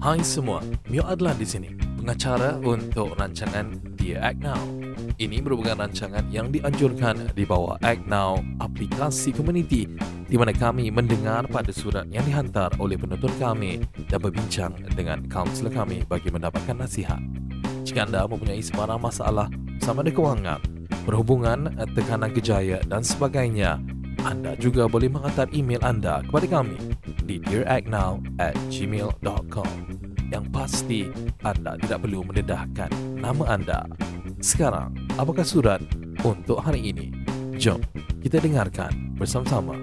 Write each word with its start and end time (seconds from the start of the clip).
Hai 0.00 0.24
semua, 0.24 0.64
Mio 0.88 1.04
Adlan 1.04 1.36
di 1.36 1.44
sini, 1.44 1.76
pengacara 1.76 2.56
untuk 2.64 3.20
rancangan 3.20 3.76
Dear 4.00 4.32
Act 4.32 4.40
Now. 4.40 4.56
Ini 5.20 5.44
merupakan 5.44 5.76
rancangan 5.76 6.24
yang 6.32 6.48
dianjurkan 6.48 7.36
di 7.36 7.44
bawah 7.44 7.76
Act 7.84 8.08
Now, 8.08 8.40
aplikasi 8.64 9.28
komuniti 9.36 9.84
di 10.24 10.40
mana 10.40 10.56
kami 10.56 10.88
mendengar 10.88 11.44
pada 11.52 11.68
surat 11.68 12.08
yang 12.08 12.24
dihantar 12.24 12.72
oleh 12.80 12.96
penonton 12.96 13.28
kami 13.36 13.84
dan 14.08 14.24
berbincang 14.24 14.72
dengan 14.96 15.20
kaunselor 15.28 15.68
kami 15.68 16.00
bagi 16.08 16.32
mendapatkan 16.32 16.80
nasihat. 16.80 17.20
Jika 17.84 18.08
anda 18.08 18.24
mempunyai 18.24 18.64
sebarang 18.64 19.04
masalah 19.04 19.52
sama 19.84 20.00
ada 20.00 20.08
kewangan, 20.16 20.64
perhubungan, 21.04 21.76
tekanan 21.92 22.32
kejaya 22.32 22.80
dan 22.88 23.04
sebagainya, 23.04 23.76
anda 24.24 24.52
juga 24.56 24.84
boleh 24.90 25.08
menghantar 25.08 25.48
email 25.52 25.80
anda 25.80 26.20
kepada 26.26 26.60
kami 26.60 26.76
di 27.24 27.40
dearactnow 27.40 28.20
at 28.42 28.56
gmail.com 28.68 29.70
Yang 30.30 30.46
pasti, 30.54 31.00
anda 31.42 31.74
tidak 31.82 32.06
perlu 32.06 32.22
mendedahkan 32.22 32.90
nama 33.18 33.58
anda. 33.58 33.82
Sekarang, 34.38 34.94
apakah 35.18 35.42
surat 35.42 35.82
untuk 36.22 36.62
hari 36.62 36.94
ini? 36.94 37.10
Jom 37.58 37.82
kita 38.20 38.38
dengarkan 38.38 39.16
bersama-sama. 39.16 39.76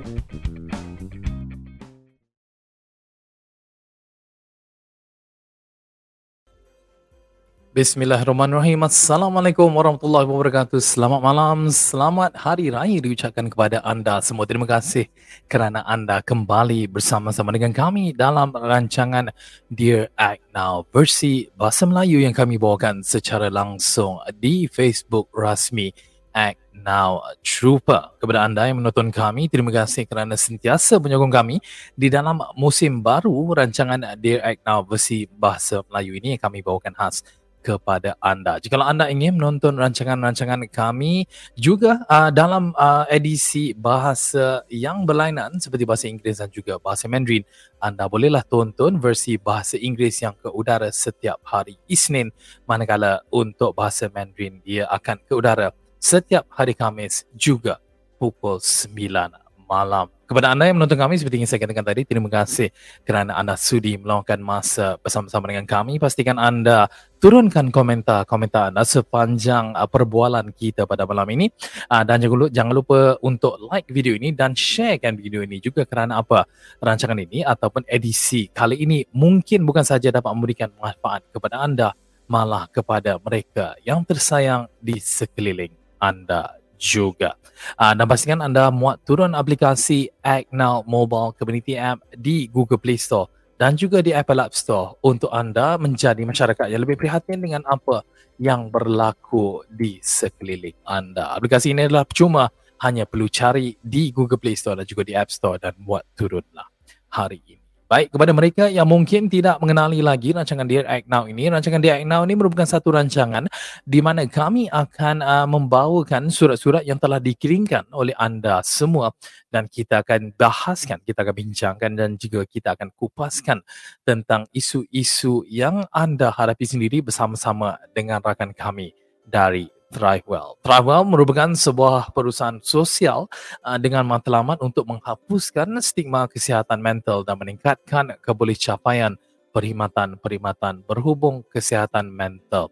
Bismillahirrahmanirrahim. 7.77 8.89
Assalamualaikum 8.89 9.69
warahmatullahi 9.69 10.25
wabarakatuh. 10.25 10.81
Selamat 10.81 11.21
malam, 11.21 11.69
selamat 11.69 12.33
hari 12.33 12.73
raya 12.73 12.97
diucapkan 12.97 13.45
kepada 13.45 13.85
anda 13.85 14.17
semua. 14.25 14.49
Terima 14.49 14.65
kasih 14.65 15.05
kerana 15.45 15.85
anda 15.85 16.25
kembali 16.25 16.89
bersama-sama 16.89 17.53
dengan 17.53 17.77
kami 17.77 18.17
dalam 18.17 18.49
rancangan 18.49 19.29
Dear 19.69 20.09
Act 20.17 20.41
Now 20.57 20.89
versi 20.89 21.53
Bahasa 21.53 21.85
Melayu 21.85 22.17
yang 22.17 22.33
kami 22.33 22.57
bawakan 22.57 23.05
secara 23.05 23.53
langsung 23.53 24.25
di 24.41 24.65
Facebook 24.65 25.29
rasmi 25.29 25.93
Act 26.33 26.81
Now 26.81 27.29
Trooper. 27.45 28.17
Kepada 28.17 28.41
anda 28.41 28.65
yang 28.65 28.81
menonton 28.81 29.13
kami, 29.13 29.53
terima 29.53 29.69
kasih 29.69 30.09
kerana 30.09 30.33
sentiasa 30.33 30.97
menyokong 30.97 31.29
kami 31.29 31.61
di 31.93 32.09
dalam 32.09 32.41
musim 32.57 33.05
baru 33.05 33.53
rancangan 33.53 34.17
Dear 34.17 34.41
Act 34.41 34.65
Now 34.65 34.81
versi 34.81 35.29
Bahasa 35.29 35.85
Melayu 35.85 36.17
ini 36.17 36.33
yang 36.33 36.41
kami 36.41 36.65
bawakan 36.65 36.97
khas 36.97 37.21
kepada 37.67 38.15
anda. 38.23 38.55
Jika 38.63 38.79
anda 38.79 39.11
ingin 39.11 39.35
menonton 39.35 39.75
rancangan-rancangan 39.75 40.71
kami 40.71 41.27
juga 41.59 42.07
uh, 42.07 42.31
dalam 42.31 42.71
uh, 42.79 43.03
edisi 43.11 43.75
bahasa 43.75 44.63
yang 44.71 45.03
berlainan 45.03 45.59
seperti 45.59 45.83
bahasa 45.83 46.07
Inggeris 46.07 46.39
dan 46.39 46.47
juga 46.47 46.79
bahasa 46.79 47.11
Mandarin, 47.11 47.43
anda 47.83 48.07
bolehlah 48.07 48.47
tonton 48.47 49.03
versi 49.03 49.35
bahasa 49.35 49.75
Inggeris 49.75 50.23
yang 50.23 50.39
ke 50.39 50.47
udara 50.47 50.87
setiap 50.95 51.43
hari 51.43 51.75
Isnin 51.91 52.31
manakala 52.63 53.19
untuk 53.27 53.75
bahasa 53.75 54.07
Mandarin 54.07 54.63
dia 54.63 54.87
akan 54.87 55.19
ke 55.27 55.33
udara 55.35 55.75
setiap 55.99 56.47
hari 56.55 56.71
Kamis 56.71 57.27
juga 57.35 57.83
pukul 58.15 58.63
9 58.63 59.46
malam. 59.67 60.07
Kepada 60.27 60.51
anda 60.51 60.67
yang 60.67 60.75
menonton 60.75 60.99
kami 60.99 61.15
seperti 61.15 61.39
yang 61.39 61.47
saya 61.47 61.63
katakan 61.63 61.87
tadi, 61.87 62.03
terima 62.03 62.27
kasih 62.27 62.67
kerana 63.07 63.39
anda 63.39 63.55
sudi 63.55 63.95
meluangkan 63.95 64.39
masa 64.43 64.99
bersama-sama 64.99 65.47
dengan 65.47 65.63
kami. 65.63 66.03
Pastikan 66.03 66.35
anda 66.35 66.91
turunkan 67.23 67.71
komentar-komentar 67.71 68.75
anda 68.75 68.83
sepanjang 68.83 69.71
uh, 69.71 69.87
perbualan 69.87 70.51
kita 70.51 70.83
pada 70.83 71.07
malam 71.07 71.31
ini. 71.31 71.47
Uh, 71.87 72.03
dan 72.03 72.19
jangan 72.19 72.35
lupa, 72.43 72.51
jangan 72.51 72.73
lupa 72.75 72.99
untuk 73.23 73.55
like 73.71 73.87
video 73.87 74.19
ini 74.19 74.35
dan 74.35 74.51
sharekan 74.51 75.15
video 75.15 75.47
ini 75.47 75.63
juga 75.63 75.87
kerana 75.87 76.19
apa 76.19 76.43
rancangan 76.83 77.23
ini 77.23 77.47
ataupun 77.47 77.87
edisi 77.87 78.51
kali 78.51 78.83
ini 78.83 79.07
mungkin 79.15 79.63
bukan 79.63 79.87
saja 79.87 80.11
dapat 80.11 80.31
memberikan 80.35 80.75
manfaat 80.75 81.23
kepada 81.31 81.63
anda, 81.63 81.95
malah 82.27 82.67
kepada 82.67 83.15
mereka 83.15 83.79
yang 83.87 84.03
tersayang 84.03 84.67
di 84.83 84.99
sekeliling 84.99 85.71
anda 86.03 86.56
juga. 86.77 87.35
Uh, 87.75 87.97
dan 87.97 88.05
pastikan 88.05 88.39
anda 88.39 88.69
muat 88.69 89.01
turun 89.01 89.33
aplikasi 89.33 90.13
Act 90.21 90.53
Now 90.53 90.85
Mobile 90.85 91.33
Community 91.35 91.73
App 91.73 92.05
di 92.13 92.45
Google 92.47 92.77
Play 92.77 93.01
Store 93.01 93.27
dan 93.57 93.73
juga 93.73 94.05
di 94.05 94.13
Apple 94.13 94.37
App 94.37 94.53
Store 94.53 95.01
untuk 95.01 95.33
anda 95.33 95.75
menjadi 95.81 96.21
masyarakat 96.21 96.69
yang 96.69 96.81
lebih 96.85 96.95
prihatin 96.95 97.41
dengan 97.41 97.65
apa 97.65 98.05
yang 98.37 98.69
berlaku 98.69 99.65
di 99.65 99.97
sekeliling 99.99 100.77
anda. 100.85 101.33
Aplikasi 101.33 101.73
ini 101.73 101.89
adalah 101.89 102.05
percuma, 102.05 102.45
hanya 102.85 103.09
perlu 103.09 103.25
cari 103.25 103.73
di 103.81 104.13
Google 104.13 104.37
Play 104.37 104.53
Store 104.53 104.77
dan 104.77 104.85
juga 104.85 105.01
di 105.01 105.17
App 105.17 105.33
Store 105.33 105.57
dan 105.57 105.73
muat 105.81 106.05
turunlah 106.13 106.69
hari 107.09 107.41
ini. 107.49 107.66
Baik, 107.87 108.11
kepada 108.11 108.35
mereka 108.35 108.67
yang 108.67 108.83
mungkin 108.83 109.31
tidak 109.31 109.63
mengenali 109.63 110.03
lagi 110.03 110.35
rancangan 110.35 110.67
Dear 110.67 110.83
Act 110.91 111.07
Now 111.07 111.23
ini, 111.23 111.47
rancangan 111.47 111.79
Dear 111.79 112.03
Act 112.03 112.11
Now 112.11 112.27
ini 112.27 112.35
merupakan 112.35 112.67
satu 112.67 112.91
rancangan 112.91 113.47
di 113.87 114.03
mana 114.03 114.27
kami 114.27 114.67
akan 114.67 115.23
uh, 115.23 115.47
membawakan 115.47 116.27
surat-surat 116.27 116.83
yang 116.83 116.99
telah 116.99 117.23
dikirimkan 117.23 117.87
oleh 117.95 118.11
anda 118.19 118.59
semua. 118.59 119.15
Dan 119.47 119.71
kita 119.71 120.03
akan 120.03 120.35
bahaskan, 120.35 120.99
kita 120.99 121.23
akan 121.23 121.31
bincangkan 121.31 121.91
dan 121.95 122.19
juga 122.19 122.43
kita 122.43 122.75
akan 122.75 122.91
kupaskan 122.91 123.63
tentang 124.03 124.51
isu-isu 124.51 125.47
yang 125.47 125.87
anda 125.95 126.27
hadapi 126.27 126.67
sendiri 126.67 126.99
bersama-sama 126.99 127.79
dengan 127.95 128.19
rakan 128.19 128.51
kami 128.51 128.91
dari 129.23 129.76
Thrivewell. 129.87 130.59
Thrivewell 130.67 131.05
merupakan 131.07 131.49
sebuah 131.55 132.11
perusahaan 132.11 132.59
sosial 132.59 133.31
uh, 133.63 133.77
dengan 133.79 134.03
matlamat 134.03 134.59
untuk 134.59 134.83
menghapuskan 134.83 135.79
stigma 135.79 136.27
kesihatan 136.27 136.83
mental 136.83 137.23
dan 137.23 137.39
meningkatkan 137.39 138.19
kebolehcapaian 138.19 139.15
perkhidmatan-perkhidmatan 139.55 140.83
berhubung 140.83 141.41
kesihatan 141.47 142.11
mental 142.11 142.69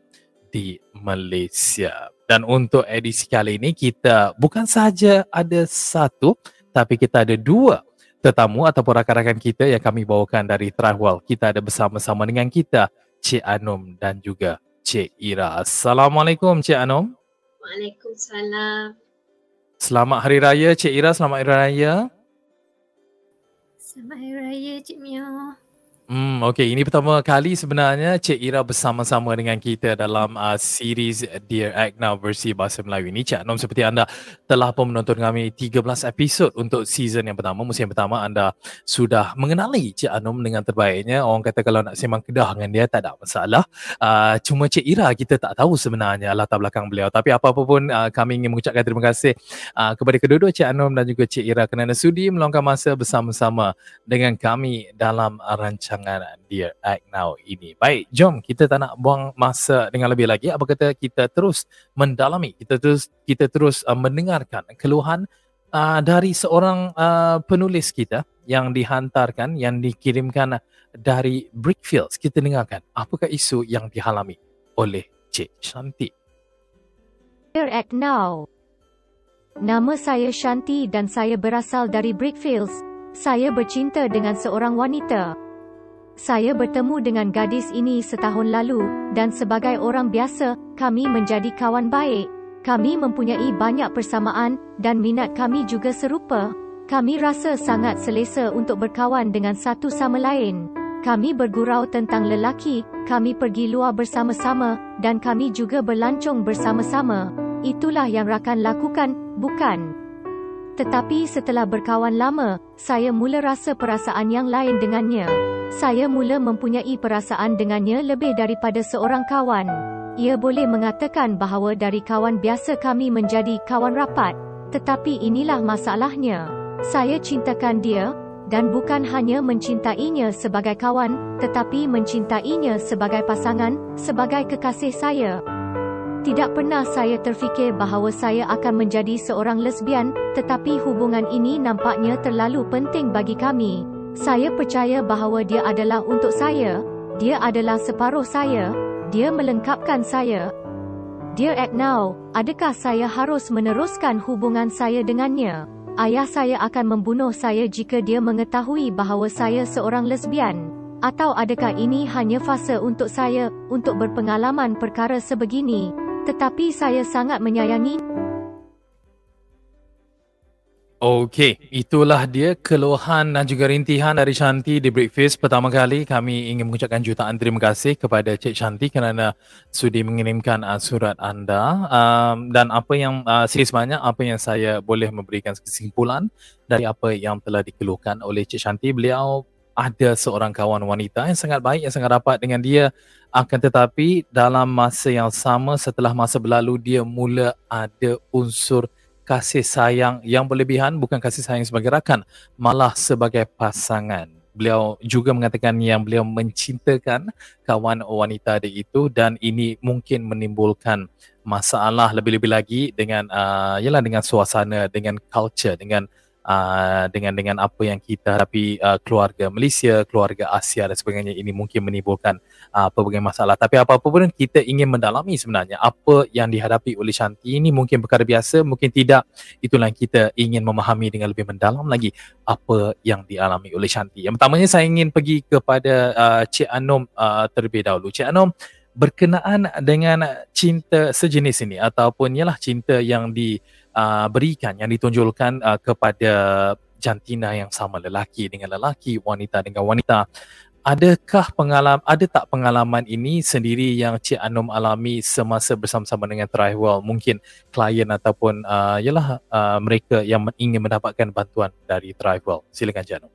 di 0.51 0.77
Malaysia. 0.91 2.11
Dan 2.25 2.43
untuk 2.43 2.83
edisi 2.89 3.29
kali 3.29 3.61
ini 3.61 3.71
kita 3.71 4.33
bukan 4.35 4.65
sahaja 4.65 5.23
ada 5.29 5.61
satu 5.69 6.35
tapi 6.75 6.99
kita 6.99 7.23
ada 7.23 7.37
dua 7.39 7.85
tetamu 8.19 8.65
ataupun 8.65 8.99
rakan-rakan 8.99 9.37
kita 9.37 9.69
yang 9.69 9.79
kami 9.79 10.01
bawakan 10.03 10.49
dari 10.49 10.73
Thrivewell. 10.73 11.21
Kita 11.21 11.53
ada 11.53 11.61
bersama-sama 11.61 12.25
dengan 12.25 12.49
kita 12.49 12.89
Cik 13.21 13.45
Anum 13.45 13.93
dan 14.01 14.17
juga 14.17 14.57
Cik 14.85 15.17
Ira. 15.17 15.65
Assalamualaikum 15.65 16.61
Cik 16.61 16.77
Anum. 16.77 17.17
Waalaikumsalam. 17.57 18.93
Selamat 19.81 20.19
Hari 20.21 20.37
Raya 20.37 20.69
Cik 20.77 20.93
Ira, 20.93 21.09
selamat 21.09 21.41
Hari 21.41 21.49
Raya. 21.49 21.93
Selamat 23.81 24.17
Hari 24.21 24.33
Raya 24.37 24.73
Cik 24.85 25.01
Mio. 25.01 25.57
Hmm, 26.05 26.37
okay. 26.45 26.69
Ini 26.69 26.85
pertama 26.85 27.17
kali 27.25 27.57
sebenarnya 27.57 28.21
Cik 28.21 28.37
Ira 28.37 28.61
bersama-sama 28.61 29.33
dengan 29.33 29.57
kita 29.57 29.97
dalam 29.97 30.37
uh, 30.37 30.53
series 30.53 31.25
Dear 31.49 31.73
Now 31.97 32.13
versi 32.13 32.53
Bahasa 32.53 32.85
Melayu 32.85 33.09
ini. 33.09 33.25
Cik 33.25 33.41
Anom 33.41 33.57
seperti 33.57 33.81
anda 33.81 34.05
telah 34.45 34.69
pun 34.69 34.93
menonton 34.93 35.17
kami 35.17 35.49
13 35.49 35.81
episod 36.05 36.53
untuk 36.53 36.85
season 36.85 37.25
yang 37.25 37.33
pertama. 37.33 37.65
Musim 37.65 37.89
pertama 37.89 38.21
anda 38.21 38.53
sudah 38.85 39.33
mengenali 39.33 39.97
Cik 39.97 40.13
Anom 40.13 40.45
dengan 40.45 40.61
terbaiknya. 40.61 41.25
Orang 41.25 41.41
kata 41.41 41.65
kalau 41.65 41.81
nak 41.81 41.97
sembang 41.97 42.21
kedah 42.21 42.53
dengan 42.53 42.69
dia 42.69 42.85
tak 42.85 43.01
ada 43.01 43.17
masalah. 43.17 43.65
Uh, 43.97 44.37
cuma 44.45 44.69
Cik 44.69 44.85
Ira 44.85 45.09
kita 45.17 45.41
tak 45.41 45.57
tahu 45.57 45.73
sebenarnya 45.73 46.37
latar 46.37 46.61
belakang 46.61 46.85
beliau. 46.85 47.09
Tapi 47.09 47.33
apa-apa 47.33 47.65
pun 47.65 47.89
uh, 47.89 48.13
kami 48.13 48.45
ingin 48.45 48.53
mengucapkan 48.53 48.85
terima 48.85 49.09
kasih 49.09 49.33
uh, 49.73 49.97
kepada 49.97 50.21
kedua-dua 50.21 50.53
Cik 50.53 50.69
Anom 50.69 50.93
dan 50.93 51.09
juga 51.09 51.25
Cik 51.25 51.49
Ira 51.49 51.65
kerana 51.65 51.97
sudi 51.97 52.29
meluangkan 52.29 52.61
masa 52.61 52.93
bersama-sama 52.93 53.73
dengan 54.05 54.37
kami 54.37 54.93
dalam 54.93 55.41
rancangan 55.41 55.94
rancangan 55.95 56.43
Dear 56.51 56.75
Act 56.83 57.07
Now 57.09 57.39
ini. 57.47 57.73
Baik, 57.79 58.11
jom 58.11 58.43
kita 58.43 58.67
tak 58.67 58.83
nak 58.83 58.99
buang 58.99 59.31
masa 59.39 59.87
dengan 59.87 60.11
lebih 60.11 60.27
lagi. 60.27 60.51
Apa 60.51 60.67
kata 60.67 60.91
kita 60.91 61.31
terus 61.31 61.63
mendalami, 61.95 62.51
kita 62.53 62.75
terus 62.75 63.07
kita 63.23 63.47
terus 63.47 63.81
uh, 63.87 63.95
mendengarkan 63.95 64.67
keluhan 64.75 65.25
uh, 65.71 65.99
dari 66.03 66.35
seorang 66.35 66.91
uh, 66.93 67.39
penulis 67.47 67.95
kita 67.95 68.27
yang 68.45 68.75
dihantarkan, 68.75 69.55
yang 69.55 69.79
dikirimkan 69.79 70.59
dari 70.91 71.47
Brickfields. 71.55 72.19
Kita 72.19 72.43
dengarkan 72.43 72.83
apakah 72.91 73.31
isu 73.31 73.63
yang 73.65 73.87
dihalami 73.87 74.35
oleh 74.75 75.07
Cik 75.31 75.49
Shanti. 75.63 76.09
Dear 77.55 77.71
Act 77.71 77.95
Now. 77.95 78.51
Nama 79.55 79.95
saya 79.95 80.35
Shanti 80.35 80.83
dan 80.83 81.07
saya 81.07 81.39
berasal 81.39 81.87
dari 81.87 82.11
Brickfields. 82.11 82.83
Saya 83.15 83.47
bercinta 83.55 84.11
dengan 84.11 84.35
seorang 84.35 84.75
wanita. 84.75 85.44
Saya 86.15 86.55
bertemu 86.55 87.03
dengan 87.03 87.27
gadis 87.27 87.67
ini 87.75 87.99
setahun 87.99 88.47
lalu 88.47 88.79
dan 89.11 89.35
sebagai 89.35 89.75
orang 89.83 90.07
biasa, 90.07 90.55
kami 90.79 91.11
menjadi 91.11 91.51
kawan 91.59 91.91
baik. 91.91 92.31
Kami 92.63 92.95
mempunyai 92.95 93.51
banyak 93.51 93.91
persamaan 93.91 94.55
dan 94.79 95.03
minat 95.03 95.35
kami 95.35 95.67
juga 95.67 95.91
serupa. 95.91 96.55
Kami 96.87 97.19
rasa 97.19 97.59
sangat 97.59 97.99
selesa 97.99 98.47
untuk 98.55 98.79
berkawan 98.79 99.35
dengan 99.35 99.59
satu 99.59 99.91
sama 99.91 100.15
lain. 100.15 100.71
Kami 101.03 101.35
bergurau 101.35 101.83
tentang 101.85 102.25
lelaki, 102.25 102.81
kami 103.05 103.35
pergi 103.35 103.69
luar 103.69 103.91
bersama-sama 103.91 104.79
dan 105.03 105.19
kami 105.19 105.51
juga 105.51 105.83
berlancong 105.83 106.47
bersama-sama. 106.47 107.29
Itulah 107.61 108.07
yang 108.07 108.25
rakan 108.25 108.63
lakukan, 108.63 109.13
bukan? 109.37 109.93
Tetapi 110.79 111.27
setelah 111.27 111.67
berkawan 111.67 112.15
lama, 112.15 112.57
saya 112.79 113.11
mula 113.11 113.43
rasa 113.43 113.75
perasaan 113.75 114.31
yang 114.31 114.47
lain 114.47 114.79
dengannya. 114.79 115.54
Saya 115.73 116.05
mula 116.05 116.37
mempunyai 116.37 116.93
perasaan 116.99 117.57
dengannya 117.57 118.05
lebih 118.05 118.37
daripada 118.37 118.85
seorang 118.85 119.25
kawan. 119.25 119.65
Ia 120.15 120.37
boleh 120.37 120.63
mengatakan 120.69 121.35
bahawa 121.35 121.75
dari 121.75 121.99
kawan 121.99 122.39
biasa 122.39 122.79
kami 122.79 123.11
menjadi 123.11 123.59
kawan 123.67 123.97
rapat. 123.97 124.37
Tetapi 124.71 125.19
inilah 125.23 125.59
masalahnya. 125.59 126.47
Saya 126.85 127.17
cintakan 127.17 127.81
dia, 127.81 128.13
dan 128.47 128.69
bukan 128.69 129.01
hanya 129.07 129.41
mencintainya 129.41 130.29
sebagai 130.29 130.77
kawan, 130.77 131.41
tetapi 131.41 131.89
mencintainya 131.89 132.77
sebagai 132.77 133.25
pasangan, 133.25 133.75
sebagai 133.97 134.45
kekasih 134.45 134.93
saya. 134.93 135.41
Tidak 136.25 136.57
pernah 136.57 136.81
saya 136.85 137.21
terfikir 137.21 137.73
bahawa 137.77 138.09
saya 138.09 138.49
akan 138.49 138.85
menjadi 138.85 139.17
seorang 139.17 139.61
lesbian, 139.61 140.13
tetapi 140.33 140.81
hubungan 140.81 141.29
ini 141.29 141.61
nampaknya 141.61 142.17
terlalu 142.21 142.65
penting 142.69 143.13
bagi 143.13 143.37
kami. 143.37 143.94
Saya 144.15 144.47
percaya 144.47 145.03
bahawa 145.03 145.43
dia 145.43 145.59
adalah 145.67 145.99
untuk 145.99 146.31
saya. 146.31 146.79
Dia 147.19 147.35
adalah 147.43 147.75
separuh 147.75 148.23
saya. 148.23 148.71
Dia 149.11 149.27
melengkapkan 149.27 150.07
saya. 150.07 150.55
Dear 151.35 151.59
Agnow, 151.59 152.15
adakah 152.31 152.71
saya 152.71 153.11
harus 153.11 153.51
meneruskan 153.51 154.23
hubungan 154.23 154.71
saya 154.71 155.03
dengannya? 155.03 155.67
Ayah 155.99 156.23
saya 156.23 156.55
akan 156.63 156.95
membunuh 156.95 157.35
saya 157.35 157.67
jika 157.67 157.99
dia 157.99 158.23
mengetahui 158.23 158.87
bahawa 158.87 159.27
saya 159.27 159.67
seorang 159.67 160.07
lesbian. 160.07 160.71
Atau 161.03 161.35
adakah 161.35 161.75
ini 161.75 162.07
hanya 162.07 162.39
fase 162.39 162.79
untuk 162.79 163.11
saya, 163.11 163.51
untuk 163.67 163.99
berpengalaman 163.99 164.79
perkara 164.79 165.19
sebegini? 165.19 165.91
Tetapi 166.23 166.71
saya 166.71 167.03
sangat 167.03 167.43
menyayangi 167.43 167.99
Okey, 170.95 171.59
itulah 171.75 172.23
dia 172.23 172.55
keluhan 172.55 173.35
dan 173.35 173.43
juga 173.43 173.67
rintihan 173.67 174.15
dari 174.15 174.31
Shanti 174.31 174.79
di 174.79 174.87
Breakfast. 174.87 175.43
Pertama 175.43 175.67
kali 175.67 176.07
kami 176.07 176.47
ingin 176.55 176.71
mengucapkan 176.71 177.03
jutaan 177.03 177.35
terima 177.35 177.59
kasih 177.59 177.99
kepada 177.99 178.31
Cik 178.39 178.55
Shanti 178.55 178.87
kerana 178.87 179.35
sudi 179.75 180.07
mengirimkan 180.07 180.63
uh, 180.63 180.79
surat 180.79 181.19
anda. 181.19 181.83
Um, 181.91 182.47
dan 182.55 182.71
apa 182.71 182.95
yang 182.95 183.27
uh, 183.27 183.43
sikit 183.43 183.75
sebanyak 183.75 183.99
apa 183.99 184.21
yang 184.23 184.39
saya 184.39 184.79
boleh 184.79 185.11
memberikan 185.11 185.51
kesimpulan 185.51 186.31
dari 186.63 186.87
apa 186.87 187.11
yang 187.11 187.43
telah 187.43 187.59
dikeluhkan 187.59 188.23
oleh 188.23 188.47
Cik 188.47 188.63
Shanti. 188.63 188.95
Beliau 188.95 189.43
ada 189.75 190.15
seorang 190.15 190.55
kawan 190.55 190.79
wanita 190.79 191.27
yang 191.27 191.35
sangat 191.35 191.59
baik, 191.59 191.83
yang 191.83 191.91
sangat 191.91 192.15
rapat 192.15 192.39
dengan 192.39 192.63
dia. 192.63 192.95
Akan 193.35 193.59
tetapi 193.59 194.31
dalam 194.31 194.71
masa 194.71 195.11
yang 195.11 195.27
sama 195.27 195.75
setelah 195.75 196.15
masa 196.15 196.39
berlalu 196.39 196.79
dia 196.79 197.03
mula 197.03 197.51
ada 197.67 198.15
unsur 198.31 198.87
kasih 199.25 199.65
sayang 199.65 200.21
yang 200.21 200.45
berlebihan 200.45 201.01
bukan 201.01 201.17
kasih 201.17 201.41
sayang 201.41 201.65
sebagai 201.65 201.89
rakan 201.89 202.21
malah 202.55 202.93
sebagai 202.93 203.49
pasangan. 203.57 204.29
Beliau 204.55 204.95
juga 205.03 205.35
mengatakan 205.35 205.75
yang 205.83 205.99
beliau 205.99 206.23
mencintakan 206.23 207.27
kawan 207.67 207.99
wanita 208.05 208.63
dia 208.63 208.71
itu 208.71 209.11
dan 209.11 209.35
ini 209.43 209.75
mungkin 209.83 210.23
menimbulkan 210.23 211.11
masalah 211.43 212.15
lebih-lebih 212.15 212.49
lagi 212.49 212.81
dengan 212.95 213.27
uh, 213.27 213.81
yalah 213.83 213.99
dengan 213.99 214.23
suasana 214.23 214.87
dengan 214.87 215.19
culture 215.27 215.75
dengan 215.75 216.07
dengan 217.09 217.33
dengan 217.33 217.55
apa 217.57 217.81
yang 217.89 217.97
kita 217.97 218.37
hadapi 218.37 218.77
uh, 218.77 219.01
keluarga 219.01 219.49
Malaysia, 219.49 220.05
keluarga 220.05 220.53
Asia 220.53 220.85
dan 220.85 220.93
sebagainya 220.93 221.33
ini 221.33 221.49
mungkin 221.49 221.81
menimbulkan 221.89 222.37
uh, 222.69 222.89
pelbagai 222.93 223.17
masalah. 223.17 223.57
Tapi 223.57 223.81
apa-apa 223.81 224.05
pun 224.05 224.29
kita 224.29 224.61
ingin 224.61 224.85
mendalami 224.85 225.33
sebenarnya 225.41 225.81
apa 225.81 226.29
yang 226.29 226.53
dihadapi 226.53 226.93
oleh 227.01 227.09
Shanti 227.09 227.57
ini 227.57 227.73
mungkin 227.73 227.97
perkara 228.05 228.21
biasa, 228.21 228.61
mungkin 228.61 228.93
tidak. 228.93 229.25
Itulah 229.57 229.89
yang 229.89 229.97
kita 229.97 230.21
ingin 230.37 230.61
memahami 230.61 231.09
dengan 231.09 231.33
lebih 231.33 231.49
mendalam 231.49 231.89
lagi 231.89 232.13
apa 232.45 232.93
yang 233.01 233.25
dialami 233.25 233.73
oleh 233.73 233.89
Shanti. 233.89 234.21
Yang 234.21 234.37
pertamanya 234.37 234.67
saya 234.69 234.85
ingin 234.85 235.09
pergi 235.09 235.41
kepada 235.41 236.13
uh, 236.13 236.43
Cik 236.45 236.69
Anom 236.69 237.09
uh, 237.17 237.49
terlebih 237.49 237.81
dahulu. 237.81 238.13
Cik 238.13 238.29
Anom 238.29 238.53
berkenaan 238.95 239.67
dengan 239.83 240.23
cinta 240.55 241.11
sejenis 241.11 241.67
ini 241.67 241.77
ataupun 241.83 242.31
ialah 242.31 242.55
cinta 242.55 243.03
yang 243.03 243.35
di 243.35 243.59
uh, 243.95 244.27
berikan 244.27 244.75
yang 244.75 244.91
ditunjulkan 244.91 245.63
uh, 245.63 245.79
kepada 245.79 246.33
jantina 246.99 247.55
yang 247.55 247.71
sama 247.71 247.97
lelaki 247.97 248.51
dengan 248.51 248.75
lelaki 248.75 249.17
wanita 249.23 249.63
dengan 249.63 249.87
wanita. 249.87 250.27
Adakah 250.85 251.49
pengalaman 251.57 252.05
ada 252.05 252.25
tak 252.29 252.45
pengalaman 252.45 253.09
ini 253.09 253.41
sendiri 253.41 253.97
yang 253.97 254.21
Cik 254.21 254.37
Anum 254.37 254.69
alami 254.69 255.17
semasa 255.17 255.73
bersama-sama 255.73 256.29
dengan 256.29 256.45
Trihewell 256.45 257.01
mungkin 257.01 257.41
klien 257.73 258.05
ataupun 258.05 258.61
uh, 258.61 259.01
yalah 259.01 259.41
uh, 259.49 259.81
mereka 259.81 260.21
yang 260.21 260.45
ingin 260.61 260.85
mendapatkan 260.85 261.33
bantuan 261.33 261.73
dari 261.89 262.13
Trihewell 262.13 262.61
silakan 262.69 263.01
Cik 263.01 263.17
Anum. 263.17 263.33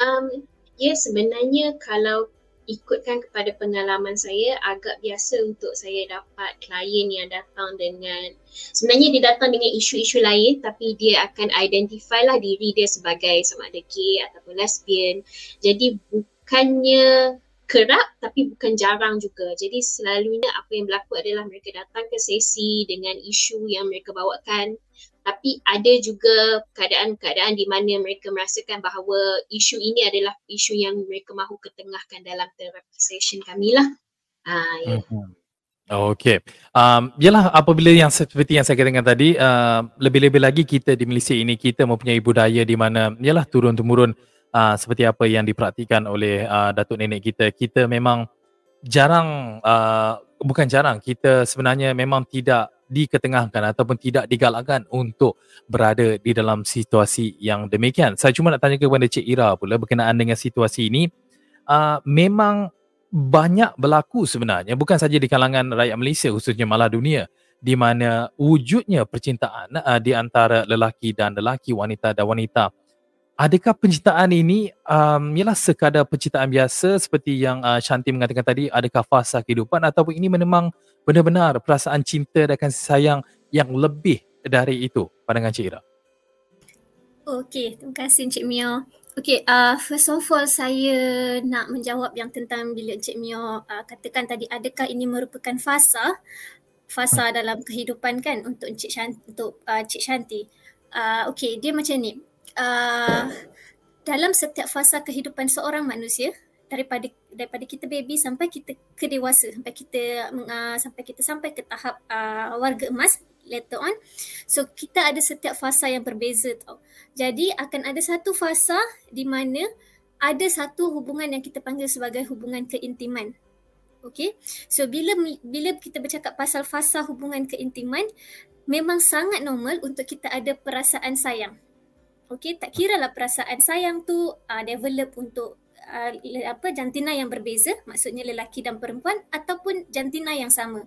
Um 0.00 0.48
ya 0.80 0.96
sebenarnya 0.96 1.76
kalau 1.76 2.32
ikutkan 2.68 3.24
kepada 3.24 3.56
pengalaman 3.56 4.12
saya 4.12 4.60
agak 4.60 5.00
biasa 5.00 5.40
untuk 5.40 5.72
saya 5.72 6.04
dapat 6.04 6.52
klien 6.60 7.08
yang 7.08 7.32
datang 7.32 7.80
dengan 7.80 8.36
sebenarnya 8.52 9.08
dia 9.16 9.22
datang 9.32 9.56
dengan 9.56 9.72
isu-isu 9.72 10.20
lain 10.20 10.60
tapi 10.60 10.92
dia 11.00 11.24
akan 11.32 11.48
identify 11.56 12.20
lah 12.28 12.36
diri 12.36 12.76
dia 12.76 12.84
sebagai 12.84 13.40
sama 13.48 13.72
ada 13.72 13.80
gay 13.88 14.20
ataupun 14.28 14.60
lesbian. 14.60 15.24
Jadi 15.64 15.96
bukannya 16.12 17.40
kerap 17.68 18.06
tapi 18.20 18.52
bukan 18.52 18.76
jarang 18.76 19.16
juga. 19.16 19.56
Jadi 19.56 19.80
selalunya 19.80 20.52
apa 20.52 20.68
yang 20.72 20.84
berlaku 20.84 21.16
adalah 21.16 21.48
mereka 21.48 21.72
datang 21.72 22.04
ke 22.12 22.20
sesi 22.20 22.84
dengan 22.84 23.16
isu 23.16 23.64
yang 23.64 23.88
mereka 23.88 24.12
bawakan 24.12 24.76
tapi 25.28 25.60
ada 25.68 25.92
juga 26.00 26.64
keadaan-keadaan 26.72 27.52
di 27.52 27.68
mana 27.68 28.00
mereka 28.00 28.32
merasakan 28.32 28.80
bahawa 28.80 29.44
isu 29.52 29.76
ini 29.76 30.08
adalah 30.08 30.32
isu 30.48 30.72
yang 30.72 30.96
mereka 31.04 31.36
mahu 31.36 31.60
ketengahkan 31.60 32.24
dalam 32.24 32.48
terapi 32.56 32.96
session 32.96 33.44
kami 33.44 33.76
lah. 33.76 33.84
Uh, 34.48 34.76
yeah. 34.88 35.00
mm-hmm. 35.04 35.36
Okay. 35.88 36.44
Um, 36.76 37.16
yalah 37.16 37.48
apabila 37.52 37.88
yang 37.88 38.12
seperti 38.12 38.60
yang 38.60 38.64
saya 38.64 38.76
katakan 38.76 39.04
tadi, 39.04 39.36
uh, 39.40 39.88
lebih-lebih 39.96 40.40
lagi 40.40 40.62
kita 40.68 40.92
di 40.92 41.08
Malaysia 41.08 41.32
ini, 41.32 41.56
kita 41.56 41.88
mempunyai 41.88 42.20
budaya 42.20 42.60
di 42.60 42.76
mana, 42.76 43.12
yalah 43.16 43.48
turun-temurun 43.48 44.12
uh, 44.52 44.74
seperti 44.76 45.08
apa 45.08 45.24
yang 45.24 45.48
dipraktikan 45.48 46.04
oleh 46.04 46.44
uh, 46.44 46.76
datuk 46.76 47.00
nenek 47.00 47.32
kita. 47.32 47.52
Kita 47.56 47.88
memang 47.88 48.28
jarang, 48.84 49.60
uh, 49.64 50.20
bukan 50.40 50.68
jarang, 50.68 51.00
kita 51.00 51.48
sebenarnya 51.48 51.96
memang 51.96 52.28
tidak 52.28 52.68
diketengahkan 52.88 53.72
ataupun 53.76 53.96
tidak 54.00 54.24
digalakkan 54.26 54.88
untuk 54.88 55.38
berada 55.68 56.16
di 56.16 56.32
dalam 56.32 56.64
situasi 56.64 57.36
yang 57.38 57.68
demikian. 57.68 58.16
Saya 58.16 58.32
cuma 58.32 58.48
nak 58.50 58.64
tanya 58.64 58.80
kepada 58.80 59.06
Cik 59.06 59.24
Ira 59.28 59.54
pula 59.54 59.76
berkenaan 59.76 60.16
dengan 60.16 60.34
situasi 60.34 60.88
ini. 60.88 61.12
Uh, 61.68 62.00
memang 62.08 62.72
banyak 63.12 63.76
berlaku 63.76 64.24
sebenarnya 64.24 64.72
bukan 64.72 64.96
saja 64.96 65.20
di 65.20 65.28
kalangan 65.28 65.68
rakyat 65.72 65.96
Malaysia 66.00 66.28
khususnya 66.32 66.64
malah 66.64 66.88
dunia 66.88 67.28
di 67.60 67.76
mana 67.76 68.28
wujudnya 68.40 69.04
percintaan 69.04 69.76
uh, 69.76 70.00
di 70.00 70.16
antara 70.16 70.64
lelaki 70.64 71.12
dan 71.12 71.36
lelaki, 71.36 71.76
wanita 71.76 72.16
dan 72.16 72.24
wanita 72.24 72.72
adakah 73.38 73.70
pencintaan 73.78 74.34
ini 74.34 74.74
um, 74.82 75.30
ialah 75.38 75.54
sekadar 75.54 76.02
pencintaan 76.10 76.50
biasa 76.50 76.98
seperti 76.98 77.38
yang 77.38 77.62
uh, 77.62 77.78
Shanti 77.78 78.10
mengatakan 78.10 78.42
tadi 78.42 78.66
adakah 78.66 79.06
fasa 79.06 79.38
kehidupan 79.46 79.78
ataupun 79.86 80.18
ini 80.18 80.26
memang 80.26 80.74
benar-benar 81.06 81.62
perasaan 81.62 82.02
cinta 82.02 82.50
dan 82.50 82.58
kasih 82.58 82.82
sayang 82.82 83.20
yang 83.54 83.70
lebih 83.70 84.26
dari 84.42 84.82
itu 84.82 85.06
pandangan 85.22 85.54
Cik 85.54 85.66
Ira 85.70 85.80
Okey, 87.28 87.76
terima 87.76 87.92
kasih 87.92 88.32
Cik 88.32 88.48
Mio. 88.48 88.88
Okey, 89.12 89.44
uh, 89.44 89.76
first 89.76 90.08
of 90.08 90.24
all 90.32 90.48
saya 90.48 90.96
nak 91.44 91.68
menjawab 91.68 92.16
yang 92.16 92.32
tentang 92.32 92.72
bila 92.74 92.96
Cik 92.98 93.20
Mio 93.20 93.62
uh, 93.62 93.84
katakan 93.86 94.26
tadi 94.26 94.50
adakah 94.50 94.90
ini 94.90 95.06
merupakan 95.06 95.54
fasa 95.60 96.18
fasa 96.88 97.28
hmm. 97.28 97.34
dalam 97.36 97.58
kehidupan 97.62 98.24
kan 98.24 98.42
untuk 98.48 98.72
Cik 98.72 98.90
Shanti 98.90 99.20
untuk 99.28 99.62
uh, 99.68 99.84
Cik 99.84 100.02
Shanti. 100.02 100.48
Uh, 100.88 101.28
Okey, 101.28 101.60
dia 101.60 101.76
macam 101.76 102.00
ni 102.00 102.16
uh, 102.58 103.30
dalam 104.02 104.34
setiap 104.34 104.68
fasa 104.68 105.00
kehidupan 105.00 105.46
seorang 105.46 105.86
manusia 105.86 106.34
daripada 106.68 107.08
daripada 107.32 107.64
kita 107.64 107.88
baby 107.88 108.20
sampai 108.20 108.52
kita 108.52 108.76
ke 108.92 109.08
dewasa 109.08 109.48
sampai 109.48 109.72
kita 109.72 110.28
uh, 110.32 110.76
sampai 110.76 111.02
kita 111.06 111.20
sampai 111.24 111.56
ke 111.56 111.64
tahap 111.64 111.96
uh, 112.12 112.60
warga 112.60 112.92
emas 112.92 113.24
later 113.48 113.80
on. 113.80 113.94
So 114.44 114.68
kita 114.68 115.08
ada 115.08 115.20
setiap 115.24 115.56
fasa 115.56 115.88
yang 115.88 116.04
berbeza 116.04 116.52
tau. 116.60 116.84
Jadi 117.16 117.48
akan 117.56 117.88
ada 117.88 118.00
satu 118.04 118.36
fasa 118.36 118.76
di 119.08 119.24
mana 119.24 119.64
ada 120.20 120.44
satu 120.50 120.92
hubungan 120.92 121.32
yang 121.32 121.40
kita 121.40 121.64
panggil 121.64 121.88
sebagai 121.88 122.28
hubungan 122.28 122.68
keintiman. 122.68 123.32
Okay, 123.98 124.38
so 124.70 124.86
bila 124.86 125.10
bila 125.42 125.74
kita 125.74 125.98
bercakap 125.98 126.38
pasal 126.38 126.62
fasa 126.62 127.02
hubungan 127.02 127.50
keintiman, 127.50 128.06
memang 128.70 129.02
sangat 129.02 129.42
normal 129.42 129.82
untuk 129.82 130.06
kita 130.06 130.30
ada 130.30 130.54
perasaan 130.54 131.18
sayang. 131.18 131.58
Okay, 132.28 132.60
tak 132.60 132.76
kira 132.76 133.00
lah 133.00 133.16
perasaan 133.16 133.56
sayang 133.64 134.04
tu 134.04 134.36
uh, 134.36 134.62
develop 134.68 135.16
untuk 135.16 135.56
uh, 135.88 136.12
apa 136.44 136.76
jantina 136.76 137.16
yang 137.16 137.32
berbeza 137.32 137.72
maksudnya 137.88 138.20
lelaki 138.20 138.60
dan 138.60 138.76
perempuan 138.76 139.16
ataupun 139.32 139.88
jantina 139.88 140.36
yang 140.36 140.52
sama. 140.52 140.84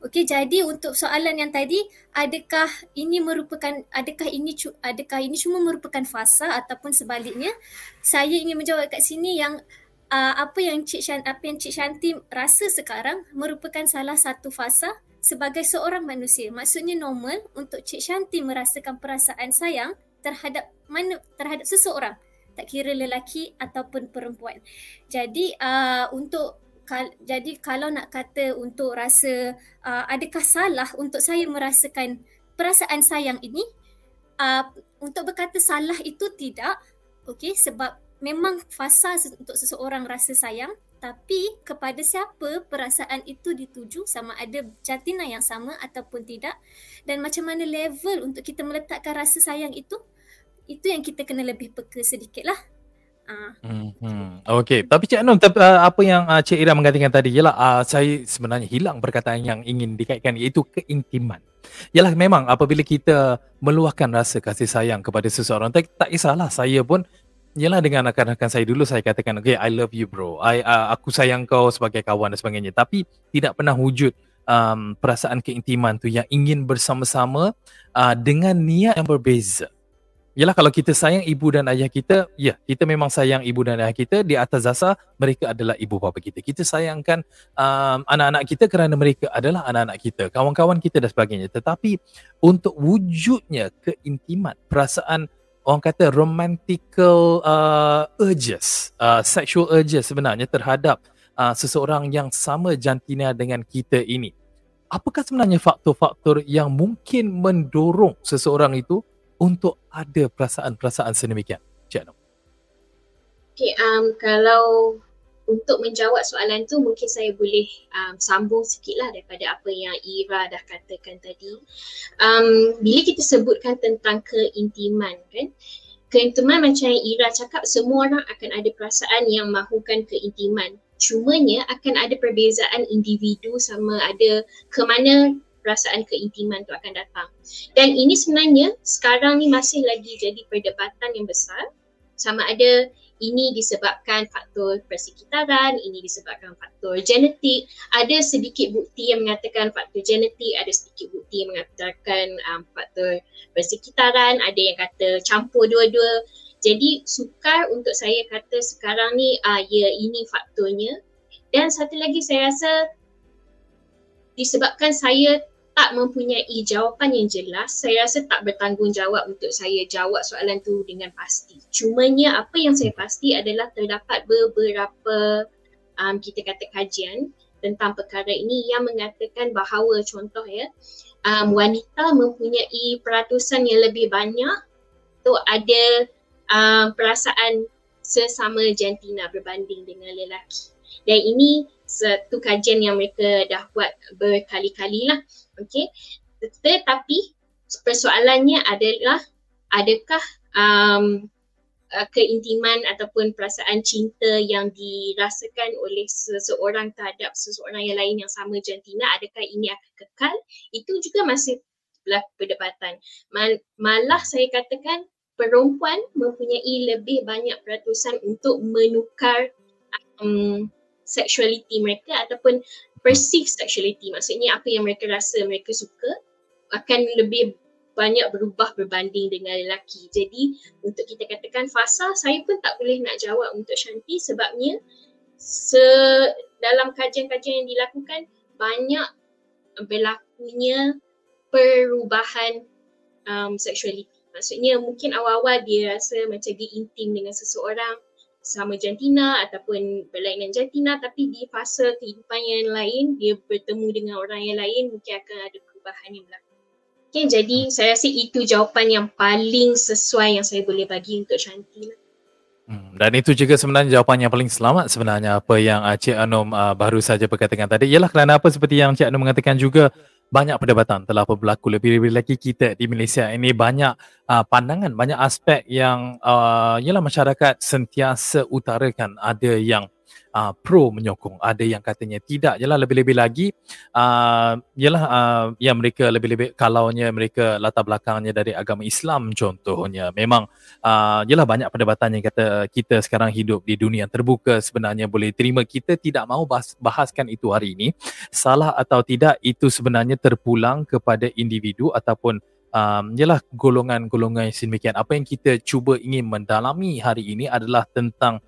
Okey 0.00 0.24
jadi 0.24 0.64
untuk 0.64 0.96
soalan 0.96 1.36
yang 1.36 1.52
tadi 1.52 1.76
adakah 2.16 2.72
ini 2.96 3.20
merupakan 3.20 3.84
adakah 3.92 4.32
ini 4.32 4.56
adakah 4.80 5.20
ini 5.20 5.36
cuma 5.36 5.60
merupakan 5.60 6.00
fasa 6.08 6.56
ataupun 6.56 6.96
sebaliknya 6.96 7.52
saya 8.00 8.32
ingin 8.32 8.56
menjawab 8.56 8.88
kat 8.88 9.04
sini 9.04 9.36
yang 9.36 9.60
uh, 10.08 10.34
apa 10.40 10.56
yang 10.56 10.88
Cik 10.88 11.02
Shan, 11.04 11.20
apa 11.28 11.42
yang 11.44 11.60
Cik 11.60 11.72
Shanti 11.76 12.10
rasa 12.32 12.72
sekarang 12.72 13.28
merupakan 13.36 13.84
salah 13.84 14.16
satu 14.16 14.48
fasa 14.48 14.88
sebagai 15.20 15.68
seorang 15.68 16.08
manusia. 16.08 16.48
Maksudnya 16.48 16.96
normal 16.96 17.44
untuk 17.52 17.84
Cik 17.84 18.00
Shanti 18.00 18.40
merasakan 18.40 18.96
perasaan 18.96 19.52
sayang 19.52 19.92
terhadap 20.20 20.68
mana 20.88 21.18
terhadap 21.36 21.66
seseorang. 21.66 22.14
Tak 22.56 22.66
kira 22.66 22.92
lelaki 22.92 23.54
ataupun 23.56 24.10
perempuan. 24.10 24.58
Jadi 25.08 25.54
uh, 25.56 26.10
untuk 26.12 26.60
kal- 26.84 27.14
jadi 27.22 27.56
kalau 27.62 27.88
nak 27.88 28.10
kata 28.10 28.58
untuk 28.58 28.98
rasa 28.98 29.54
uh, 29.86 30.04
adakah 30.10 30.42
salah 30.42 30.90
untuk 30.98 31.22
saya 31.22 31.46
merasakan 31.46 32.20
perasaan 32.58 33.00
sayang 33.00 33.38
ini? 33.40 33.62
Uh, 34.40 34.64
untuk 35.00 35.30
berkata 35.30 35.60
salah 35.62 35.96
itu 36.02 36.26
tidak. 36.36 36.80
Okey 37.28 37.54
sebab 37.54 37.96
memang 38.20 38.60
fasa 38.68 39.16
untuk 39.38 39.56
seseorang 39.56 40.04
rasa 40.04 40.36
sayang. 40.36 40.74
Tapi 41.00 41.64
kepada 41.64 42.04
siapa 42.04 42.60
perasaan 42.68 43.24
itu 43.24 43.56
dituju? 43.56 44.04
Sama 44.04 44.36
ada 44.36 44.60
jantina 44.84 45.24
yang 45.24 45.40
sama 45.40 45.72
ataupun 45.80 46.28
tidak. 46.28 46.60
Dan 47.08 47.24
macam 47.24 47.48
mana 47.48 47.64
level 47.64 48.28
untuk 48.28 48.44
kita 48.44 48.60
meletakkan 48.60 49.16
rasa 49.16 49.40
sayang 49.40 49.72
itu 49.72 49.96
itu 50.70 50.86
yang 50.86 51.02
kita 51.02 51.26
kena 51.26 51.42
lebih 51.42 51.74
peka 51.74 51.98
sedikit 52.06 52.46
lah. 52.46 52.60
Hmm, 53.62 53.94
hmm. 54.02 54.42
Okay, 54.42 54.82
tapi 54.82 55.06
Cik 55.06 55.22
Anum, 55.22 55.38
tapi, 55.38 55.62
uh, 55.62 55.86
apa 55.86 56.00
yang 56.02 56.26
uh, 56.26 56.42
Cik 56.42 56.58
Ira 56.66 56.74
mengatakan 56.74 57.14
tadi? 57.14 57.30
Ialah 57.30 57.54
uh, 57.54 57.82
saya 57.86 58.26
sebenarnya 58.26 58.66
hilang 58.66 58.98
perkataan 58.98 59.46
yang 59.46 59.60
ingin 59.62 59.94
dikaitkan 59.94 60.34
iaitu 60.34 60.66
keintiman. 60.66 61.38
Ialah 61.94 62.18
memang 62.18 62.50
apabila 62.50 62.82
kita 62.82 63.38
meluahkan 63.62 64.10
rasa 64.10 64.42
kasih 64.42 64.66
sayang 64.66 65.00
kepada 65.04 65.30
seseorang, 65.30 65.70
tak, 65.70 65.86
tak 65.94 66.10
kisahlah 66.10 66.50
saya 66.50 66.82
pun 66.82 67.06
Ialah 67.50 67.82
dengan 67.82 68.06
rakan-rakan 68.06 68.46
saya 68.46 68.62
dulu 68.62 68.86
saya 68.86 69.02
katakan 69.02 69.42
okay 69.42 69.58
I 69.58 69.74
love 69.74 69.90
you 69.90 70.06
bro. 70.06 70.38
I, 70.38 70.62
uh, 70.62 70.94
Aku 70.94 71.10
sayang 71.10 71.50
kau 71.50 71.66
sebagai 71.70 72.06
kawan 72.06 72.30
dan 72.30 72.38
sebagainya. 72.38 72.70
Tapi 72.70 73.02
tidak 73.34 73.58
pernah 73.58 73.74
wujud 73.74 74.14
um, 74.46 74.94
perasaan 74.94 75.42
keintiman 75.42 75.98
tu 75.98 76.06
Yang 76.06 76.30
ingin 76.30 76.62
bersama-sama 76.62 77.50
uh, 77.90 78.14
dengan 78.14 78.54
niat 78.54 78.94
yang 78.94 79.06
berbeza 79.06 79.66
Yalah 80.40 80.56
kalau 80.56 80.72
kita 80.72 80.96
sayang 80.96 81.20
ibu 81.28 81.52
dan 81.52 81.68
ayah 81.68 81.84
kita, 81.92 82.24
ya 82.40 82.56
kita 82.64 82.88
memang 82.88 83.12
sayang 83.12 83.44
ibu 83.44 83.60
dan 83.60 83.76
ayah 83.76 83.92
kita 83.92 84.24
di 84.24 84.40
atas 84.40 84.64
dasar 84.64 84.96
mereka 85.20 85.52
adalah 85.52 85.76
ibu 85.76 86.00
bapa 86.00 86.16
kita. 86.16 86.40
Kita 86.40 86.64
sayangkan 86.64 87.20
um, 87.52 88.00
anak-anak 88.08 88.48
kita 88.48 88.64
kerana 88.64 88.96
mereka 88.96 89.28
adalah 89.36 89.68
anak-anak 89.68 90.00
kita, 90.00 90.32
kawan-kawan 90.32 90.80
kita 90.80 90.96
dan 90.96 91.12
sebagainya. 91.12 91.52
Tetapi 91.52 92.00
untuk 92.40 92.72
wujudnya 92.72 93.68
keintiman, 93.84 94.56
perasaan 94.64 95.28
orang 95.68 95.82
kata 95.84 96.08
romantical 96.08 97.44
uh, 97.44 98.08
urges, 98.16 98.96
uh, 98.96 99.20
sexual 99.20 99.68
urges 99.68 100.08
sebenarnya 100.08 100.48
terhadap 100.48 101.04
uh, 101.36 101.52
seseorang 101.52 102.08
yang 102.08 102.32
sama 102.32 102.80
jantina 102.80 103.36
dengan 103.36 103.60
kita 103.60 104.00
ini. 104.00 104.32
Apakah 104.88 105.20
sebenarnya 105.20 105.60
faktor-faktor 105.60 106.40
yang 106.48 106.72
mungkin 106.72 107.28
mendorong 107.28 108.16
seseorang 108.24 108.80
itu 108.80 109.04
untuk 109.40 109.80
ada 109.88 110.28
perasaan-perasaan 110.28 111.16
sedemikian? 111.16 111.58
Cik 111.88 112.04
Anam. 112.04 112.16
Okay, 113.56 113.72
um, 113.80 114.14
kalau 114.20 114.96
untuk 115.50 115.82
menjawab 115.82 116.22
soalan 116.22 116.62
tu 116.70 116.78
mungkin 116.78 117.10
saya 117.10 117.34
boleh 117.34 117.66
um, 117.90 118.14
sambung 118.22 118.62
sikit 118.62 118.94
lah 119.02 119.10
daripada 119.10 119.58
apa 119.58 119.68
yang 119.68 119.96
Ira 120.06 120.46
dah 120.46 120.62
katakan 120.64 121.18
tadi. 121.18 121.58
Um, 122.22 122.78
bila 122.78 123.00
kita 123.02 123.20
sebutkan 123.20 123.82
tentang 123.82 124.22
keintiman 124.22 125.18
kan, 125.34 125.50
keintiman 126.14 126.62
macam 126.62 126.86
yang 126.86 127.02
Ira 127.02 127.34
cakap 127.34 127.66
semua 127.66 128.06
orang 128.06 128.24
akan 128.30 128.50
ada 128.54 128.70
perasaan 128.78 129.26
yang 129.26 129.50
mahukan 129.50 130.06
keintiman. 130.06 130.78
Cumanya 131.00 131.66
akan 131.72 131.96
ada 131.98 132.14
perbezaan 132.14 132.86
individu 132.92 133.58
sama 133.58 133.98
ada 134.04 134.46
ke 134.70 134.80
mana 134.86 135.34
perasaan 135.60 136.04
keintiman 136.08 136.64
tu 136.64 136.72
akan 136.72 136.92
datang. 136.96 137.28
Dan 137.76 137.94
ini 137.94 138.16
sebenarnya 138.16 138.74
sekarang 138.82 139.40
ni 139.40 139.48
masih 139.48 139.84
lagi 139.84 140.16
jadi 140.20 140.40
perdebatan 140.48 141.10
yang 141.14 141.28
besar 141.28 141.72
sama 142.20 142.44
ada 142.44 142.92
ini 143.20 143.52
disebabkan 143.52 144.24
faktor 144.32 144.80
persekitaran, 144.88 145.76
ini 145.76 146.00
disebabkan 146.00 146.56
faktor 146.56 146.96
genetik. 147.04 147.68
Ada 147.92 148.24
sedikit 148.24 148.72
bukti 148.72 149.12
yang 149.12 149.28
mengatakan 149.28 149.68
faktor 149.76 150.00
genetik, 150.00 150.56
ada 150.56 150.72
sedikit 150.72 151.12
bukti 151.12 151.44
yang 151.44 151.52
mengatakan 151.52 152.26
um, 152.48 152.64
faktor 152.72 153.20
persekitaran, 153.52 154.40
ada 154.40 154.60
yang 154.60 154.76
kata 154.80 155.20
campur 155.28 155.68
dua-dua. 155.68 156.24
Jadi 156.64 157.04
sukar 157.04 157.68
untuk 157.72 157.92
saya 157.92 158.24
kata 158.32 158.60
sekarang 158.60 159.16
ni 159.16 159.36
uh, 159.44 159.60
ya 159.68 159.88
ini 160.00 160.24
faktornya. 160.32 161.04
Dan 161.52 161.68
satu 161.68 161.96
lagi 162.00 162.24
saya 162.24 162.48
rasa 162.48 162.72
disebabkan 164.40 164.96
saya 164.96 165.44
tak 165.80 165.96
mempunyai 165.96 166.60
jawapan 166.60 167.16
yang 167.16 167.28
jelas, 167.32 167.72
saya 167.72 168.04
rasa 168.04 168.28
tak 168.28 168.44
bertanggungjawab 168.44 169.32
untuk 169.32 169.48
saya 169.48 169.88
jawab 169.88 170.20
soalan 170.20 170.60
tu 170.60 170.84
dengan 170.84 171.08
pasti. 171.16 171.56
Cumanya 171.72 172.36
apa 172.44 172.52
yang 172.60 172.76
saya 172.76 172.92
pasti 172.92 173.32
adalah 173.32 173.72
terdapat 173.72 174.28
beberapa 174.28 175.48
um, 175.96 176.20
kita 176.20 176.44
kata 176.44 176.68
kajian 176.76 177.32
tentang 177.64 177.96
perkara 177.96 178.28
ini 178.28 178.68
yang 178.68 178.84
mengatakan 178.84 179.56
bahawa 179.56 180.04
contoh 180.04 180.44
ya, 180.44 180.68
um, 181.24 181.56
wanita 181.56 182.12
mempunyai 182.12 183.00
peratusan 183.00 183.64
yang 183.64 183.80
lebih 183.80 184.12
banyak 184.12 184.60
tu 185.24 185.32
ada 185.48 185.84
um, 186.52 186.92
perasaan 186.92 187.64
sesama 188.04 188.68
jantina 188.76 189.32
berbanding 189.32 189.88
dengan 189.88 190.12
lelaki. 190.12 190.76
Dan 191.08 191.24
ini 191.24 191.64
satu 191.90 192.38
kajian 192.38 192.78
yang 192.78 192.94
mereka 192.94 193.50
dah 193.50 193.66
buat 193.74 193.90
berkali-kali 194.14 195.10
lah. 195.10 195.18
Okay. 195.58 195.90
Tetapi 196.38 197.34
persoalannya 197.82 198.62
adalah 198.62 199.18
adakah 199.74 200.24
um, 200.54 201.26
uh, 201.94 202.06
keintiman 202.14 202.86
ataupun 202.94 203.34
perasaan 203.34 203.82
cinta 203.82 204.38
yang 204.38 204.70
dirasakan 204.70 205.74
oleh 205.82 206.06
seseorang 206.06 206.94
terhadap 206.94 207.34
seseorang 207.34 207.82
yang 207.82 207.98
lain 207.98 208.22
yang 208.22 208.30
sama 208.30 208.58
jantina 208.62 209.06
adakah 209.18 209.42
ini 209.42 209.70
akan 209.70 209.90
kekal 209.98 210.34
itu 210.74 210.92
juga 211.02 211.26
masih 211.26 211.58
berlaku 212.06 212.30
perdebatan 212.40 212.94
Mal- 213.34 213.62
malah 213.76 214.22
saya 214.24 214.48
katakan 214.50 215.06
perempuan 215.38 216.00
mempunyai 216.16 216.94
lebih 216.96 217.24
banyak 217.24 217.56
peratusan 217.62 218.18
untuk 218.26 218.60
menukar 218.60 219.54
um, 220.20 220.68
sexuality 221.10 221.82
mereka 221.82 222.14
ataupun 222.30 222.62
perceived 223.02 223.50
sexuality 223.50 224.14
maksudnya 224.14 224.54
apa 224.54 224.70
yang 224.70 224.86
mereka 224.86 225.10
rasa 225.10 225.42
mereka 225.42 225.74
suka 225.74 226.22
akan 226.70 227.02
lebih 227.18 227.58
banyak 227.98 228.32
berubah 228.32 228.72
berbanding 228.78 229.28
dengan 229.28 229.60
lelaki. 229.60 230.08
Jadi 230.08 230.56
untuk 230.80 231.04
kita 231.04 231.26
katakan 231.26 231.68
fasa 231.68 232.14
saya 232.16 232.40
pun 232.46 232.56
tak 232.62 232.78
boleh 232.78 233.02
nak 233.02 233.18
jawab 233.20 233.52
untuk 233.52 233.76
Shanti 233.76 234.16
sebabnya 234.16 234.78
se 235.36 235.84
dalam 236.64 236.96
kajian-kajian 236.96 237.64
yang 237.64 237.68
dilakukan 237.68 238.20
banyak 238.56 239.08
berlakunya 239.84 240.96
perubahan 241.52 242.64
um, 243.26 243.60
sexuality. 243.60 244.08
Maksudnya 244.30 244.78
mungkin 244.78 245.10
awal-awal 245.12 245.66
dia 245.66 245.96
rasa 245.96 246.24
macam 246.30 246.54
dia 246.54 246.70
intim 246.72 247.10
dengan 247.10 247.34
seseorang 247.34 247.98
sama 248.50 248.74
jantina 248.74 249.46
ataupun 249.46 250.10
berlainan 250.10 250.50
jantina 250.50 250.98
tapi 250.98 251.30
di 251.30 251.46
fasa 251.46 251.94
kehidupan 252.02 252.40
yang 252.42 252.74
lain 252.74 253.14
dia 253.14 253.38
bertemu 253.38 253.86
dengan 253.94 254.14
orang 254.18 254.42
yang 254.42 254.58
lain 254.58 254.90
mungkin 254.90 255.14
akan 255.22 255.38
ada 255.46 255.58
perubahan 255.62 256.10
yang 256.10 256.26
berlaku. 256.26 256.50
Okay, 257.10 257.26
jadi 257.26 257.58
saya 257.70 257.94
rasa 257.94 258.06
itu 258.06 258.46
jawapan 258.46 258.86
yang 258.86 259.06
paling 259.10 259.74
sesuai 259.74 260.38
yang 260.38 260.46
saya 260.46 260.62
boleh 260.62 260.86
bagi 260.86 261.22
untuk 261.22 261.38
Shanti. 261.38 261.90
Hmm, 262.70 262.94
dan 262.94 263.10
itu 263.18 263.34
juga 263.34 263.58
sebenarnya 263.58 263.98
jawapan 263.98 264.26
yang 264.26 264.30
paling 264.30 264.46
selamat 264.46 264.86
sebenarnya 264.86 265.42
apa 265.42 265.54
yang 265.58 265.82
uh, 265.82 265.98
Cik 265.98 266.14
Anom 266.14 266.54
uh, 266.54 266.70
baru 266.78 267.02
saja 267.02 267.26
perkatakan 267.26 267.66
tadi. 267.66 267.90
Ialah 267.90 268.06
kerana 268.06 268.38
apa 268.38 268.46
seperti 268.46 268.78
yang 268.78 268.94
Cik 268.94 269.10
Anom 269.10 269.26
mengatakan 269.26 269.58
juga 269.58 269.90
banyak 270.30 270.56
perdebatan 270.62 271.02
telah 271.04 271.26
berlaku 271.26 271.74
lebih-lebih 271.74 272.14
lagi 272.14 272.38
kita 272.38 272.78
di 272.78 272.86
Malaysia. 272.86 273.26
Ini 273.34 273.50
banyak 273.50 273.92
uh, 274.30 274.44
pandangan 274.46 274.94
banyak 274.94 275.18
aspek 275.18 275.66
yang 275.66 276.22
uh, 276.22 276.78
ialah 276.78 277.02
masyarakat 277.02 277.58
sentiasa 277.58 278.46
utarakan 278.46 279.18
ada 279.18 279.58
yang 279.58 279.90
uh, 280.34 280.50
pro 280.58 280.90
menyokong. 280.90 281.38
Ada 281.38 281.62
yang 281.62 281.78
katanya 281.78 282.18
tidak 282.18 282.58
jelah 282.58 282.74
lebih-lebih 282.74 283.14
lagi 283.14 283.46
uh, 283.94 284.58
ialah 284.74 285.04
uh, 285.06 285.46
yang 285.62 285.78
mereka 285.78 286.10
lebih-lebih 286.10 286.58
kalaunya 286.58 287.14
mereka 287.14 287.62
latar 287.62 287.86
belakangnya 287.86 288.34
dari 288.34 288.50
agama 288.50 288.82
Islam 288.82 289.30
contohnya 289.30 290.10
memang 290.10 290.50
uh, 290.82 291.22
ialah 291.22 291.46
banyak 291.46 291.68
perdebatan 291.70 292.18
yang 292.18 292.24
kata 292.26 292.66
kita 292.66 292.98
sekarang 293.06 293.30
hidup 293.30 293.62
di 293.62 293.78
dunia 293.78 294.00
yang 294.00 294.08
terbuka 294.08 294.64
sebenarnya 294.64 295.04
boleh 295.04 295.30
terima. 295.36 295.60
Kita 295.68 296.00
tidak 296.00 296.24
mahu 296.24 296.48
bahas, 296.48 296.72
bahaskan 296.80 297.28
itu 297.28 297.52
hari 297.52 297.76
ini. 297.76 297.92
Salah 298.32 298.72
atau 298.72 299.04
tidak 299.04 299.36
itu 299.44 299.68
sebenarnya 299.68 300.16
terpulang 300.16 300.88
kepada 300.88 301.28
individu 301.36 301.92
ataupun 301.92 302.40
um, 302.72 303.04
ialah 303.12 303.44
golongan-golongan 303.52 304.48
yang 304.48 304.56
sedemikian. 304.56 304.96
Apa 304.96 305.20
yang 305.20 305.28
kita 305.28 305.60
cuba 305.60 306.00
ingin 306.00 306.24
mendalami 306.24 306.96
hari 306.98 307.28
ini 307.36 307.44
adalah 307.44 307.84
tentang 307.84 308.40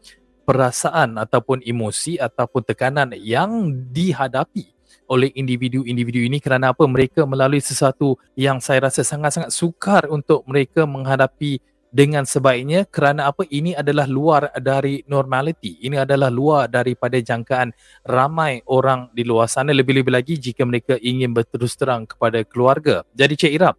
perasaan 0.42 1.16
ataupun 1.18 1.62
emosi 1.62 2.18
ataupun 2.18 2.62
tekanan 2.66 3.14
yang 3.18 3.70
dihadapi 3.90 4.72
oleh 5.11 5.28
individu-individu 5.37 6.25
ini 6.25 6.38
kerana 6.40 6.72
apa? 6.72 6.88
Mereka 6.88 7.28
melalui 7.28 7.61
sesuatu 7.61 8.16
yang 8.38 8.61
saya 8.64 8.88
rasa 8.88 9.04
sangat-sangat 9.04 9.52
sukar 9.52 10.08
untuk 10.08 10.44
mereka 10.49 10.88
menghadapi 10.88 11.61
dengan 11.92 12.25
sebaiknya 12.25 12.88
kerana 12.88 13.28
apa? 13.28 13.44
Ini 13.44 13.76
adalah 13.76 14.08
luar 14.08 14.49
dari 14.56 15.04
normaliti. 15.04 15.84
Ini 15.84 16.08
adalah 16.08 16.32
luar 16.32 16.72
daripada 16.72 17.20
jangkaan 17.20 17.72
ramai 18.08 18.64
orang 18.72 19.12
di 19.12 19.28
luar 19.28 19.52
sana. 19.52 19.76
Lebih-lebih 19.76 20.12
lagi 20.12 20.40
jika 20.40 20.64
mereka 20.64 20.96
ingin 20.96 21.37
berterus 21.37 21.76
terang 21.76 22.08
kepada 22.08 22.40
keluarga. 22.49 23.04
Jadi 23.12 23.34
Cik 23.37 23.52
Irab 23.52 23.76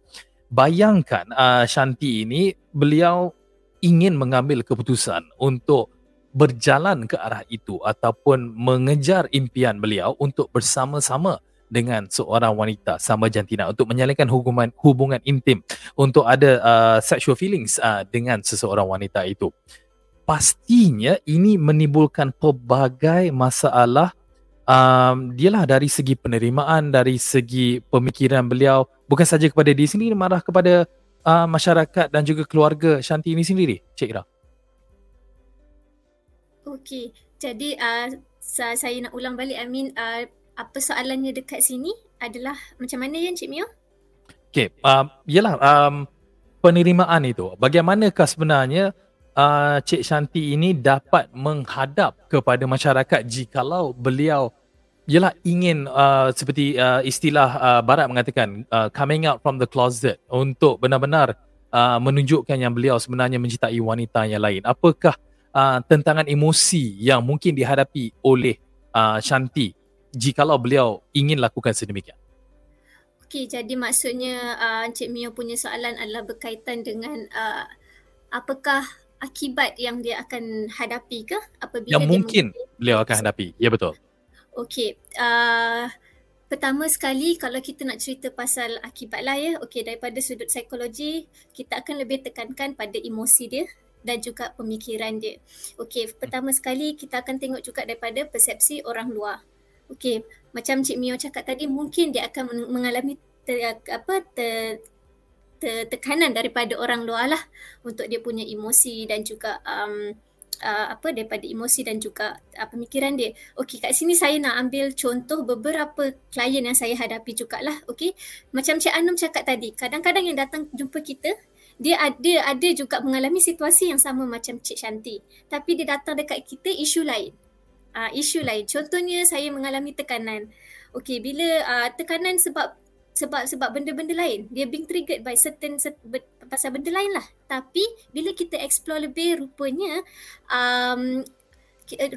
bayangkan 0.54 1.26
uh, 1.34 1.66
Shanti 1.66 2.22
ini 2.22 2.54
beliau 2.70 3.34
ingin 3.82 4.14
mengambil 4.14 4.62
keputusan 4.62 5.26
untuk 5.42 5.93
berjalan 6.34 7.06
ke 7.06 7.14
arah 7.14 7.46
itu 7.46 7.78
ataupun 7.86 8.50
mengejar 8.58 9.30
impian 9.30 9.78
beliau 9.78 10.18
untuk 10.18 10.50
bersama-sama 10.50 11.38
dengan 11.70 12.10
seorang 12.10 12.52
wanita 12.52 12.98
sama 12.98 13.30
jantina 13.30 13.70
untuk 13.70 13.88
menjalinkan 13.88 14.26
hubungan 14.28 14.68
hubungan 14.82 15.22
intim 15.24 15.62
untuk 15.94 16.26
ada 16.26 16.60
uh, 16.60 16.98
sexual 16.98 17.38
feelings 17.38 17.78
uh, 17.78 18.02
dengan 18.04 18.42
seseorang 18.42 18.84
wanita 18.84 19.24
itu. 19.24 19.54
Pastinya 20.26 21.14
ini 21.24 21.54
menimbulkan 21.54 22.34
pelbagai 22.34 23.30
masalah. 23.30 24.12
Um, 24.64 25.36
dialah 25.36 25.68
dari 25.68 25.92
segi 25.92 26.16
penerimaan 26.16 26.88
dari 26.88 27.20
segi 27.20 27.84
pemikiran 27.84 28.48
beliau. 28.48 28.88
Bukan 29.04 29.28
saja 29.28 29.44
kepada 29.44 29.68
diri 29.68 29.84
sendiri 29.84 30.16
marah 30.16 30.40
kepada 30.40 30.88
uh, 31.20 31.44
masyarakat 31.44 32.08
dan 32.08 32.24
juga 32.24 32.48
keluarga 32.48 33.04
Shanti 33.04 33.36
ini 33.36 33.44
sendiri 33.44 33.84
Cik 33.92 34.08
Ira 34.08 34.24
Okey, 36.74 37.14
jadi 37.38 37.78
uh, 37.78 38.08
saya 38.42 38.98
nak 38.98 39.14
ulang 39.14 39.38
balik 39.38 39.62
Amin, 39.62 39.94
uh, 39.94 40.26
apa 40.58 40.78
soalannya 40.82 41.30
dekat 41.30 41.62
sini 41.62 41.94
adalah 42.18 42.58
macam 42.82 42.98
mana 42.98 43.14
ya 43.14 43.30
Encik 43.30 43.46
Mio? 43.46 43.62
Okey, 44.50 44.74
uh, 44.82 45.06
yalah 45.30 45.54
um, 45.62 46.02
penerimaan 46.58 47.22
itu. 47.30 47.54
Bagaimanakah 47.54 48.26
sebenarnya 48.26 48.90
uh, 49.38 49.78
Cik 49.86 50.02
Shanti 50.02 50.50
ini 50.50 50.74
dapat 50.74 51.30
menghadap 51.30 52.26
kepada 52.26 52.66
masyarakat 52.66 53.22
jikalau 53.22 53.94
beliau 53.94 54.50
ialah 55.06 55.36
ingin 55.44 55.84
uh, 55.86 56.32
seperti 56.34 56.80
uh, 56.80 57.04
istilah 57.04 57.50
uh, 57.60 57.80
barat 57.84 58.08
mengatakan 58.08 58.64
uh, 58.72 58.88
coming 58.90 59.28
out 59.28 59.38
from 59.44 59.60
the 59.60 59.68
closet 59.68 60.18
untuk 60.26 60.80
benar-benar 60.80 61.38
uh, 61.70 62.00
menunjukkan 62.00 62.56
yang 62.56 62.72
beliau 62.72 62.96
sebenarnya 62.96 63.36
mencintai 63.36 63.78
wanita 63.78 64.24
yang 64.24 64.40
lain. 64.40 64.64
Apakah 64.64 65.12
uh, 65.12 65.33
tentangan 65.86 66.26
emosi 66.26 66.98
yang 66.98 67.22
mungkin 67.22 67.54
dihadapi 67.54 68.10
oleh 68.26 68.58
uh, 68.90 69.22
Shanti 69.22 69.70
jikalau 70.10 70.58
beliau 70.58 71.02
ingin 71.14 71.38
lakukan 71.38 71.70
sedemikian. 71.70 72.18
Okey, 73.22 73.50
jadi 73.50 73.74
maksudnya 73.74 74.58
uh, 74.58 74.82
Encik 74.86 75.10
Mio 75.10 75.34
punya 75.34 75.58
soalan 75.58 75.98
adalah 75.98 76.22
berkaitan 76.22 76.86
dengan 76.86 77.26
uh, 77.34 77.66
apakah 78.30 78.86
akibat 79.18 79.74
yang 79.78 80.02
dia 80.02 80.22
akan 80.22 80.70
hadapi 80.70 81.26
ke 81.26 81.38
apabila 81.58 81.98
yang 81.98 82.06
mungkin 82.06 82.54
beliau 82.78 83.02
akan 83.02 83.26
hadapi. 83.26 83.54
Ya 83.58 83.70
betul. 83.70 83.98
Okey, 84.54 84.98
uh, 85.18 85.90
pertama 86.46 86.86
sekali 86.86 87.34
kalau 87.34 87.58
kita 87.58 87.82
nak 87.82 87.98
cerita 87.98 88.30
pasal 88.30 88.78
akibat 88.86 89.26
lah 89.26 89.34
ya, 89.34 89.58
okey 89.66 89.82
daripada 89.82 90.18
sudut 90.22 90.46
psikologi 90.46 91.26
kita 91.50 91.82
akan 91.82 92.06
lebih 92.06 92.22
tekankan 92.22 92.78
pada 92.78 92.98
emosi 93.02 93.44
dia 93.50 93.66
dan 94.04 94.20
juga 94.20 94.52
pemikiran 94.54 95.16
dia. 95.16 95.40
Okey, 95.80 96.12
pertama 96.20 96.52
sekali 96.52 96.92
kita 96.94 97.24
akan 97.24 97.40
tengok 97.40 97.64
juga 97.64 97.88
daripada 97.88 98.28
persepsi 98.28 98.84
orang 98.84 99.08
luar. 99.10 99.40
Okey, 99.88 100.22
macam 100.52 100.84
Cik 100.84 101.00
Mio 101.00 101.16
cakap 101.16 101.48
tadi 101.48 101.64
mungkin 101.64 102.12
dia 102.12 102.28
akan 102.28 102.68
mengalami 102.68 103.16
ter, 103.48 103.80
apa 103.88 104.24
ter, 104.36 104.80
ter, 105.60 105.88
tekanan 105.88 106.32
daripada 106.32 106.76
orang 106.76 107.04
luar 107.04 107.32
lah 107.32 107.42
untuk 107.84 108.08
dia 108.08 108.20
punya 108.20 108.44
emosi 108.44 109.04
dan 109.04 109.24
juga 109.24 109.60
um, 109.64 110.12
uh, 110.64 110.86
apa 110.96 111.12
daripada 111.12 111.44
emosi 111.44 111.84
dan 111.84 112.00
juga 112.00 112.40
uh, 112.56 112.68
pemikiran 112.68 113.12
dia. 113.16 113.36
Okey, 113.60 113.80
kat 113.80 113.92
sini 113.92 114.16
saya 114.16 114.40
nak 114.40 114.56
ambil 114.68 114.96
contoh 114.96 115.44
beberapa 115.44 116.16
klien 116.32 116.64
yang 116.64 116.76
saya 116.76 116.96
hadapi 116.96 117.36
jugalah. 117.36 117.76
Okey, 117.90 118.16
macam 118.56 118.80
Cik 118.80 118.94
Anum 118.94 119.16
cakap 119.20 119.44
tadi, 119.44 119.76
kadang-kadang 119.76 120.24
yang 120.24 120.38
datang 120.38 120.68
jumpa 120.72 121.00
kita 121.04 121.36
dia 121.78 121.98
ada 121.98 122.54
ada 122.54 122.68
juga 122.70 123.02
mengalami 123.02 123.42
situasi 123.42 123.90
yang 123.90 123.98
sama 123.98 124.24
macam 124.24 124.62
Cik 124.62 124.78
Shanti. 124.78 125.18
Tapi 125.50 125.70
dia 125.74 125.98
datang 125.98 126.14
dekat 126.14 126.46
kita 126.46 126.70
isu 126.70 127.02
lain. 127.02 127.34
Uh, 127.94 128.10
isu 128.14 128.42
lain. 128.42 128.66
Contohnya 128.66 129.26
saya 129.26 129.50
mengalami 129.50 129.94
tekanan. 129.94 130.50
Okey 130.94 131.18
bila 131.18 131.46
uh, 131.66 131.88
tekanan 131.94 132.38
sebab 132.38 132.78
sebab 133.14 133.46
sebab 133.46 133.70
benda-benda 133.70 134.14
lain. 134.14 134.50
Dia 134.50 134.66
being 134.66 134.86
triggered 134.86 135.22
by 135.22 135.38
certain 135.38 135.78
set, 135.78 135.98
pasal 136.50 136.74
benda 136.74 136.90
lain 136.90 137.14
lah. 137.14 137.26
Tapi 137.46 137.82
bila 138.10 138.34
kita 138.34 138.58
explore 138.58 139.06
lebih 139.06 139.38
rupanya 139.38 140.02
um, 140.50 141.22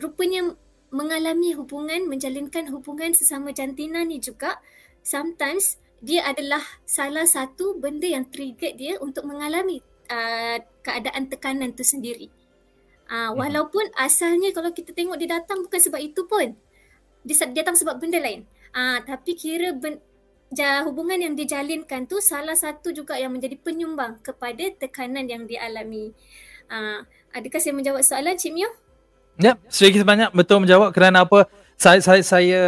rupanya 0.01 0.57
mengalami 0.89 1.51
hubungan 1.53 2.07
menjalinkan 2.07 2.71
hubungan 2.71 3.11
sesama 3.11 3.51
jantina 3.51 4.07
ni 4.07 4.23
juga 4.23 4.57
sometimes 5.03 5.75
dia 6.01 6.21
adalah 6.29 6.61
salah 6.85 7.25
satu 7.25 7.77
benda 7.81 8.05
yang 8.05 8.29
trigger 8.29 8.73
dia 8.77 8.93
untuk 9.01 9.25
mengalami 9.25 9.81
uh, 10.09 10.57
keadaan 10.85 11.25
tekanan 11.29 11.73
tu 11.73 11.81
sendiri. 11.81 12.29
Uh, 13.07 13.31
walaupun 13.33 13.87
asalnya 13.95 14.51
kalau 14.51 14.75
kita 14.75 14.91
tengok 14.91 15.15
dia 15.15 15.39
datang 15.39 15.63
bukan 15.63 15.79
sebab 15.79 16.01
itu 16.03 16.27
pun. 16.27 16.53
Dia, 17.23 17.35
datang 17.51 17.75
sebab 17.75 17.97
benda 17.97 18.19
lain. 18.21 18.45
Uh, 18.75 18.99
tapi 19.03 19.33
kira 19.33 19.73
ben, 19.73 19.97
ja, 20.53 20.83
hubungan 20.85 21.17
yang 21.17 21.33
dijalinkan 21.33 22.05
tu 22.05 22.21
salah 22.21 22.55
satu 22.55 22.93
juga 22.93 23.17
yang 23.17 23.33
menjadi 23.33 23.57
penyumbang 23.57 24.19
kepada 24.21 24.63
tekanan 24.77 25.25
yang 25.27 25.49
dia 25.49 25.65
alami. 25.65 26.13
Uh, 26.67 27.03
adakah 27.31 27.59
saya 27.63 27.73
menjawab 27.73 28.03
soalan 28.03 28.35
Cik 28.35 28.53
Mio? 28.53 28.69
Ya, 29.37 29.53
sedikit 29.69 30.01
banyak 30.01 30.33
betul 30.33 30.65
menjawab 30.65 30.91
kerana 30.91 31.23
apa? 31.23 31.45
Saya 31.77 32.01
saya 32.01 32.21
saya 32.25 32.61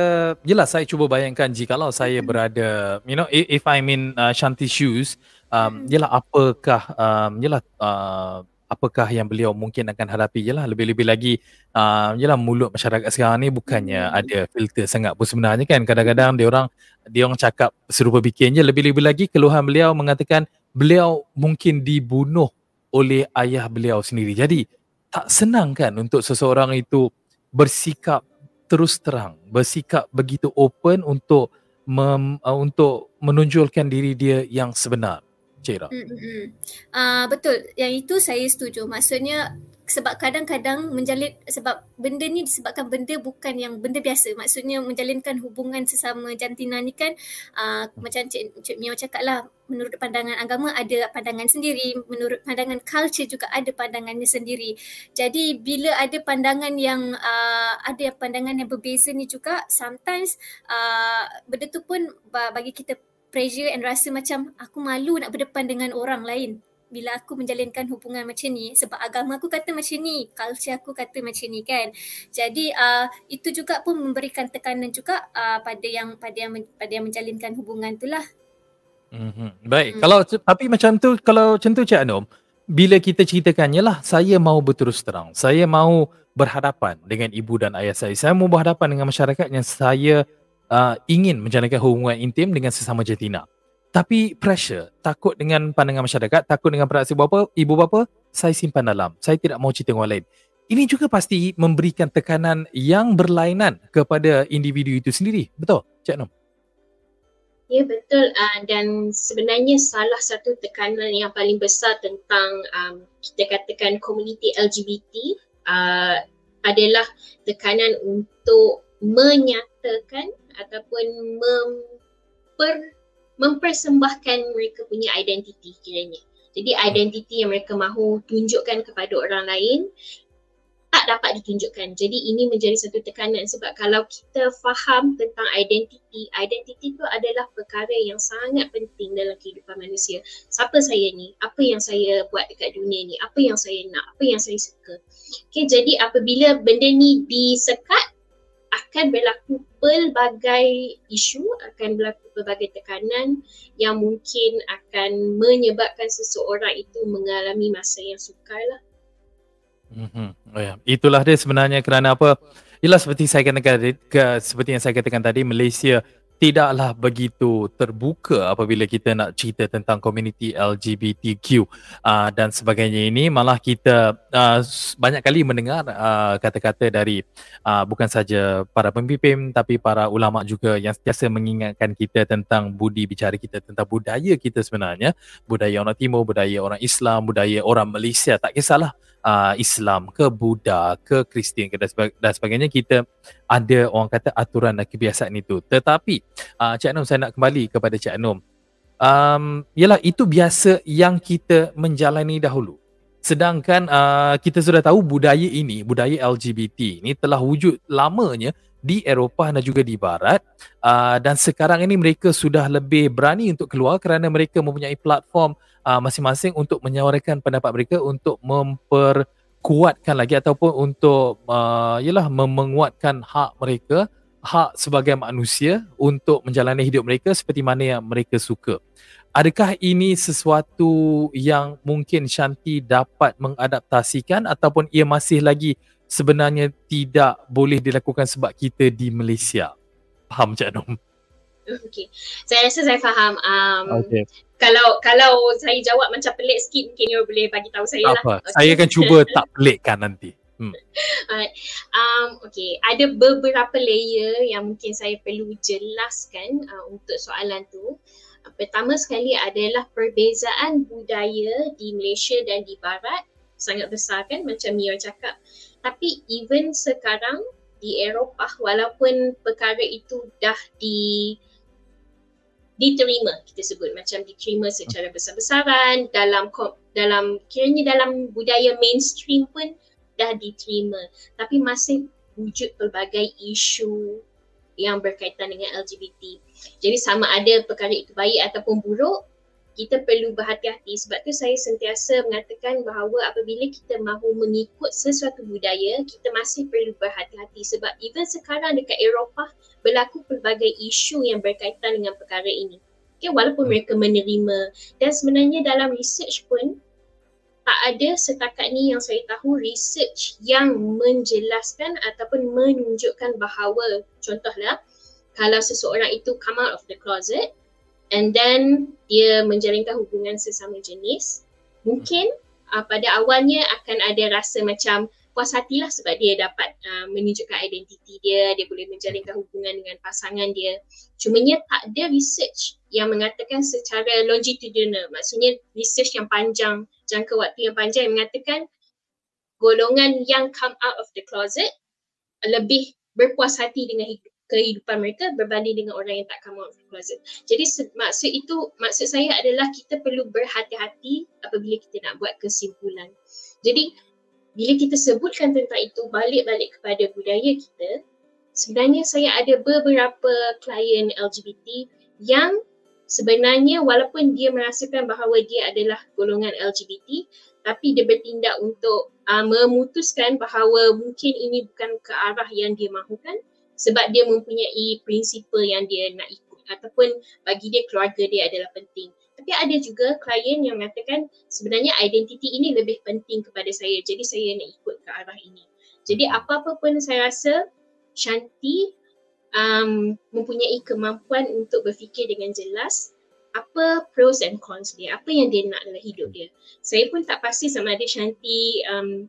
jelas 0.46 0.70
saya 0.70 0.86
cuba 0.86 1.10
bayangkan 1.10 1.50
jika 1.50 1.74
kalau 1.74 1.90
saya 1.90 2.22
hmm. 2.22 2.28
berada 2.30 2.70
you 3.10 3.18
know 3.18 3.26
if, 3.34 3.62
if 3.62 3.64
I'm 3.66 3.90
in 3.90 4.14
uh, 4.14 4.30
Shanti 4.38 4.70
shoes 4.70 5.18
um 5.50 5.90
jelah 5.90 6.14
hmm. 6.14 6.20
apakah 6.22 6.82
um 6.94 7.32
jelah 7.42 7.62
uh, 7.82 8.46
apakah 8.70 9.10
yang 9.10 9.26
beliau 9.26 9.50
mungkin 9.50 9.90
akan 9.90 10.14
hadapi 10.14 10.46
jelah 10.46 10.70
lebih-lebih 10.70 11.10
lagi 11.10 11.34
uh, 11.74 12.14
jelah 12.22 12.38
mulut 12.38 12.70
masyarakat 12.70 13.10
sekarang 13.10 13.42
ni 13.42 13.50
bukannya 13.50 13.98
hmm. 13.98 14.20
ada 14.22 14.40
filter 14.54 14.86
sangat 14.86 15.18
pun 15.18 15.26
sebenarnya 15.26 15.66
kan 15.66 15.82
kadang-kadang 15.90 16.38
dia 16.38 16.46
orang 16.46 16.66
dia 17.10 17.26
orang 17.26 17.42
cakap 17.42 17.74
serupa 17.90 18.22
bikin 18.22 18.54
je 18.54 18.62
lebih-lebih 18.62 19.02
lagi 19.02 19.26
keluhan 19.26 19.66
beliau 19.66 19.90
mengatakan 19.98 20.46
beliau 20.70 21.26
mungkin 21.34 21.82
dibunuh 21.82 22.54
oleh 22.94 23.26
ayah 23.34 23.66
beliau 23.66 24.06
sendiri 24.06 24.38
jadi 24.38 24.70
tak 25.10 25.34
senang 25.34 25.74
kan 25.74 25.98
untuk 25.98 26.22
seseorang 26.22 26.78
itu 26.78 27.10
bersikap 27.50 28.22
terus 28.70 29.02
terang 29.02 29.36
bersikap 29.50 30.06
begitu 30.14 30.54
open 30.54 31.02
untuk 31.02 31.50
mem, 31.90 32.38
uh, 32.46 32.54
untuk 32.54 33.10
menonjolkan 33.18 33.90
diri 33.90 34.14
dia 34.14 34.46
yang 34.46 34.70
sebenar 34.78 35.26
Cira. 35.60 35.90
Mm-hmm. 35.92 36.56
Uh, 36.94 37.26
betul 37.28 37.56
yang 37.76 37.92
itu 37.92 38.22
saya 38.22 38.46
setuju 38.48 38.88
maksudnya 38.88 39.60
sebab 39.90 40.22
kadang-kadang 40.22 40.94
menjalin 40.94 41.34
sebab 41.50 41.82
benda 41.98 42.30
ni 42.30 42.46
disebabkan 42.46 42.88
benda 42.88 43.18
bukan 43.18 43.58
yang 43.58 43.82
benda 43.82 43.98
biasa. 44.00 44.38
Maksudnya 44.38 44.86
menjalinkan 44.86 45.42
hubungan 45.42 45.84
sesama 45.90 46.30
jantina 46.38 46.78
ni 46.80 46.94
kan 46.94 47.18
uh, 47.58 47.90
macam 47.98 48.30
Cik, 48.30 48.62
Cik 48.62 48.78
Mio 48.78 48.94
cakap 48.94 49.26
lah 49.26 49.50
menurut 49.70 49.94
pandangan 50.02 50.38
agama 50.38 50.74
ada 50.74 51.14
pandangan 51.14 51.46
sendiri 51.46 51.94
menurut 52.10 52.42
pandangan 52.42 52.82
culture 52.86 53.26
juga 53.26 53.50
ada 53.50 53.74
pandangannya 53.74 54.30
sendiri. 54.30 54.78
Jadi 55.18 55.58
bila 55.58 55.98
ada 55.98 56.22
pandangan 56.22 56.74
yang 56.78 57.18
uh, 57.18 57.74
ada 57.82 58.14
pandangan 58.14 58.62
yang 58.62 58.70
berbeza 58.70 59.10
ni 59.10 59.26
juga 59.26 59.66
sometimes 59.74 60.38
uh, 60.70 61.26
benda 61.50 61.66
tu 61.66 61.82
pun 61.82 62.06
bagi 62.30 62.72
kita 62.74 62.98
pressure 63.30 63.70
and 63.70 63.86
rasa 63.86 64.10
macam 64.10 64.54
aku 64.58 64.82
malu 64.82 65.18
nak 65.22 65.30
berdepan 65.34 65.70
dengan 65.70 65.94
orang 65.94 66.26
lain 66.26 66.62
bila 66.90 67.16
aku 67.16 67.38
menjalinkan 67.38 67.86
hubungan 67.88 68.26
macam 68.26 68.50
ni 68.50 68.74
sebab 68.74 68.98
agama 68.98 69.38
aku 69.38 69.48
kata 69.48 69.72
macam 69.72 69.98
ni, 70.02 70.28
culture 70.34 70.76
aku 70.76 70.92
kata 70.92 71.22
macam 71.22 71.48
ni 71.48 71.62
kan. 71.62 71.94
Jadi 72.34 72.74
uh, 72.74 73.06
itu 73.30 73.54
juga 73.54 73.86
pun 73.86 73.96
memberikan 73.96 74.50
tekanan 74.50 74.90
juga 74.90 75.30
uh, 75.32 75.62
pada 75.62 75.88
yang 75.88 76.18
pada 76.18 76.38
yang 76.38 76.52
pada 76.76 76.92
yang 76.92 77.06
menjalinkan 77.06 77.54
hubungan 77.56 77.96
tu 77.96 78.10
lah. 78.10 78.26
Mm-hmm. 79.10 79.50
Baik, 79.66 79.92
hmm. 79.98 80.02
kalau 80.06 80.20
tapi 80.22 80.64
macam 80.70 80.92
tu 81.02 81.18
kalau 81.26 81.58
macam 81.58 81.72
tu 81.74 81.82
Cik 81.82 82.06
Anom, 82.06 82.30
bila 82.70 83.02
kita 83.02 83.26
ceritakan 83.26 83.74
lah 83.82 83.98
saya 84.06 84.38
mau 84.38 84.62
berterus 84.62 85.02
terang, 85.02 85.34
saya 85.34 85.66
mau 85.66 86.14
berhadapan 86.38 87.02
dengan 87.04 87.34
ibu 87.34 87.58
dan 87.58 87.74
ayah 87.74 87.98
saya. 87.98 88.14
Saya 88.14 88.38
mau 88.38 88.46
berhadapan 88.46 88.94
dengan 88.94 89.10
masyarakat 89.10 89.50
yang 89.50 89.66
saya 89.66 90.30
uh, 90.70 90.96
ingin 91.10 91.42
menjalankan 91.42 91.82
hubungan 91.82 92.16
intim 92.22 92.54
dengan 92.54 92.70
sesama 92.70 93.02
jatina. 93.02 93.50
Tapi 93.90 94.38
pressure, 94.38 94.94
takut 95.02 95.34
dengan 95.34 95.74
pandangan 95.74 96.06
masyarakat, 96.06 96.46
takut 96.46 96.70
dengan 96.70 96.86
ibu 96.86 97.18
bapa, 97.18 97.40
ibu 97.58 97.74
bapa, 97.74 98.06
saya 98.30 98.54
simpan 98.54 98.86
dalam. 98.86 99.18
Saya 99.18 99.42
tidak 99.42 99.58
mau 99.58 99.74
cerita 99.74 99.98
dengan 99.98 100.06
orang 100.06 100.22
lain. 100.22 100.26
Ini 100.70 100.86
juga 100.86 101.10
pasti 101.10 101.58
memberikan 101.58 102.14
tekanan 102.14 102.70
yang 102.70 103.18
berlainan 103.18 103.82
kepada 103.90 104.46
individu 104.54 104.94
itu 104.94 105.10
sendiri. 105.10 105.50
Betul, 105.58 105.82
Cik 106.06 106.22
Nom? 106.22 106.30
Ya 107.70 107.86
betul 107.86 108.34
uh, 108.34 108.60
dan 108.66 109.14
sebenarnya 109.14 109.78
salah 109.78 110.18
satu 110.18 110.58
tekanan 110.58 111.14
yang 111.14 111.30
paling 111.38 111.62
besar 111.62 112.02
tentang 112.02 112.66
um, 112.74 113.06
kita 113.22 113.46
katakan 113.46 114.02
komuniti 114.02 114.50
LGBT 114.58 115.14
uh, 115.70 116.18
adalah 116.66 117.06
tekanan 117.46 117.94
untuk 118.02 118.82
menyatakan 119.06 120.34
ataupun 120.58 121.06
memper 121.38 122.98
mempersembahkan 123.40 124.54
mereka 124.54 124.84
punya 124.86 125.16
identiti 125.16 125.74
kiranya. 125.82 126.20
Jadi 126.54 126.76
identiti 126.76 127.42
yang 127.42 127.56
mereka 127.56 127.74
mahu 127.74 128.20
tunjukkan 128.28 128.84
kepada 128.84 129.14
orang 129.16 129.48
lain 129.48 129.80
tak 130.90 131.06
dapat 131.06 131.40
ditunjukkan. 131.40 131.94
Jadi 131.94 132.18
ini 132.34 132.50
menjadi 132.50 132.74
satu 132.74 133.00
tekanan 133.06 133.46
sebab 133.46 133.78
kalau 133.78 134.04
kita 134.10 134.50
faham 134.58 135.14
tentang 135.16 135.46
identiti, 135.54 136.28
identiti 136.34 136.98
itu 136.98 137.04
adalah 137.06 137.46
perkara 137.54 137.94
yang 137.94 138.18
sangat 138.18 138.74
penting 138.74 139.14
dalam 139.14 139.38
kehidupan 139.38 139.78
manusia. 139.78 140.20
Siapa 140.50 140.82
saya 140.82 141.14
ni? 141.14 141.38
Apa 141.46 141.62
yang 141.62 141.78
saya 141.78 142.26
buat 142.34 142.50
dekat 142.50 142.74
dunia 142.74 143.06
ni? 143.06 143.16
Apa 143.22 143.38
yang 143.38 143.56
saya 143.56 143.86
nak? 143.94 144.18
Apa 144.18 144.24
yang 144.26 144.42
saya 144.42 144.58
suka? 144.58 144.98
Okay, 145.54 145.70
jadi 145.70 146.02
apabila 146.02 146.58
benda 146.66 146.90
ni 146.90 147.22
disekat, 147.30 148.18
akan 148.70 149.14
berlaku 149.14 149.62
pelbagai 149.80 151.00
isu, 151.10 151.44
akan 151.72 151.96
berlaku 151.96 152.30
pelbagai 152.36 152.76
tekanan 152.76 153.44
yang 153.80 154.00
mungkin 154.00 154.52
akan 154.68 155.40
menyebabkan 155.40 156.08
seseorang 156.12 156.76
itu 156.78 157.00
mengalami 157.08 157.72
masa 157.72 158.04
yang 158.04 158.20
sukar 158.20 158.60
lah. 158.60 158.82
Mm-hmm. 159.90 160.30
Oh 160.54 160.62
ya. 160.62 160.74
Itulah 160.86 161.26
dia 161.26 161.40
sebenarnya 161.40 161.82
kerana 161.82 162.14
apa? 162.14 162.38
Ialah 162.80 163.00
seperti 163.02 163.28
saya 163.28 163.44
katakan 163.44 163.98
seperti 164.40 164.70
yang 164.72 164.84
saya 164.84 164.94
katakan 164.96 165.20
tadi 165.20 165.44
Malaysia 165.44 166.00
tidaklah 166.40 166.96
begitu 166.96 167.68
terbuka 167.76 168.56
apabila 168.56 168.88
kita 168.88 169.12
nak 169.12 169.36
cerita 169.36 169.68
tentang 169.68 170.00
komuniti 170.00 170.56
LGBTQ 170.56 171.68
uh, 172.00 172.32
dan 172.32 172.48
sebagainya 172.56 173.12
ini 173.12 173.28
malah 173.28 173.60
kita 173.60 174.16
uh, 174.32 174.60
banyak 174.96 175.20
kali 175.20 175.44
mendengar 175.44 175.84
uh, 175.92 176.40
kata-kata 176.40 176.88
dari 176.88 177.20
uh, 177.68 177.84
bukan 177.84 178.08
saja 178.08 178.64
para 178.72 178.88
pemimpin 178.88 179.52
tapi 179.52 179.76
para 179.76 180.08
ulama 180.08 180.40
juga 180.48 180.80
yang 180.80 180.96
sentiasa 180.96 181.28
mengingatkan 181.28 181.92
kita 181.92 182.24
tentang 182.24 182.72
budi 182.72 183.04
bicara 183.04 183.36
kita 183.36 183.60
tentang 183.60 183.84
budaya 183.84 184.40
kita 184.40 184.64
sebenarnya. 184.64 185.12
Budaya 185.44 185.84
orang 185.84 186.00
timur 186.00 186.24
budaya 186.24 186.64
orang 186.64 186.80
Islam 186.80 187.28
budaya 187.28 187.60
orang 187.68 187.92
Malaysia. 187.92 188.40
Tak 188.40 188.56
kisahlah 188.56 188.96
uh, 189.24 189.54
Islam 189.60 190.12
ke 190.12 190.28
Buddha 190.32 190.96
ke 191.04 191.28
Kristian 191.28 191.68
ke 191.68 191.78
dan 192.20 192.32
sebagainya 192.32 192.72
kita 192.72 193.04
ada 193.50 193.80
orang 193.90 194.10
kata 194.12 194.30
aturan 194.32 194.74
dan 194.78 194.88
kebiasaan 194.88 195.34
itu. 195.36 195.60
Tetapi 195.66 196.29
uh, 196.60 196.76
Cik 196.76 196.92
Anum 196.92 197.06
saya 197.06 197.28
nak 197.28 197.32
kembali 197.36 197.72
kepada 197.72 197.96
Cik 197.96 198.16
Anum. 198.16 198.40
Um, 199.00 199.64
yalah 199.80 200.00
itu 200.04 200.28
biasa 200.28 200.84
yang 200.84 201.24
kita 201.24 201.72
menjalani 201.76 202.44
dahulu. 202.44 202.76
Sedangkan 203.20 203.88
uh, 203.88 204.36
kita 204.40 204.64
sudah 204.64 204.80
tahu 204.80 205.04
budaya 205.04 205.44
ini 205.44 205.84
budaya 205.84 206.24
LGBT 206.32 207.04
ini 207.04 207.12
telah 207.16 207.40
wujud 207.40 207.80
lamanya 207.92 208.56
di 208.80 209.04
Eropah 209.04 209.52
dan 209.52 209.64
juga 209.64 209.84
di 209.84 210.00
Barat. 210.00 210.40
Uh, 210.80 211.20
dan 211.20 211.36
sekarang 211.36 211.84
ini 211.84 212.00
mereka 212.00 212.32
sudah 212.32 212.72
lebih 212.72 213.12
berani 213.12 213.52
untuk 213.52 213.68
keluar 213.68 214.00
kerana 214.00 214.32
mereka 214.32 214.64
mempunyai 214.64 214.96
platform 214.96 215.56
uh, 215.84 216.00
masing-masing 216.00 216.56
untuk 216.56 216.80
menyuarakan 216.80 217.44
pendapat 217.44 217.72
mereka 217.76 217.98
untuk 218.00 218.40
memperkuatkan 218.40 220.16
lagi 220.16 220.40
ataupun 220.40 220.72
untuk 220.90 221.44
uh, 221.48 222.00
yalah 222.00 222.32
menguatkan 222.32 223.20
hak 223.24 223.60
mereka 223.60 224.08
hak 224.40 224.76
sebagai 224.80 225.16
manusia 225.20 225.84
untuk 226.00 226.44
menjalani 226.48 226.84
hidup 226.88 227.04
mereka 227.04 227.36
seperti 227.36 227.60
mana 227.60 227.98
yang 227.98 228.02
mereka 228.04 228.40
suka. 228.40 228.80
Adakah 229.30 229.78
ini 229.78 230.18
sesuatu 230.18 231.30
yang 231.38 231.78
mungkin 231.86 232.26
Shanti 232.26 232.82
dapat 232.82 233.38
mengadaptasikan 233.38 234.50
ataupun 234.50 234.90
ia 234.90 235.06
masih 235.06 235.46
lagi 235.46 235.78
sebenarnya 236.10 236.74
tidak 236.90 237.38
boleh 237.46 237.78
dilakukan 237.78 238.26
sebab 238.26 238.50
kita 238.58 238.90
di 238.90 239.14
Malaysia. 239.14 239.78
Faham 240.26 240.58
Cik 240.58 240.74
Anum? 240.74 240.98
Okay. 241.70 242.10
Saya 242.50 242.66
rasa 242.66 242.82
saya 242.82 242.98
faham. 242.98 243.38
Um, 243.46 244.02
okay. 244.02 244.26
Kalau 244.58 244.98
kalau 245.06 245.54
saya 245.62 245.78
jawab 245.86 246.10
macam 246.10 246.34
pelik 246.34 246.58
sikit 246.66 246.90
mungkin 246.92 247.08
you 247.14 247.22
boleh 247.30 247.46
bagi 247.54 247.70
tahu 247.70 247.86
saya 247.86 248.10
tak 248.10 248.14
lah. 248.18 248.22
Apa. 248.26 248.36
Okay. 248.42 248.54
Saya 248.58 248.70
akan 248.74 248.90
cuba 248.90 249.18
tak 249.38 249.46
pelikkan 249.54 249.98
nanti. 250.02 250.39
Hmm. 250.60 250.76
Alright. 251.32 251.56
Um, 251.96 252.44
okay. 252.44 252.78
Ada 252.92 253.16
beberapa 253.16 253.80
layer 253.80 254.44
yang 254.44 254.76
mungkin 254.76 254.92
saya 254.92 255.16
perlu 255.24 255.56
jelaskan 255.64 256.68
uh, 256.68 256.86
untuk 256.92 257.16
soalan 257.16 257.64
tu. 257.72 257.96
Uh, 258.44 258.52
pertama 258.60 259.00
sekali 259.00 259.34
adalah 259.40 259.88
perbezaan 259.96 260.84
budaya 260.86 261.72
di 261.80 261.96
Malaysia 261.96 262.36
dan 262.44 262.68
di 262.68 262.76
Barat 262.84 263.24
sangat 263.60 263.88
besar 263.92 264.28
kan 264.28 264.44
macam 264.44 264.76
Mia 264.76 265.00
cakap. 265.00 265.40
Tapi 265.80 266.28
even 266.28 266.76
sekarang 266.76 267.40
di 267.80 268.04
Eropah 268.04 268.60
walaupun 268.60 269.40
perkara 269.40 269.80
itu 269.80 270.28
dah 270.44 270.60
di 270.80 271.40
diterima 272.80 273.44
kita 273.44 273.76
sebut 273.76 273.92
macam 273.92 274.24
diterima 274.24 274.72
secara 274.72 275.12
besar-besaran 275.12 276.08
dalam 276.16 276.48
dalam 276.96 277.36
kiranya 277.52 277.92
dalam 277.96 278.32
budaya 278.32 278.80
mainstream 278.80 279.44
pun 279.52 279.76
dah 280.20 280.36
diterima. 280.36 281.00
Tapi 281.40 281.64
masih 281.64 282.12
wujud 282.36 282.76
pelbagai 282.76 283.32
isu 283.40 284.20
yang 284.80 285.00
berkaitan 285.04 285.52
dengan 285.52 285.76
LGBT. 285.80 286.40
Jadi 286.80 286.98
sama 287.00 287.28
ada 287.36 287.64
perkara 287.68 287.92
itu 287.92 288.12
baik 288.16 288.52
ataupun 288.52 288.80
buruk 288.84 289.28
kita 289.80 290.04
perlu 290.04 290.36
berhati-hati. 290.36 290.92
Sebab 291.08 291.24
tu 291.24 291.32
saya 291.32 291.56
sentiasa 291.56 292.28
mengatakan 292.28 292.84
bahawa 292.84 293.32
apabila 293.32 293.68
kita 293.72 293.96
mahu 294.04 294.36
mengikut 294.36 294.92
sesuatu 294.92 295.40
budaya 295.48 296.04
kita 296.04 296.28
masih 296.36 296.68
perlu 296.68 296.92
berhati-hati. 297.00 297.64
Sebab 297.64 297.96
even 298.04 298.28
sekarang 298.28 298.76
dekat 298.76 299.00
Eropah 299.00 299.52
berlaku 299.84 300.24
pelbagai 300.28 300.68
isu 300.84 301.24
yang 301.24 301.40
berkaitan 301.40 302.00
dengan 302.00 302.16
perkara 302.20 302.48
ini. 302.48 302.80
Okay, 303.20 303.32
walaupun 303.36 303.68
hmm. 303.68 303.72
mereka 303.72 303.94
menerima. 304.00 304.60
Dan 305.00 305.12
sebenarnya 305.12 305.60
dalam 305.68 305.92
research 305.92 306.48
pun 306.48 306.80
tak 307.70 307.80
ada 307.94 308.18
setakat 308.18 308.74
ni 308.74 308.90
yang 308.90 308.98
saya 308.98 309.22
tahu 309.30 309.62
research 309.62 310.42
yang 310.42 310.74
menjelaskan 310.74 311.94
ataupun 312.02 312.50
menunjukkan 312.50 313.38
bahawa 313.38 314.02
contohlah 314.26 314.82
kalau 315.38 315.62
seseorang 315.62 316.10
itu 316.10 316.34
come 316.42 316.58
out 316.58 316.74
of 316.74 316.82
the 316.90 316.98
closet 316.98 317.54
and 318.10 318.34
then 318.34 318.90
dia 319.06 319.46
menjalinkan 319.46 320.02
hubungan 320.02 320.34
sesama 320.42 320.82
jenis 320.82 321.46
mungkin 321.86 322.34
uh, 322.74 322.82
pada 322.90 323.22
awalnya 323.22 323.62
akan 323.78 324.02
ada 324.02 324.34
rasa 324.34 324.66
macam 324.66 325.06
puas 325.38 325.54
hatilah 325.54 325.94
sebab 325.94 326.18
dia 326.18 326.42
dapat 326.42 326.74
uh, 326.90 327.06
menunjukkan 327.14 327.70
identiti 327.70 328.18
dia 328.26 328.58
dia 328.58 328.66
boleh 328.66 328.90
menjalinkan 328.90 329.38
hubungan 329.38 329.78
dengan 329.78 329.96
pasangan 330.02 330.50
dia. 330.58 330.82
Cumanya 331.22 331.62
tak 331.70 331.94
ada 331.94 332.10
research 332.10 332.82
yang 332.90 333.14
mengatakan 333.14 333.62
secara 333.62 334.26
longitudinal. 334.26 335.06
Maksudnya 335.14 335.62
research 335.78 336.18
yang 336.18 336.26
panjang 336.28 336.90
jangka 337.10 337.34
waktu 337.34 337.60
yang 337.70 337.76
panjang 337.76 338.04
yang 338.08 338.14
mengatakan 338.22 338.70
golongan 339.58 340.24
yang 340.30 340.54
come 340.54 340.78
out 340.86 340.96
of 341.02 341.10
the 341.18 341.26
closet 341.26 341.74
lebih 342.46 342.96
berpuas 343.18 343.60
hati 343.60 343.90
dengan 343.90 344.08
hidup 344.08 344.32
kehidupan 344.50 344.98
mereka 345.06 345.30
berbanding 345.38 345.86
dengan 345.86 345.94
orang 345.94 346.26
yang 346.26 346.28
tak 346.28 346.42
come 346.42 346.58
out 346.58 346.74
of 346.74 346.78
the 346.82 346.88
closet. 346.90 347.22
Jadi 347.46 347.70
maksud 347.94 348.30
itu, 348.34 348.74
maksud 348.82 349.06
saya 349.06 349.30
adalah 349.38 349.70
kita 349.70 350.02
perlu 350.02 350.26
berhati-hati 350.34 351.30
apabila 351.46 351.78
kita 351.78 352.02
nak 352.02 352.18
buat 352.18 352.34
kesimpulan. 352.42 353.14
Jadi 353.62 353.94
bila 354.58 354.74
kita 354.76 354.98
sebutkan 354.98 355.54
tentang 355.54 355.82
itu 355.86 356.02
balik-balik 356.10 356.74
kepada 356.82 357.14
budaya 357.14 357.52
kita, 357.62 358.02
sebenarnya 358.58 359.06
saya 359.06 359.30
ada 359.38 359.62
beberapa 359.62 360.34
klien 360.66 361.14
LGBT 361.14 361.86
yang 362.20 362.58
sebenarnya 363.10 363.82
walaupun 363.82 364.38
dia 364.38 364.54
merasakan 364.54 365.10
bahawa 365.10 365.42
dia 365.50 365.74
adalah 365.74 366.00
golongan 366.14 366.54
LGBT 366.54 367.26
tapi 367.66 367.98
dia 367.98 368.06
bertindak 368.08 368.56
untuk 368.62 369.12
uh, 369.28 369.44
memutuskan 369.44 370.40
bahawa 370.40 370.96
mungkin 370.96 371.34
ini 371.34 371.68
bukan 371.68 371.98
ke 372.06 372.14
arah 372.14 372.48
yang 372.54 372.78
dia 372.78 372.88
mahukan 372.94 373.42
sebab 373.76 374.14
dia 374.14 374.24
mempunyai 374.30 375.02
prinsipal 375.04 375.60
yang 375.66 375.90
dia 375.90 376.14
nak 376.16 376.30
ikut 376.30 376.62
ataupun 376.70 377.10
bagi 377.44 377.74
dia 377.74 377.84
keluarga 377.90 378.24
dia 378.30 378.48
adalah 378.48 378.70
penting. 378.78 379.10
Tapi 379.40 379.52
ada 379.56 379.76
juga 379.80 380.20
klien 380.20 380.62
yang 380.68 380.84
mengatakan 380.84 381.32
sebenarnya 381.48 381.96
identiti 382.04 382.52
ini 382.60 382.76
lebih 382.76 383.00
penting 383.08 383.40
kepada 383.42 383.72
saya 383.72 384.04
jadi 384.04 384.22
saya 384.22 384.60
nak 384.60 384.70
ikut 384.80 384.96
ke 385.02 385.10
arah 385.10 385.40
ini. 385.42 385.64
Jadi 386.04 386.28
apa-apa 386.28 386.78
pun 386.78 387.00
saya 387.00 387.32
rasa 387.32 387.72
Shanti 388.14 388.92
um, 389.56 390.18
mempunyai 390.36 390.82
kemampuan 390.86 391.48
untuk 391.54 391.86
berfikir 391.86 392.30
dengan 392.30 392.54
jelas 392.54 393.14
apa 393.58 394.06
pros 394.14 394.46
and 394.46 394.62
cons 394.62 394.94
dia, 394.94 395.18
apa 395.18 395.30
yang 395.34 395.50
dia 395.50 395.66
nak 395.66 395.82
dalam 395.86 396.02
hidup 396.02 396.30
dia. 396.30 396.48
Saya 396.86 397.10
pun 397.10 397.26
tak 397.26 397.42
pasti 397.42 397.66
sama 397.66 397.98
ada 397.98 398.06
Shanti 398.06 398.86
um, 398.94 399.26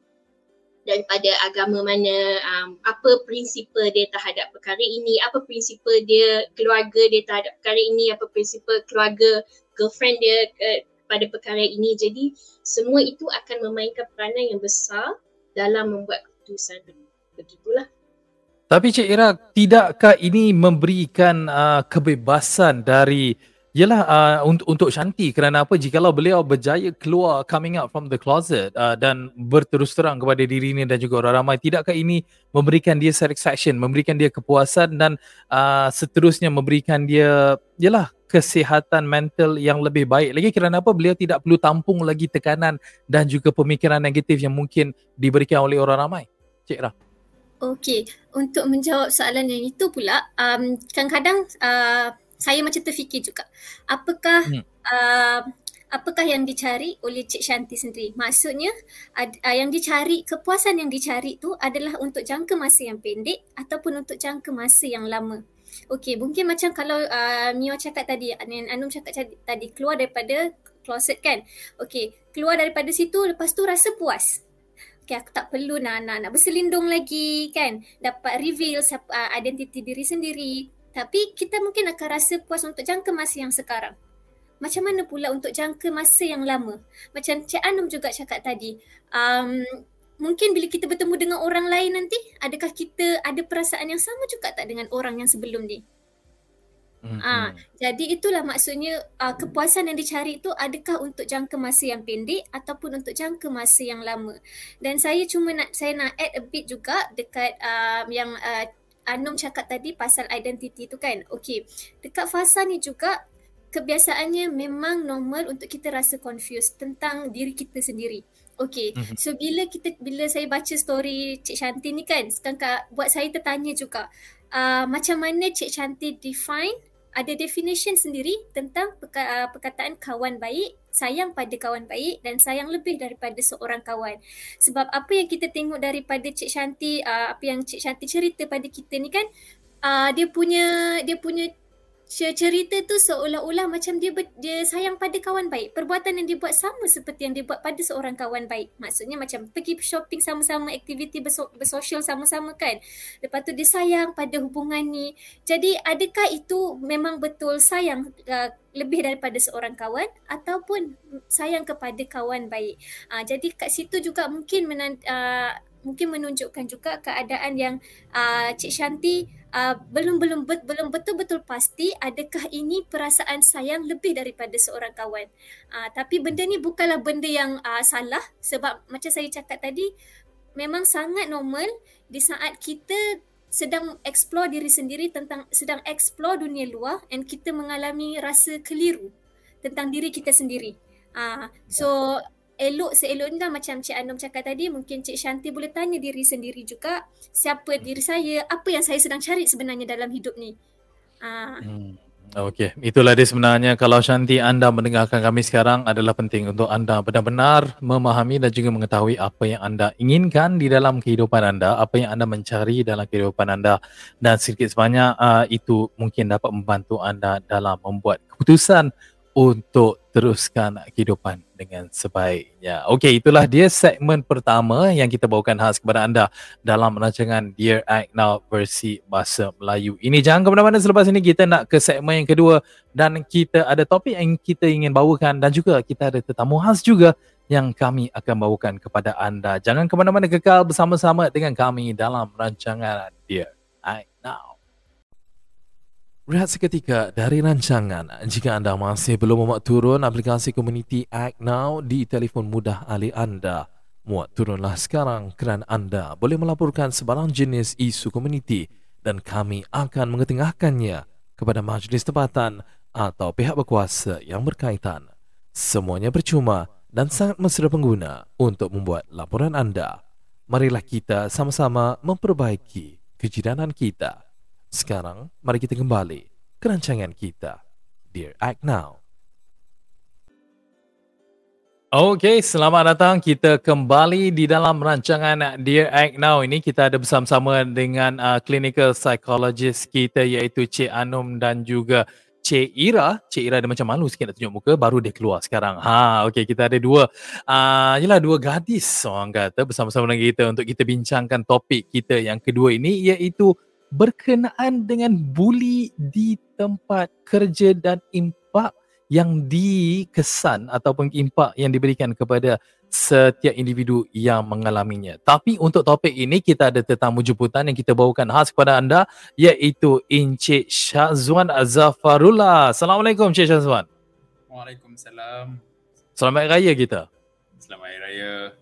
daripada 0.85 1.31
agama 1.49 1.81
mana, 1.81 2.41
um, 2.45 2.77
apa 2.85 3.25
prinsipal 3.25 3.89
dia 3.93 4.09
terhadap 4.13 4.53
perkara 4.53 4.81
ini, 4.81 5.17
apa 5.25 5.41
prinsipal 5.45 5.97
dia, 6.05 6.45
keluarga 6.57 7.03
dia 7.09 7.25
terhadap 7.25 7.53
perkara 7.61 7.81
ini, 7.81 8.13
apa 8.13 8.25
prinsipal 8.29 8.77
keluarga 8.93 9.41
girlfriend 9.77 10.21
dia 10.21 10.37
uh, 10.53 10.81
pada 11.09 11.25
perkara 11.33 11.65
ini. 11.65 11.97
Jadi 11.97 12.37
semua 12.61 13.01
itu 13.01 13.25
akan 13.25 13.73
memainkan 13.73 14.05
peranan 14.13 14.53
yang 14.53 14.61
besar 14.61 15.17
dalam 15.57 15.97
membuat 15.97 16.29
keputusan. 16.29 16.85
Begitulah. 17.41 17.89
Tapi 18.71 18.95
Cik 18.95 19.09
Ira, 19.11 19.35
tidakkah 19.35 20.15
ini 20.23 20.55
memberikan 20.55 21.51
uh, 21.51 21.83
kebebasan 21.83 22.87
dari 22.87 23.35
Yelah 23.75 24.03
uh, 24.03 24.39
untuk 24.47 24.67
untuk 24.71 24.89
Shanti? 24.95 25.35
Kerana 25.35 25.67
apa? 25.67 25.75
Jikalau 25.75 26.15
beliau 26.15 26.43
berjaya 26.47 26.95
keluar 26.95 27.43
coming 27.47 27.79
out 27.79 27.91
from 27.91 28.07
the 28.07 28.15
closet 28.15 28.71
uh, 28.79 28.95
dan 28.95 29.31
berterus 29.35 29.91
terang 29.95 30.23
kepada 30.23 30.47
dirinya 30.47 30.87
dan 30.87 31.03
juga 31.03 31.23
orang 31.23 31.43
ramai 31.43 31.59
tidakkah 31.59 31.95
ini 31.95 32.23
memberikan 32.55 32.99
dia 32.99 33.11
satisfaction 33.11 33.75
memberikan 33.75 34.15
dia 34.15 34.31
kepuasan 34.31 34.95
dan 34.99 35.19
uh, 35.51 35.91
seterusnya 35.91 36.51
memberikan 36.51 37.07
dia 37.11 37.59
yalah 37.75 38.11
kesihatan 38.31 39.03
mental 39.03 39.59
yang 39.59 39.83
lebih 39.83 40.07
baik 40.07 40.31
lagi? 40.31 40.51
Kerana 40.55 40.79
apa? 40.79 40.95
Beliau 40.95 41.19
tidak 41.19 41.43
perlu 41.43 41.59
tampung 41.59 42.07
lagi 42.07 42.31
tekanan 42.31 42.79
dan 43.11 43.27
juga 43.27 43.51
pemikiran 43.51 43.99
negatif 43.99 44.39
yang 44.39 44.55
mungkin 44.55 44.95
diberikan 45.19 45.59
oleh 45.67 45.79
orang 45.79 46.07
ramai 46.07 46.31
Cik 46.71 46.79
Ra 46.87 47.10
Okey, 47.61 48.09
untuk 48.33 48.65
menjawab 48.73 49.13
soalan 49.13 49.45
yang 49.45 49.69
itu 49.69 49.93
pula, 49.93 50.33
um, 50.41 50.81
kadang-kadang 50.97 51.45
uh, 51.61 52.09
saya 52.41 52.65
macam 52.65 52.81
terfikir 52.81 53.21
juga 53.21 53.45
apakah 53.85 54.49
hmm. 54.49 54.65
uh, 54.89 55.41
apakah 55.93 56.25
yang 56.25 56.49
dicari 56.49 56.97
oleh 57.05 57.29
Cik 57.29 57.45
Shanti 57.45 57.77
sendiri 57.77 58.17
maksudnya 58.17 58.73
ad, 59.13 59.37
uh, 59.45 59.53
yang 59.55 59.69
dicari 59.69 60.25
kepuasan 60.25 60.81
yang 60.81 60.89
dicari 60.89 61.37
tu 61.37 61.53
adalah 61.61 62.01
untuk 62.01 62.25
jangka 62.25 62.57
masa 62.57 62.89
yang 62.89 62.99
pendek 62.99 63.45
ataupun 63.61 64.01
untuk 64.01 64.17
jangka 64.17 64.49
masa 64.51 64.89
yang 64.89 65.05
lama 65.05 65.45
Okey, 65.87 66.19
mungkin 66.19 66.51
macam 66.51 66.75
kalau 66.75 66.99
uh, 66.99 67.55
Mio 67.55 67.79
cakap 67.79 68.03
tadi, 68.03 68.35
Anum 68.35 68.91
cakap 68.91 69.15
tadi, 69.47 69.71
keluar 69.71 69.95
daripada 69.95 70.51
closet 70.83 71.23
kan. 71.23 71.47
Okey, 71.79 72.11
keluar 72.35 72.59
daripada 72.59 72.91
situ 72.91 73.23
lepas 73.23 73.55
tu 73.55 73.63
rasa 73.63 73.95
puas. 73.95 74.43
Okey, 75.11 75.27
aku 75.27 75.35
tak 75.35 75.51
perlu 75.51 75.83
nak, 75.83 76.07
nak, 76.07 76.23
nak 76.23 76.31
berselindung 76.31 76.87
lagi 76.87 77.51
kan. 77.51 77.83
Dapat 77.99 78.47
reveal 78.47 78.79
siapa, 78.79 79.11
uh, 79.11 79.35
identiti 79.35 79.83
diri 79.83 80.07
sendiri. 80.07 80.71
Tapi 80.95 81.35
kita 81.35 81.59
mungkin 81.59 81.91
akan 81.91 82.07
rasa 82.15 82.39
puas 82.39 82.63
untuk 82.63 82.87
jangka 82.87 83.11
masa 83.11 83.43
yang 83.43 83.51
sekarang. 83.51 83.99
Macam 84.63 84.87
mana 84.87 85.03
pula 85.03 85.35
untuk 85.35 85.51
jangka 85.51 85.91
masa 85.91 86.31
yang 86.31 86.47
lama? 86.47 86.79
Macam 87.11 87.43
Cik 87.43 87.59
Anum 87.59 87.91
juga 87.91 88.15
cakap 88.15 88.39
tadi, 88.47 88.79
um, 89.11 89.67
mungkin 90.23 90.55
bila 90.55 90.71
kita 90.71 90.87
bertemu 90.87 91.15
dengan 91.19 91.43
orang 91.43 91.67
lain 91.67 91.91
nanti, 91.99 92.15
adakah 92.39 92.71
kita 92.71 93.19
ada 93.27 93.43
perasaan 93.43 93.91
yang 93.91 93.99
sama 93.99 94.31
juga 94.31 94.55
tak 94.55 94.71
dengan 94.71 94.87
orang 94.95 95.19
yang 95.19 95.27
sebelum 95.27 95.67
ni? 95.67 95.83
Mm-hmm. 97.01 97.21
Ah, 97.25 97.57
jadi 97.81 98.05
itulah 98.13 98.45
maksudnya 98.45 99.01
uh, 99.17 99.33
kepuasan 99.33 99.89
yang 99.89 99.97
dicari 99.97 100.37
itu 100.37 100.53
adakah 100.53 101.01
untuk 101.01 101.25
jangka 101.25 101.57
masa 101.57 101.97
yang 101.97 102.05
pendek 102.05 102.45
ataupun 102.53 103.01
untuk 103.01 103.17
jangka 103.17 103.49
masa 103.49 103.89
yang 103.89 104.05
lama. 104.05 104.37
Dan 104.77 105.01
saya 105.01 105.25
cuma 105.25 105.57
nak 105.57 105.73
saya 105.73 105.97
nak 105.97 106.13
add 106.21 106.37
a 106.37 106.43
bit 106.45 106.69
juga 106.69 107.09
dekat 107.17 107.57
uh, 107.57 108.05
yang 108.13 108.37
uh, 108.37 108.69
Anum 109.09 109.35
cakap 109.35 109.65
tadi 109.67 109.97
pasal 109.97 110.29
identiti 110.29 110.85
tu 110.85 111.01
kan. 111.01 111.25
Okey, 111.33 111.65
dekat 112.05 112.29
fasa 112.29 112.69
ni 112.69 112.79
juga 112.79 113.25
kebiasaannya 113.73 114.53
memang 114.53 115.09
normal 115.09 115.49
untuk 115.49 115.73
kita 115.73 115.89
rasa 115.89 116.21
confused 116.21 116.77
tentang 116.77 117.33
diri 117.33 117.57
kita 117.57 117.81
sendiri. 117.81 118.21
Okey, 118.61 118.93
mm-hmm. 118.93 119.17
so 119.17 119.33
bila 119.41 119.65
kita 119.73 119.97
bila 120.05 120.29
saya 120.29 120.45
baca 120.45 120.77
story 120.77 121.41
Cik 121.41 121.57
Shanti 121.57 121.97
ni 121.97 122.05
kan, 122.05 122.29
sekarang 122.29 122.61
buat 122.93 123.09
saya 123.09 123.33
tertanya 123.33 123.73
juga 123.73 124.13
uh, 124.53 124.85
macam 124.85 125.25
mana 125.25 125.49
Cik 125.49 125.73
Shanti 125.73 126.21
define 126.21 126.90
ada 127.11 127.33
definition 127.35 127.99
sendiri 127.99 128.35
tentang 128.55 128.95
perka- 129.03 129.51
perkataan 129.51 129.99
kawan 129.99 130.39
baik 130.39 130.79
sayang 130.91 131.35
pada 131.35 131.55
kawan 131.55 131.87
baik 131.87 132.23
dan 132.23 132.39
sayang 132.39 132.71
lebih 132.71 132.99
daripada 132.99 133.39
seorang 133.39 133.83
kawan. 133.83 134.19
Sebab 134.59 134.91
apa 134.91 135.13
yang 135.15 135.27
kita 135.31 135.51
tengok 135.51 135.79
daripada 135.79 136.27
Cik 136.27 136.51
Shanti, 136.51 137.03
uh, 137.03 137.35
apa 137.35 137.43
yang 137.47 137.63
Cik 137.63 137.81
Shanti 137.83 138.07
cerita 138.11 138.47
pada 138.47 138.67
kita 138.67 138.99
ni 138.99 139.11
kan, 139.11 139.27
uh, 139.83 140.11
dia 140.15 140.27
punya 140.31 140.99
dia 141.07 141.17
punya 141.19 141.51
cerita 142.11 142.75
tu 142.91 142.99
seolah-olah 142.99 143.71
macam 143.71 144.03
dia 144.03 144.11
ber, 144.11 144.27
dia 144.35 144.67
sayang 144.67 144.99
pada 144.99 145.15
kawan 145.23 145.47
baik. 145.47 145.79
Perbuatan 145.79 146.19
yang 146.19 146.27
dia 146.27 146.35
buat 146.43 146.51
sama 146.51 146.91
seperti 146.91 147.31
yang 147.31 147.35
dia 147.39 147.47
buat 147.47 147.63
pada 147.63 147.79
seorang 147.79 148.19
kawan 148.19 148.51
baik. 148.51 148.75
Maksudnya 148.83 149.15
macam 149.15 149.47
pergi 149.47 149.79
shopping 149.79 150.19
sama-sama, 150.19 150.75
aktiviti 150.75 151.23
berso, 151.23 151.55
bersosial 151.55 152.03
sama-sama 152.03 152.59
kan. 152.59 152.83
Lepas 153.23 153.47
tu 153.47 153.55
dia 153.55 153.63
sayang 153.63 154.11
pada 154.11 154.43
hubungan 154.43 154.83
ni. 154.83 155.15
Jadi 155.47 155.79
adakah 155.87 156.35
itu 156.35 156.75
memang 156.83 157.23
betul 157.23 157.63
sayang 157.63 158.11
uh, 158.27 158.51
lebih 158.75 159.07
daripada 159.07 159.39
seorang 159.39 159.79
kawan 159.79 160.11
ataupun 160.27 160.99
sayang 161.31 161.63
kepada 161.63 162.03
kawan 162.11 162.51
baik. 162.51 162.75
Uh, 163.07 163.23
jadi 163.23 163.55
kat 163.55 163.71
situ 163.71 164.03
juga 164.03 164.27
mungkin 164.27 164.67
menan, 164.67 164.99
uh, 165.07 165.55
mungkin 165.83 166.13
menunjukkan 166.13 166.65
juga 166.69 167.01
keadaan 167.01 167.57
yang 167.57 167.75
uh, 168.13 168.53
Cik 168.53 168.73
Shanti 168.73 169.29
uh, 169.55 169.75
belum 169.91 170.23
belum 170.23 170.41
bet, 170.47 170.63
belum 170.65 170.91
betul-betul 170.95 171.43
pasti 171.43 171.91
adakah 171.99 172.49
ini 172.51 172.87
perasaan 172.87 173.43
sayang 173.43 173.87
lebih 173.87 174.17
daripada 174.17 174.55
seorang 174.57 174.95
kawan. 174.95 175.29
Uh, 175.71 175.89
tapi 175.93 176.23
benda 176.23 176.47
ni 176.47 176.59
bukanlah 176.59 177.03
benda 177.03 177.29
yang 177.29 177.59
uh, 177.63 177.83
salah 177.85 178.23
sebab 178.41 178.87
macam 178.89 179.11
saya 179.11 179.29
cakap 179.31 179.63
tadi 179.63 179.93
memang 180.55 180.83
sangat 180.87 181.31
normal 181.31 181.67
di 182.11 182.19
saat 182.19 182.59
kita 182.59 183.23
sedang 183.51 183.99
explore 184.07 184.47
diri 184.47 184.71
sendiri 184.71 185.11
tentang 185.11 185.47
sedang 185.51 185.83
explore 185.83 186.39
dunia 186.39 186.71
luar 186.71 187.03
and 187.11 187.27
kita 187.27 187.51
mengalami 187.51 188.15
rasa 188.23 188.63
keliru 188.63 189.11
tentang 189.59 189.91
diri 189.91 190.15
kita 190.15 190.31
sendiri. 190.31 190.79
Ah 191.11 191.19
uh, 191.19 191.45
so 191.67 192.19
elok 192.61 192.93
seeloknya 192.93 193.49
macam 193.49 193.81
Cik 193.81 193.97
Anum 193.97 194.21
cakap 194.21 194.45
tadi 194.45 194.69
mungkin 194.69 195.01
Cik 195.01 195.17
Shanti 195.17 195.49
boleh 195.49 195.73
tanya 195.73 195.97
diri 195.97 196.21
sendiri 196.21 196.61
juga 196.69 197.09
siapa 197.33 197.81
diri 197.81 198.05
saya 198.05 198.45
apa 198.45 198.69
yang 198.69 198.85
saya 198.85 199.01
sedang 199.01 199.25
cari 199.25 199.49
sebenarnya 199.49 199.89
dalam 199.89 200.13
hidup 200.13 200.37
ni 200.37 200.53
uh. 201.25 201.57
hmm. 201.57 202.13
Okey, 202.31 202.79
itulah 202.79 203.19
dia 203.19 203.27
sebenarnya 203.27 203.75
kalau 203.75 203.99
Shanti 203.99 204.39
anda 204.39 204.71
mendengarkan 204.71 205.19
kami 205.19 205.43
sekarang 205.43 205.83
adalah 205.83 206.15
penting 206.15 206.47
untuk 206.47 206.71
anda 206.71 207.03
benar-benar 207.03 207.75
memahami 207.83 208.39
dan 208.39 208.55
juga 208.55 208.71
mengetahui 208.71 209.19
apa 209.19 209.51
yang 209.51 209.59
anda 209.59 209.91
inginkan 209.99 210.55
di 210.55 210.71
dalam 210.71 211.03
kehidupan 211.03 211.43
anda, 211.43 211.75
apa 211.75 211.99
yang 211.99 212.15
anda 212.15 212.31
mencari 212.31 212.87
dalam 212.87 213.11
kehidupan 213.11 213.51
anda 213.51 213.83
dan 214.23 214.39
sedikit 214.39 214.71
sebanyak 214.71 215.11
uh, 215.19 215.43
itu 215.51 215.91
mungkin 215.99 216.31
dapat 216.31 216.55
membantu 216.55 217.03
anda 217.03 217.43
dalam 217.51 217.83
membuat 217.83 218.23
keputusan 218.31 218.95
untuk 219.35 220.03
teruskan 220.11 220.83
kehidupan 220.91 221.39
dengan 221.55 221.87
sebaiknya. 221.95 222.83
Okey, 222.91 223.23
itulah 223.23 223.47
dia 223.47 223.71
segmen 223.71 224.27
pertama 224.27 224.91
yang 224.91 225.07
kita 225.07 225.31
bawakan 225.31 225.55
khas 225.55 225.79
kepada 225.79 226.03
anda 226.03 226.25
dalam 226.67 226.99
rancangan 226.99 227.55
Dear 227.55 227.87
Act 227.87 228.11
Now 228.11 228.43
versi 228.51 228.99
Bahasa 229.07 229.55
Melayu. 229.55 229.95
Ini 230.03 230.19
jangan 230.19 230.43
ke 230.43 230.49
mana-mana 230.51 230.83
selepas 230.83 231.07
ini 231.07 231.23
kita 231.23 231.47
nak 231.47 231.71
ke 231.71 231.79
segmen 231.79 232.27
yang 232.27 232.29
kedua 232.29 232.59
dan 232.91 233.23
kita 233.23 233.63
ada 233.71 233.87
topik 233.87 234.19
yang 234.19 234.35
kita 234.35 234.67
ingin 234.67 234.91
bawakan 234.91 235.39
dan 235.39 235.55
juga 235.55 235.79
kita 235.79 236.11
ada 236.11 236.19
tetamu 236.19 236.59
khas 236.59 236.83
juga 236.83 237.15
yang 237.47 237.71
kami 237.71 238.11
akan 238.11 238.35
bawakan 238.47 238.75
kepada 238.83 239.15
anda. 239.15 239.63
Jangan 239.63 239.87
ke 239.87 239.95
mana-mana 239.95 240.27
kekal 240.27 240.67
bersama-sama 240.67 241.31
dengan 241.31 241.55
kami 241.55 241.95
dalam 241.95 242.31
rancangan 242.35 243.15
Dear 243.31 243.55
Act 243.79 244.11
Now. 244.27 244.50
Rehat 246.31 246.47
seketika 246.47 247.11
dari 247.11 247.43
rancangan. 247.43 248.07
Jika 248.23 248.55
anda 248.55 248.79
masih 248.79 249.19
belum 249.19 249.43
memuat 249.43 249.67
turun 249.67 250.07
aplikasi 250.07 250.55
Community 250.55 251.03
Act 251.11 251.43
Now 251.43 251.83
di 251.83 252.07
telefon 252.07 252.47
mudah 252.47 252.87
alih 252.87 253.11
anda, 253.19 253.67
muat 254.07 254.31
turunlah 254.39 254.79
sekarang 254.79 255.35
kerana 255.35 255.67
anda 255.67 256.15
boleh 256.15 256.39
melaporkan 256.39 256.95
sebarang 256.95 257.35
jenis 257.35 257.75
isu 257.83 258.15
komuniti 258.15 258.71
dan 259.03 259.19
kami 259.19 259.67
akan 259.75 260.07
mengetengahkannya 260.15 261.03
kepada 261.35 261.67
majlis 261.67 262.07
tempatan 262.07 262.63
atau 262.95 263.35
pihak 263.35 263.59
berkuasa 263.59 264.23
yang 264.23 264.47
berkaitan. 264.47 265.11
Semuanya 265.51 266.15
percuma 266.15 266.71
dan 266.95 267.11
sangat 267.11 267.43
mesra 267.43 267.67
pengguna 267.67 268.23
untuk 268.39 268.71
membuat 268.71 269.03
laporan 269.11 269.59
anda. 269.59 270.07
Marilah 270.47 270.87
kita 270.87 271.27
sama-sama 271.27 271.99
memperbaiki 272.07 273.19
kejidanan 273.19 273.75
kita. 273.75 274.30
Sekarang, 274.71 275.27
mari 275.43 275.59
kita 275.59 275.75
kembali 275.75 276.31
ke 276.63 276.67
rancangan 276.71 277.11
kita. 277.11 277.59
Dear 278.07 278.39
Act 278.39 278.63
Now. 278.63 279.03
Okey, 281.91 282.39
selamat 282.39 282.95
datang. 282.95 283.19
Kita 283.19 283.59
kembali 283.59 284.31
di 284.31 284.47
dalam 284.47 284.79
rancangan 284.79 285.59
Dear 285.59 285.91
Act 285.91 286.23
Now 286.23 286.47
ini. 286.47 286.63
Kita 286.63 286.87
ada 286.87 287.03
bersama-sama 287.03 287.67
dengan 287.67 288.23
uh, 288.23 288.39
clinical 288.39 288.95
psychologist 288.95 289.91
kita 289.91 290.23
iaitu 290.23 290.71
Cik 290.71 290.95
Anum 290.95 291.43
dan 291.43 291.67
juga 291.67 292.07
Cik 292.47 292.71
Ira. 292.71 293.19
Cik 293.27 293.51
Ira 293.51 293.59
ada 293.59 293.67
macam 293.67 293.91
malu 293.91 294.07
sikit 294.07 294.31
nak 294.31 294.39
tunjuk 294.39 294.55
muka, 294.55 294.73
baru 294.79 295.03
dia 295.03 295.11
keluar 295.11 295.43
sekarang. 295.43 295.83
Ha, 295.83 296.31
okey, 296.31 296.47
kita 296.47 296.71
ada 296.71 296.79
dua, 296.79 297.11
uh, 297.43 297.99
yelah 297.99 298.23
dua 298.23 298.39
gadis 298.39 298.87
orang 299.03 299.35
kata 299.35 299.67
bersama-sama 299.67 300.07
dengan 300.15 300.23
kita 300.31 300.43
untuk 300.47 300.63
kita 300.63 300.87
bincangkan 300.87 301.43
topik 301.43 301.91
kita 301.91 302.23
yang 302.23 302.39
kedua 302.39 302.71
ini 302.71 303.11
iaitu 303.11 303.51
berkenaan 303.91 304.87
dengan 304.87 305.13
buli 305.15 305.91
di 305.99 306.39
tempat 306.55 307.11
kerja 307.27 307.75
dan 307.75 307.99
impak 308.15 308.71
yang 309.11 309.51
dikesan 309.51 310.71
ataupun 310.71 311.11
impak 311.11 311.51
yang 311.59 311.75
diberikan 311.75 312.15
kepada 312.15 312.63
setiap 312.87 313.55
individu 313.55 314.07
yang 314.15 314.47
mengalaminya. 314.47 315.19
Tapi 315.23 315.59
untuk 315.59 315.83
topik 315.83 316.15
ini 316.15 316.39
kita 316.39 316.71
ada 316.71 316.83
tetamu 316.83 317.23
jemputan 317.23 317.67
yang 317.67 317.75
kita 317.75 317.91
bawakan 317.95 318.31
khas 318.31 318.55
kepada 318.55 318.79
anda 318.79 319.07
iaitu 319.35 320.03
Encik 320.07 320.71
Syazwan 320.71 321.51
Zafarullah. 321.67 322.71
Assalamualaikum 322.71 323.31
Encik 323.31 323.51
Syazwan. 323.51 323.87
Waalaikumsalam. 324.51 325.59
Selamat 326.15 326.51
Raya 326.51 326.73
kita. 326.75 327.01
Selamat 327.59 327.87
Hari 327.91 327.99
Raya. 327.99 328.60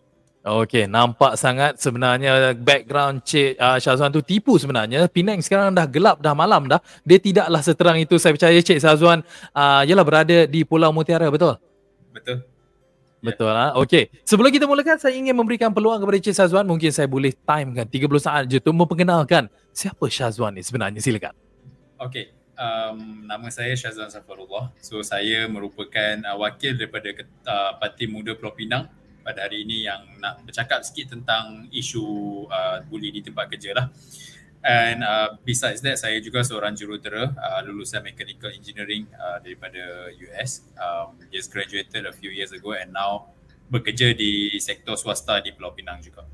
Okey, 0.48 0.88
nampak 0.88 1.36
sangat 1.36 1.76
sebenarnya 1.76 2.56
background 2.56 3.20
Cik 3.20 3.60
uh, 3.60 3.76
Syazwan 3.76 4.08
tu 4.08 4.24
tipu 4.24 4.56
sebenarnya. 4.56 5.04
Penang 5.12 5.44
sekarang 5.44 5.76
dah 5.76 5.84
gelap, 5.84 6.24
dah 6.24 6.32
malam 6.32 6.64
dah. 6.64 6.80
Dia 7.04 7.20
tidaklah 7.20 7.60
seterang 7.60 8.00
itu. 8.00 8.16
Saya 8.16 8.32
percaya 8.32 8.56
Cik 8.56 8.80
Syazwan 8.80 9.20
uh, 9.52 9.84
ialah 9.84 10.04
berada 10.08 10.48
di 10.48 10.64
Pulau 10.64 10.88
Mutiara, 10.88 11.28
betul? 11.28 11.60
Betul. 12.16 12.48
Betul 13.20 13.52
lah. 13.52 13.76
Ha? 13.76 13.82
Okey. 13.84 14.08
Sebelum 14.24 14.48
kita 14.48 14.64
mulakan, 14.64 14.96
saya 14.96 15.12
ingin 15.12 15.36
memberikan 15.36 15.68
peluang 15.68 16.00
kepada 16.00 16.16
Cik 16.16 16.34
Syazwan. 16.40 16.64
Mungkin 16.64 16.96
saya 16.96 17.04
boleh 17.04 17.36
time 17.36 17.76
kan 17.76 17.84
30 17.84 18.08
saat 18.16 18.42
je 18.48 18.56
tu 18.56 18.72
memperkenalkan 18.72 19.52
siapa 19.76 20.08
Syazwan 20.08 20.56
ni 20.56 20.64
sebenarnya. 20.64 21.04
Silakan. 21.04 21.36
Okey. 22.00 22.32
Um, 22.56 23.28
nama 23.28 23.52
saya 23.52 23.76
Syazwan 23.76 24.08
Safarullah. 24.08 24.72
So 24.80 25.04
saya 25.04 25.44
merupakan 25.44 26.24
uh, 26.24 26.40
wakil 26.40 26.72
daripada 26.72 27.12
uh, 27.44 27.76
Parti 27.76 28.08
Muda 28.08 28.32
Pulau 28.32 28.56
Pinang 28.56 28.88
pada 29.28 29.44
hari 29.44 29.68
ini 29.68 29.84
yang 29.84 30.08
nak 30.24 30.40
bercakap 30.48 30.80
sikit 30.80 31.12
tentang 31.12 31.68
isu 31.68 32.00
uh, 32.48 32.80
bully 32.88 33.12
di 33.12 33.20
tempat 33.20 33.52
kerja 33.52 33.76
lah. 33.76 33.92
And 34.64 35.04
uh, 35.04 35.36
besides 35.44 35.84
that, 35.84 36.00
saya 36.00 36.16
juga 36.24 36.40
seorang 36.40 36.72
jurutera 36.72 37.28
uh, 37.36 37.60
lulusan 37.68 38.00
mechanical 38.00 38.48
engineering 38.48 39.04
uh, 39.20 39.36
daripada 39.44 40.08
US. 40.16 40.64
Um, 40.80 41.20
just 41.28 41.52
graduated 41.52 42.08
a 42.08 42.14
few 42.16 42.32
years 42.32 42.56
ago 42.56 42.72
and 42.72 42.88
now 42.96 43.28
bekerja 43.68 44.16
di 44.16 44.56
sektor 44.64 44.96
swasta 44.96 45.44
di 45.44 45.52
Pulau 45.52 45.76
Pinang 45.76 46.00
juga. 46.00 46.24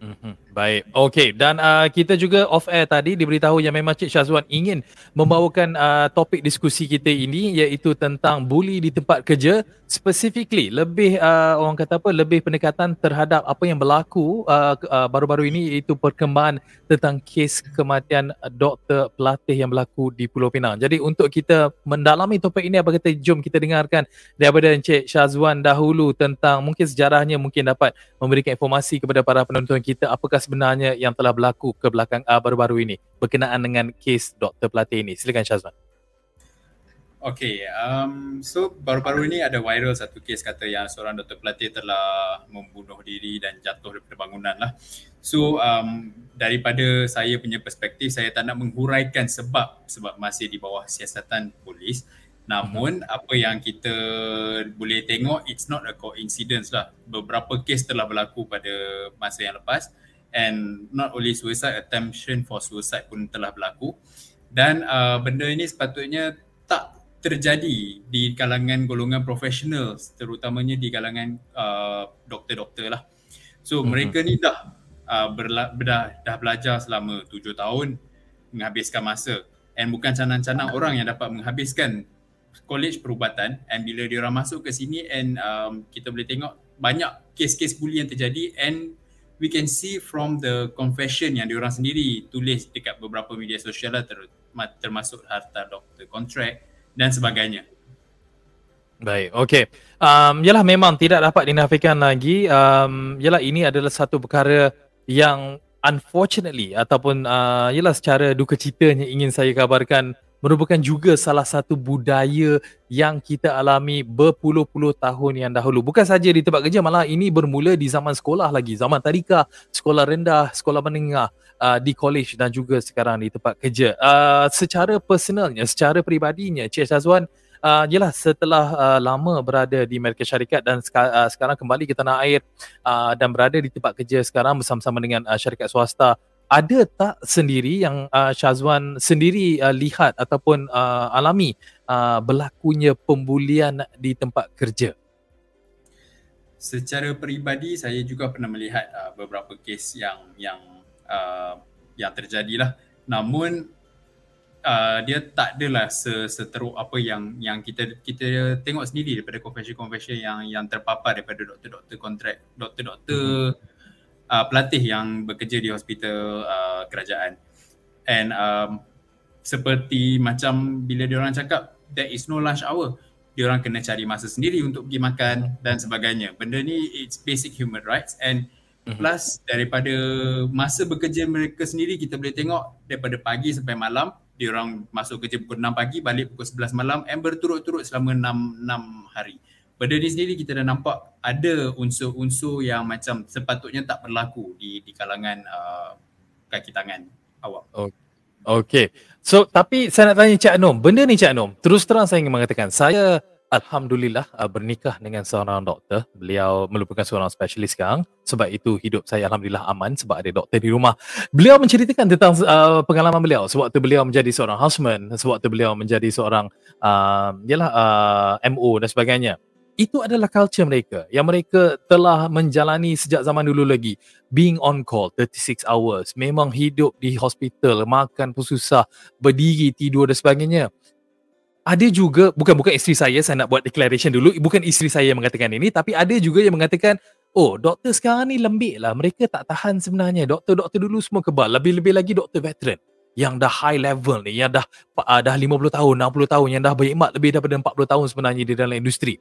Mm-hmm. 0.00 0.32
Baik. 0.56 0.82
Okey 0.96 1.28
dan 1.36 1.60
uh, 1.60 1.84
kita 1.92 2.16
juga 2.16 2.48
off 2.48 2.72
air 2.72 2.88
tadi 2.88 3.20
diberitahu 3.20 3.60
yang 3.60 3.76
memang 3.76 3.92
Cik 3.92 4.08
Syazwan 4.08 4.48
ingin 4.48 4.80
membawakan 5.12 5.76
uh, 5.76 6.08
topik 6.08 6.40
diskusi 6.40 6.88
kita 6.88 7.12
ini 7.12 7.52
iaitu 7.60 7.92
tentang 7.92 8.40
bully 8.40 8.80
di 8.80 8.88
tempat 8.88 9.20
kerja 9.28 9.60
specifically 9.90 10.70
lebih 10.70 11.18
uh, 11.18 11.58
orang 11.58 11.74
kata 11.74 11.98
apa 11.98 12.14
lebih 12.14 12.46
pendekatan 12.46 12.94
terhadap 12.94 13.42
apa 13.42 13.66
yang 13.66 13.74
berlaku 13.74 14.46
uh, 14.46 14.78
uh, 14.78 15.10
baru-baru 15.10 15.50
ini 15.50 15.74
iaitu 15.74 15.98
perkembangan 15.98 16.62
tentang 16.86 17.18
kes 17.18 17.58
kematian 17.74 18.30
doktor 18.54 19.10
pelatih 19.18 19.66
yang 19.66 19.68
berlaku 19.68 20.14
di 20.14 20.30
Pulau 20.30 20.46
Pinang. 20.46 20.78
Jadi 20.78 21.02
untuk 21.02 21.26
kita 21.26 21.74
mendalami 21.82 22.38
topik 22.38 22.62
ini 22.62 22.78
apa 22.78 22.94
kata 22.94 23.10
jom 23.18 23.42
kita 23.42 23.58
dengarkan 23.58 24.06
daripada 24.38 24.70
Encik 24.70 25.10
Syazwan 25.10 25.58
dahulu 25.58 26.14
tentang 26.14 26.62
mungkin 26.62 26.86
sejarahnya 26.86 27.34
mungkin 27.36 27.66
dapat 27.66 27.92
memberikan 28.22 28.54
informasi 28.54 29.02
kepada 29.02 29.26
para 29.26 29.42
penonton 29.42 29.82
kita 29.82 29.89
apakah 29.98 30.38
sebenarnya 30.38 30.94
yang 30.94 31.14
telah 31.14 31.34
berlaku 31.34 31.72
ke 31.74 31.88
belakang 31.88 32.22
uh, 32.26 32.40
baru-baru 32.42 32.82
ini 32.84 32.96
berkenaan 33.18 33.60
dengan 33.62 33.86
kes 33.94 34.36
doktor 34.36 34.68
pelatih 34.68 35.02
ini. 35.02 35.16
Silakan 35.16 35.46
Syazwan. 35.46 35.74
Okay, 37.20 37.68
um, 37.68 38.40
so 38.40 38.72
baru-baru 38.72 39.28
ini 39.28 39.44
ada 39.44 39.60
viral 39.60 39.92
satu 39.92 40.24
kes 40.24 40.40
kata 40.40 40.64
yang 40.64 40.88
seorang 40.88 41.20
doktor 41.20 41.36
pelatih 41.36 41.68
telah 41.68 42.40
membunuh 42.48 42.96
diri 43.04 43.36
dan 43.36 43.60
jatuh 43.60 44.00
daripada 44.00 44.16
bangunan 44.16 44.56
lah. 44.56 44.72
So 45.20 45.60
um, 45.60 46.16
daripada 46.32 47.04
saya 47.12 47.36
punya 47.36 47.60
perspektif, 47.60 48.16
saya 48.16 48.32
tak 48.32 48.48
nak 48.48 48.56
menghuraikan 48.56 49.28
sebab 49.28 49.84
sebab 49.84 50.16
masih 50.16 50.48
di 50.48 50.56
bawah 50.56 50.88
siasatan 50.88 51.52
polis. 51.60 52.08
Namun 52.50 52.98
mm-hmm. 52.98 53.14
apa 53.14 53.34
yang 53.38 53.62
kita 53.62 53.94
boleh 54.74 55.06
tengok, 55.06 55.46
it's 55.46 55.70
not 55.70 55.86
a 55.86 55.94
coincidence 55.94 56.74
lah. 56.74 56.90
Beberapa 57.06 57.62
kes 57.62 57.86
telah 57.86 58.10
berlaku 58.10 58.50
pada 58.50 58.74
masa 59.22 59.46
yang 59.46 59.62
lepas 59.62 59.94
and 60.34 60.90
not 60.90 61.14
only 61.14 61.30
suicide, 61.30 61.78
attemption 61.78 62.42
for 62.42 62.58
suicide 62.58 63.06
pun 63.06 63.30
telah 63.30 63.54
berlaku. 63.54 63.94
Dan 64.50 64.82
uh, 64.82 65.22
benda 65.22 65.46
ini 65.46 65.62
sepatutnya 65.62 66.34
tak 66.66 66.98
terjadi 67.22 68.02
di 68.02 68.34
kalangan 68.34 68.90
golongan 68.90 69.22
profesional 69.22 69.94
terutamanya 70.18 70.74
di 70.74 70.90
kalangan 70.90 71.38
uh, 71.54 72.10
doktor-doktor 72.26 72.90
lah. 72.90 73.06
So 73.62 73.78
mm-hmm. 73.78 73.90
mereka 73.94 74.18
ni 74.26 74.34
dah 74.42 74.74
uh, 75.06 75.28
berla- 75.38 75.70
dah, 75.78 76.18
dah 76.26 76.36
belajar 76.42 76.82
selama 76.82 77.22
tujuh 77.30 77.54
tahun 77.54 77.94
menghabiskan 78.50 79.06
masa 79.06 79.46
and 79.78 79.94
bukan 79.94 80.10
canang-canang 80.18 80.74
orang 80.74 80.98
yang 80.98 81.06
dapat 81.06 81.30
menghabiskan 81.30 82.10
college 82.66 83.02
perubatan 83.02 83.62
and 83.66 83.82
bila 83.82 84.06
dia 84.06 84.22
orang 84.22 84.42
masuk 84.42 84.66
ke 84.66 84.70
sini 84.70 85.06
and 85.06 85.38
um, 85.38 85.86
kita 85.90 86.10
boleh 86.10 86.26
tengok 86.26 86.54
banyak 86.78 87.10
kes-kes 87.34 87.76
bully 87.78 87.98
yang 88.02 88.08
terjadi 88.08 88.54
and 88.58 88.94
we 89.40 89.48
can 89.48 89.64
see 89.66 89.96
from 89.96 90.38
the 90.38 90.68
confession 90.76 91.34
yang 91.34 91.48
diorang 91.48 91.72
sendiri 91.72 92.28
tulis 92.28 92.68
dekat 92.68 93.00
beberapa 93.00 93.32
media 93.34 93.56
sosial 93.56 93.96
lah 93.96 94.04
ter, 94.04 94.28
termasuk 94.78 95.24
harta 95.26 95.66
doktor 95.66 96.04
kontrak 96.06 96.62
dan 96.92 97.08
sebagainya. 97.10 97.64
Baik, 99.00 99.32
okey. 99.32 99.64
Um, 99.96 100.44
yalah 100.44 100.60
memang 100.60 101.00
tidak 101.00 101.24
dapat 101.24 101.48
dinafikan 101.48 101.96
lagi. 101.96 102.44
Um, 102.44 103.16
yalah 103.16 103.40
ini 103.40 103.64
adalah 103.64 103.88
satu 103.88 104.20
perkara 104.20 104.76
yang 105.08 105.56
unfortunately 105.80 106.76
ataupun 106.76 107.24
uh, 107.24 107.72
yalah 107.72 107.96
secara 107.96 108.36
duka 108.36 108.60
citanya 108.60 109.08
ingin 109.08 109.32
saya 109.32 109.56
kabarkan 109.56 110.12
merupakan 110.40 110.80
juga 110.80 111.14
salah 111.14 111.44
satu 111.44 111.76
budaya 111.76 112.58
yang 112.90 113.20
kita 113.22 113.54
alami 113.54 114.02
berpuluh-puluh 114.02 114.96
tahun 114.96 115.46
yang 115.46 115.52
dahulu. 115.52 115.92
Bukan 115.92 116.02
saja 116.02 116.26
di 116.32 116.42
tempat 116.42 116.66
kerja, 116.66 116.80
malah 116.82 117.06
ini 117.06 117.30
bermula 117.30 117.76
di 117.78 117.86
zaman 117.86 118.16
sekolah 118.16 118.50
lagi. 118.50 118.74
Zaman 118.74 118.98
tadika, 118.98 119.46
sekolah 119.70 120.08
rendah, 120.08 120.50
sekolah 120.50 120.80
menengah, 120.82 121.30
uh, 121.60 121.78
di 121.78 121.92
college 121.92 122.34
dan 122.34 122.48
juga 122.48 122.80
sekarang 122.80 123.20
di 123.20 123.28
tempat 123.28 123.54
kerja. 123.60 123.94
Uh, 124.00 124.48
secara 124.50 124.96
personalnya, 124.98 125.62
secara 125.68 126.00
peribadinya, 126.00 126.66
Cik 126.66 126.88
Syazwan, 126.88 127.28
uh, 127.60 127.84
yelah 127.86 128.10
setelah 128.10 128.72
uh, 128.74 128.98
lama 128.98 129.38
berada 129.44 129.84
di 129.84 130.00
Amerika 130.00 130.24
Syarikat 130.24 130.64
dan 130.64 130.80
seka- 130.80 131.12
uh, 131.12 131.28
sekarang 131.28 131.56
kembali 131.60 131.84
ke 131.84 131.94
tanah 131.94 132.24
air 132.24 132.40
uh, 132.82 133.12
dan 133.14 133.30
berada 133.30 133.60
di 133.60 133.68
tempat 133.68 133.92
kerja 133.92 134.24
sekarang 134.24 134.56
bersama-sama 134.58 134.98
dengan 134.98 135.22
uh, 135.28 135.36
syarikat 135.36 135.68
swasta, 135.68 136.16
ada 136.50 136.82
tak 136.82 137.22
sendiri 137.22 137.86
yang 137.86 138.10
uh, 138.10 138.34
Syazwan 138.34 138.98
sendiri 138.98 139.62
uh, 139.62 139.70
lihat 139.70 140.18
ataupun 140.18 140.66
uh, 140.66 141.14
alami 141.14 141.54
uh, 141.86 142.18
berlakunya 142.18 142.98
pembulian 142.98 143.86
di 143.94 144.18
tempat 144.18 144.50
kerja? 144.58 144.98
Secara 146.58 147.14
peribadi 147.14 147.78
saya 147.78 148.02
juga 148.02 148.28
pernah 148.34 148.50
melihat 148.50 148.90
uh, 148.90 149.10
beberapa 149.14 149.54
kes 149.54 149.94
yang 149.94 150.34
yang 150.34 150.58
uh, 151.06 151.62
yang 151.94 152.10
terjadilah. 152.10 152.74
Namun 153.06 153.70
uh, 154.66 154.98
dia 155.06 155.22
tak 155.22 155.54
adalah 155.54 155.86
seteruk 156.26 156.74
apa 156.74 156.98
yang 156.98 157.38
yang 157.38 157.62
kita 157.62 158.02
kita 158.02 158.58
tengok 158.66 158.90
sendiri 158.90 159.22
daripada 159.22 159.38
confession-confession 159.38 160.18
yang 160.18 160.50
yang 160.50 160.64
terpapar 160.66 161.22
daripada 161.22 161.46
doktor-doktor 161.46 161.96
kontrak, 161.96 162.42
doktor-doktor 162.58 163.54
hmm 163.54 163.78
uh, 164.30 164.44
pelatih 164.46 164.80
yang 164.80 165.26
bekerja 165.26 165.58
di 165.58 165.68
hospital 165.74 166.46
uh, 166.46 166.82
kerajaan. 166.86 167.36
And 168.06 168.30
um, 168.30 168.70
seperti 169.42 170.22
macam 170.22 170.86
bila 170.86 171.10
dia 171.10 171.18
orang 171.18 171.34
cakap 171.34 171.74
there 171.90 172.08
is 172.08 172.30
no 172.30 172.38
lunch 172.38 172.62
hour, 172.62 172.96
dia 173.34 173.50
orang 173.50 173.60
kena 173.60 173.82
cari 173.82 174.06
masa 174.06 174.30
sendiri 174.30 174.62
untuk 174.62 174.86
pergi 174.86 175.00
makan 175.02 175.36
dan 175.60 175.76
sebagainya. 175.82 176.38
Benda 176.38 176.62
ni 176.62 177.02
it's 177.02 177.18
basic 177.18 177.58
human 177.58 177.82
rights 177.82 178.14
and 178.22 178.46
mhm. 178.86 178.96
plus 178.96 179.42
daripada 179.44 179.92
masa 180.48 180.86
bekerja 180.86 181.26
mereka 181.26 181.66
sendiri 181.66 181.98
kita 181.98 182.14
boleh 182.14 182.32
tengok 182.32 182.86
daripada 182.86 183.18
pagi 183.18 183.50
sampai 183.50 183.74
malam 183.74 184.14
dia 184.40 184.48
orang 184.56 184.88
masuk 184.88 185.20
kerja 185.20 185.36
pukul 185.36 185.60
6 185.60 185.76
pagi 185.76 186.00
balik 186.00 186.32
pukul 186.32 186.48
11 186.48 186.72
malam 186.72 187.04
and 187.04 187.20
berturut-turut 187.20 187.84
selama 187.84 188.16
6 188.16 188.64
6 188.64 189.12
hari. 189.12 189.36
Benda 189.80 189.96
ni 189.96 190.12
sendiri 190.12 190.36
kita 190.36 190.60
dah 190.60 190.60
nampak 190.60 191.16
ada 191.24 191.72
unsur-unsur 191.72 192.60
yang 192.60 192.84
macam 192.84 193.24
sepatutnya 193.24 193.80
tak 193.88 194.04
berlaku 194.04 194.52
di 194.60 194.84
di 194.84 194.92
kalangan 194.92 195.40
uh, 195.48 195.96
kaki 196.52 196.68
tangan 196.68 197.08
awam. 197.40 197.64
Okay. 198.44 198.92
So 199.24 199.48
tapi 199.48 199.88
saya 199.88 200.12
nak 200.12 200.20
tanya 200.20 200.36
Cik 200.36 200.60
Anom, 200.60 200.84
benda 200.84 201.08
ni 201.08 201.16
Cik 201.16 201.32
Anom, 201.32 201.56
terus 201.64 201.88
terang 201.88 202.04
saya 202.04 202.20
ingin 202.20 202.28
mengatakan 202.28 202.68
saya 202.68 203.24
Alhamdulillah 203.50 204.30
uh, 204.36 204.46
bernikah 204.46 205.00
dengan 205.02 205.26
seorang 205.26 205.64
doktor. 205.64 206.06
Beliau 206.14 206.70
merupakan 206.70 207.02
seorang 207.02 207.26
spesialis 207.32 207.74
sekarang. 207.74 208.06
Sebab 208.22 208.46
itu 208.46 208.78
hidup 208.78 209.08
saya 209.10 209.26
Alhamdulillah 209.26 209.66
aman 209.66 209.98
sebab 209.98 210.22
ada 210.22 210.30
doktor 210.30 210.62
di 210.62 210.70
rumah. 210.70 210.94
Beliau 211.34 211.58
menceritakan 211.58 212.06
tentang 212.14 212.36
uh, 212.46 212.86
pengalaman 212.86 213.18
beliau 213.18 213.50
sewaktu 213.50 213.80
beliau 213.82 214.06
menjadi 214.06 214.30
seorang 214.30 214.54
houseman, 214.54 215.10
sewaktu 215.18 215.50
beliau 215.50 215.74
menjadi 215.74 216.06
seorang 216.14 216.46
uh, 216.78 217.32
yalah, 217.42 217.70
uh, 217.74 218.34
MO 218.54 218.78
dan 218.78 218.86
sebagainya. 218.92 219.34
Itu 219.80 220.04
adalah 220.04 220.28
culture 220.28 220.68
mereka 220.68 221.08
yang 221.08 221.24
mereka 221.24 221.80
telah 221.88 222.28
menjalani 222.28 222.92
sejak 223.00 223.24
zaman 223.24 223.48
dulu 223.48 223.64
lagi. 223.64 223.96
Being 224.28 224.60
on 224.60 224.84
call 224.84 225.08
36 225.16 225.64
hours. 225.64 226.12
Memang 226.20 226.52
hidup 226.52 226.92
di 227.00 227.16
hospital, 227.16 227.88
makan 227.88 228.36
pun 228.36 228.44
susah, 228.44 228.84
berdiri, 229.16 229.72
tidur 229.72 230.04
dan 230.04 230.16
sebagainya 230.20 230.68
ada 231.60 231.86
juga 231.92 232.32
bukan 232.32 232.56
bukan 232.56 232.72
isteri 232.72 232.96
saya 232.96 233.20
saya 233.20 233.44
nak 233.44 233.52
buat 233.52 233.62
declaration 233.62 234.10
dulu 234.10 234.32
bukan 234.40 234.64
isteri 234.64 234.88
saya 234.88 235.12
yang 235.12 235.20
mengatakan 235.20 235.52
ini 235.52 235.68
tapi 235.68 235.92
ada 235.92 236.16
juga 236.16 236.40
yang 236.40 236.56
mengatakan 236.56 236.96
oh 237.36 237.60
doktor 237.60 237.92
sekarang 237.92 238.32
ni 238.32 238.40
lembik 238.40 238.80
lah 238.80 238.96
mereka 238.96 239.28
tak 239.28 239.44
tahan 239.46 239.78
sebenarnya 239.78 240.24
doktor-doktor 240.24 240.80
dulu 240.80 240.98
semua 241.04 241.20
kebal 241.20 241.52
lebih-lebih 241.52 241.92
lagi 241.92 242.12
doktor 242.16 242.40
veteran 242.40 242.80
yang 243.12 243.36
dah 243.36 243.50
high 243.50 243.76
level 243.76 244.24
ni 244.24 244.40
yang 244.40 244.50
dah 244.50 244.64
uh, 244.96 245.20
dah 245.20 245.36
50 245.36 245.76
tahun 245.76 245.94
60 246.00 246.32
tahun 246.32 246.48
yang 246.48 246.62
dah 246.64 246.72
berkhidmat 246.72 247.10
lebih 247.12 247.30
daripada 247.36 247.54
40 247.60 247.92
tahun 247.92 248.06
sebenarnya 248.08 248.44
di 248.48 248.54
dalam 248.56 248.74
industri 248.80 249.20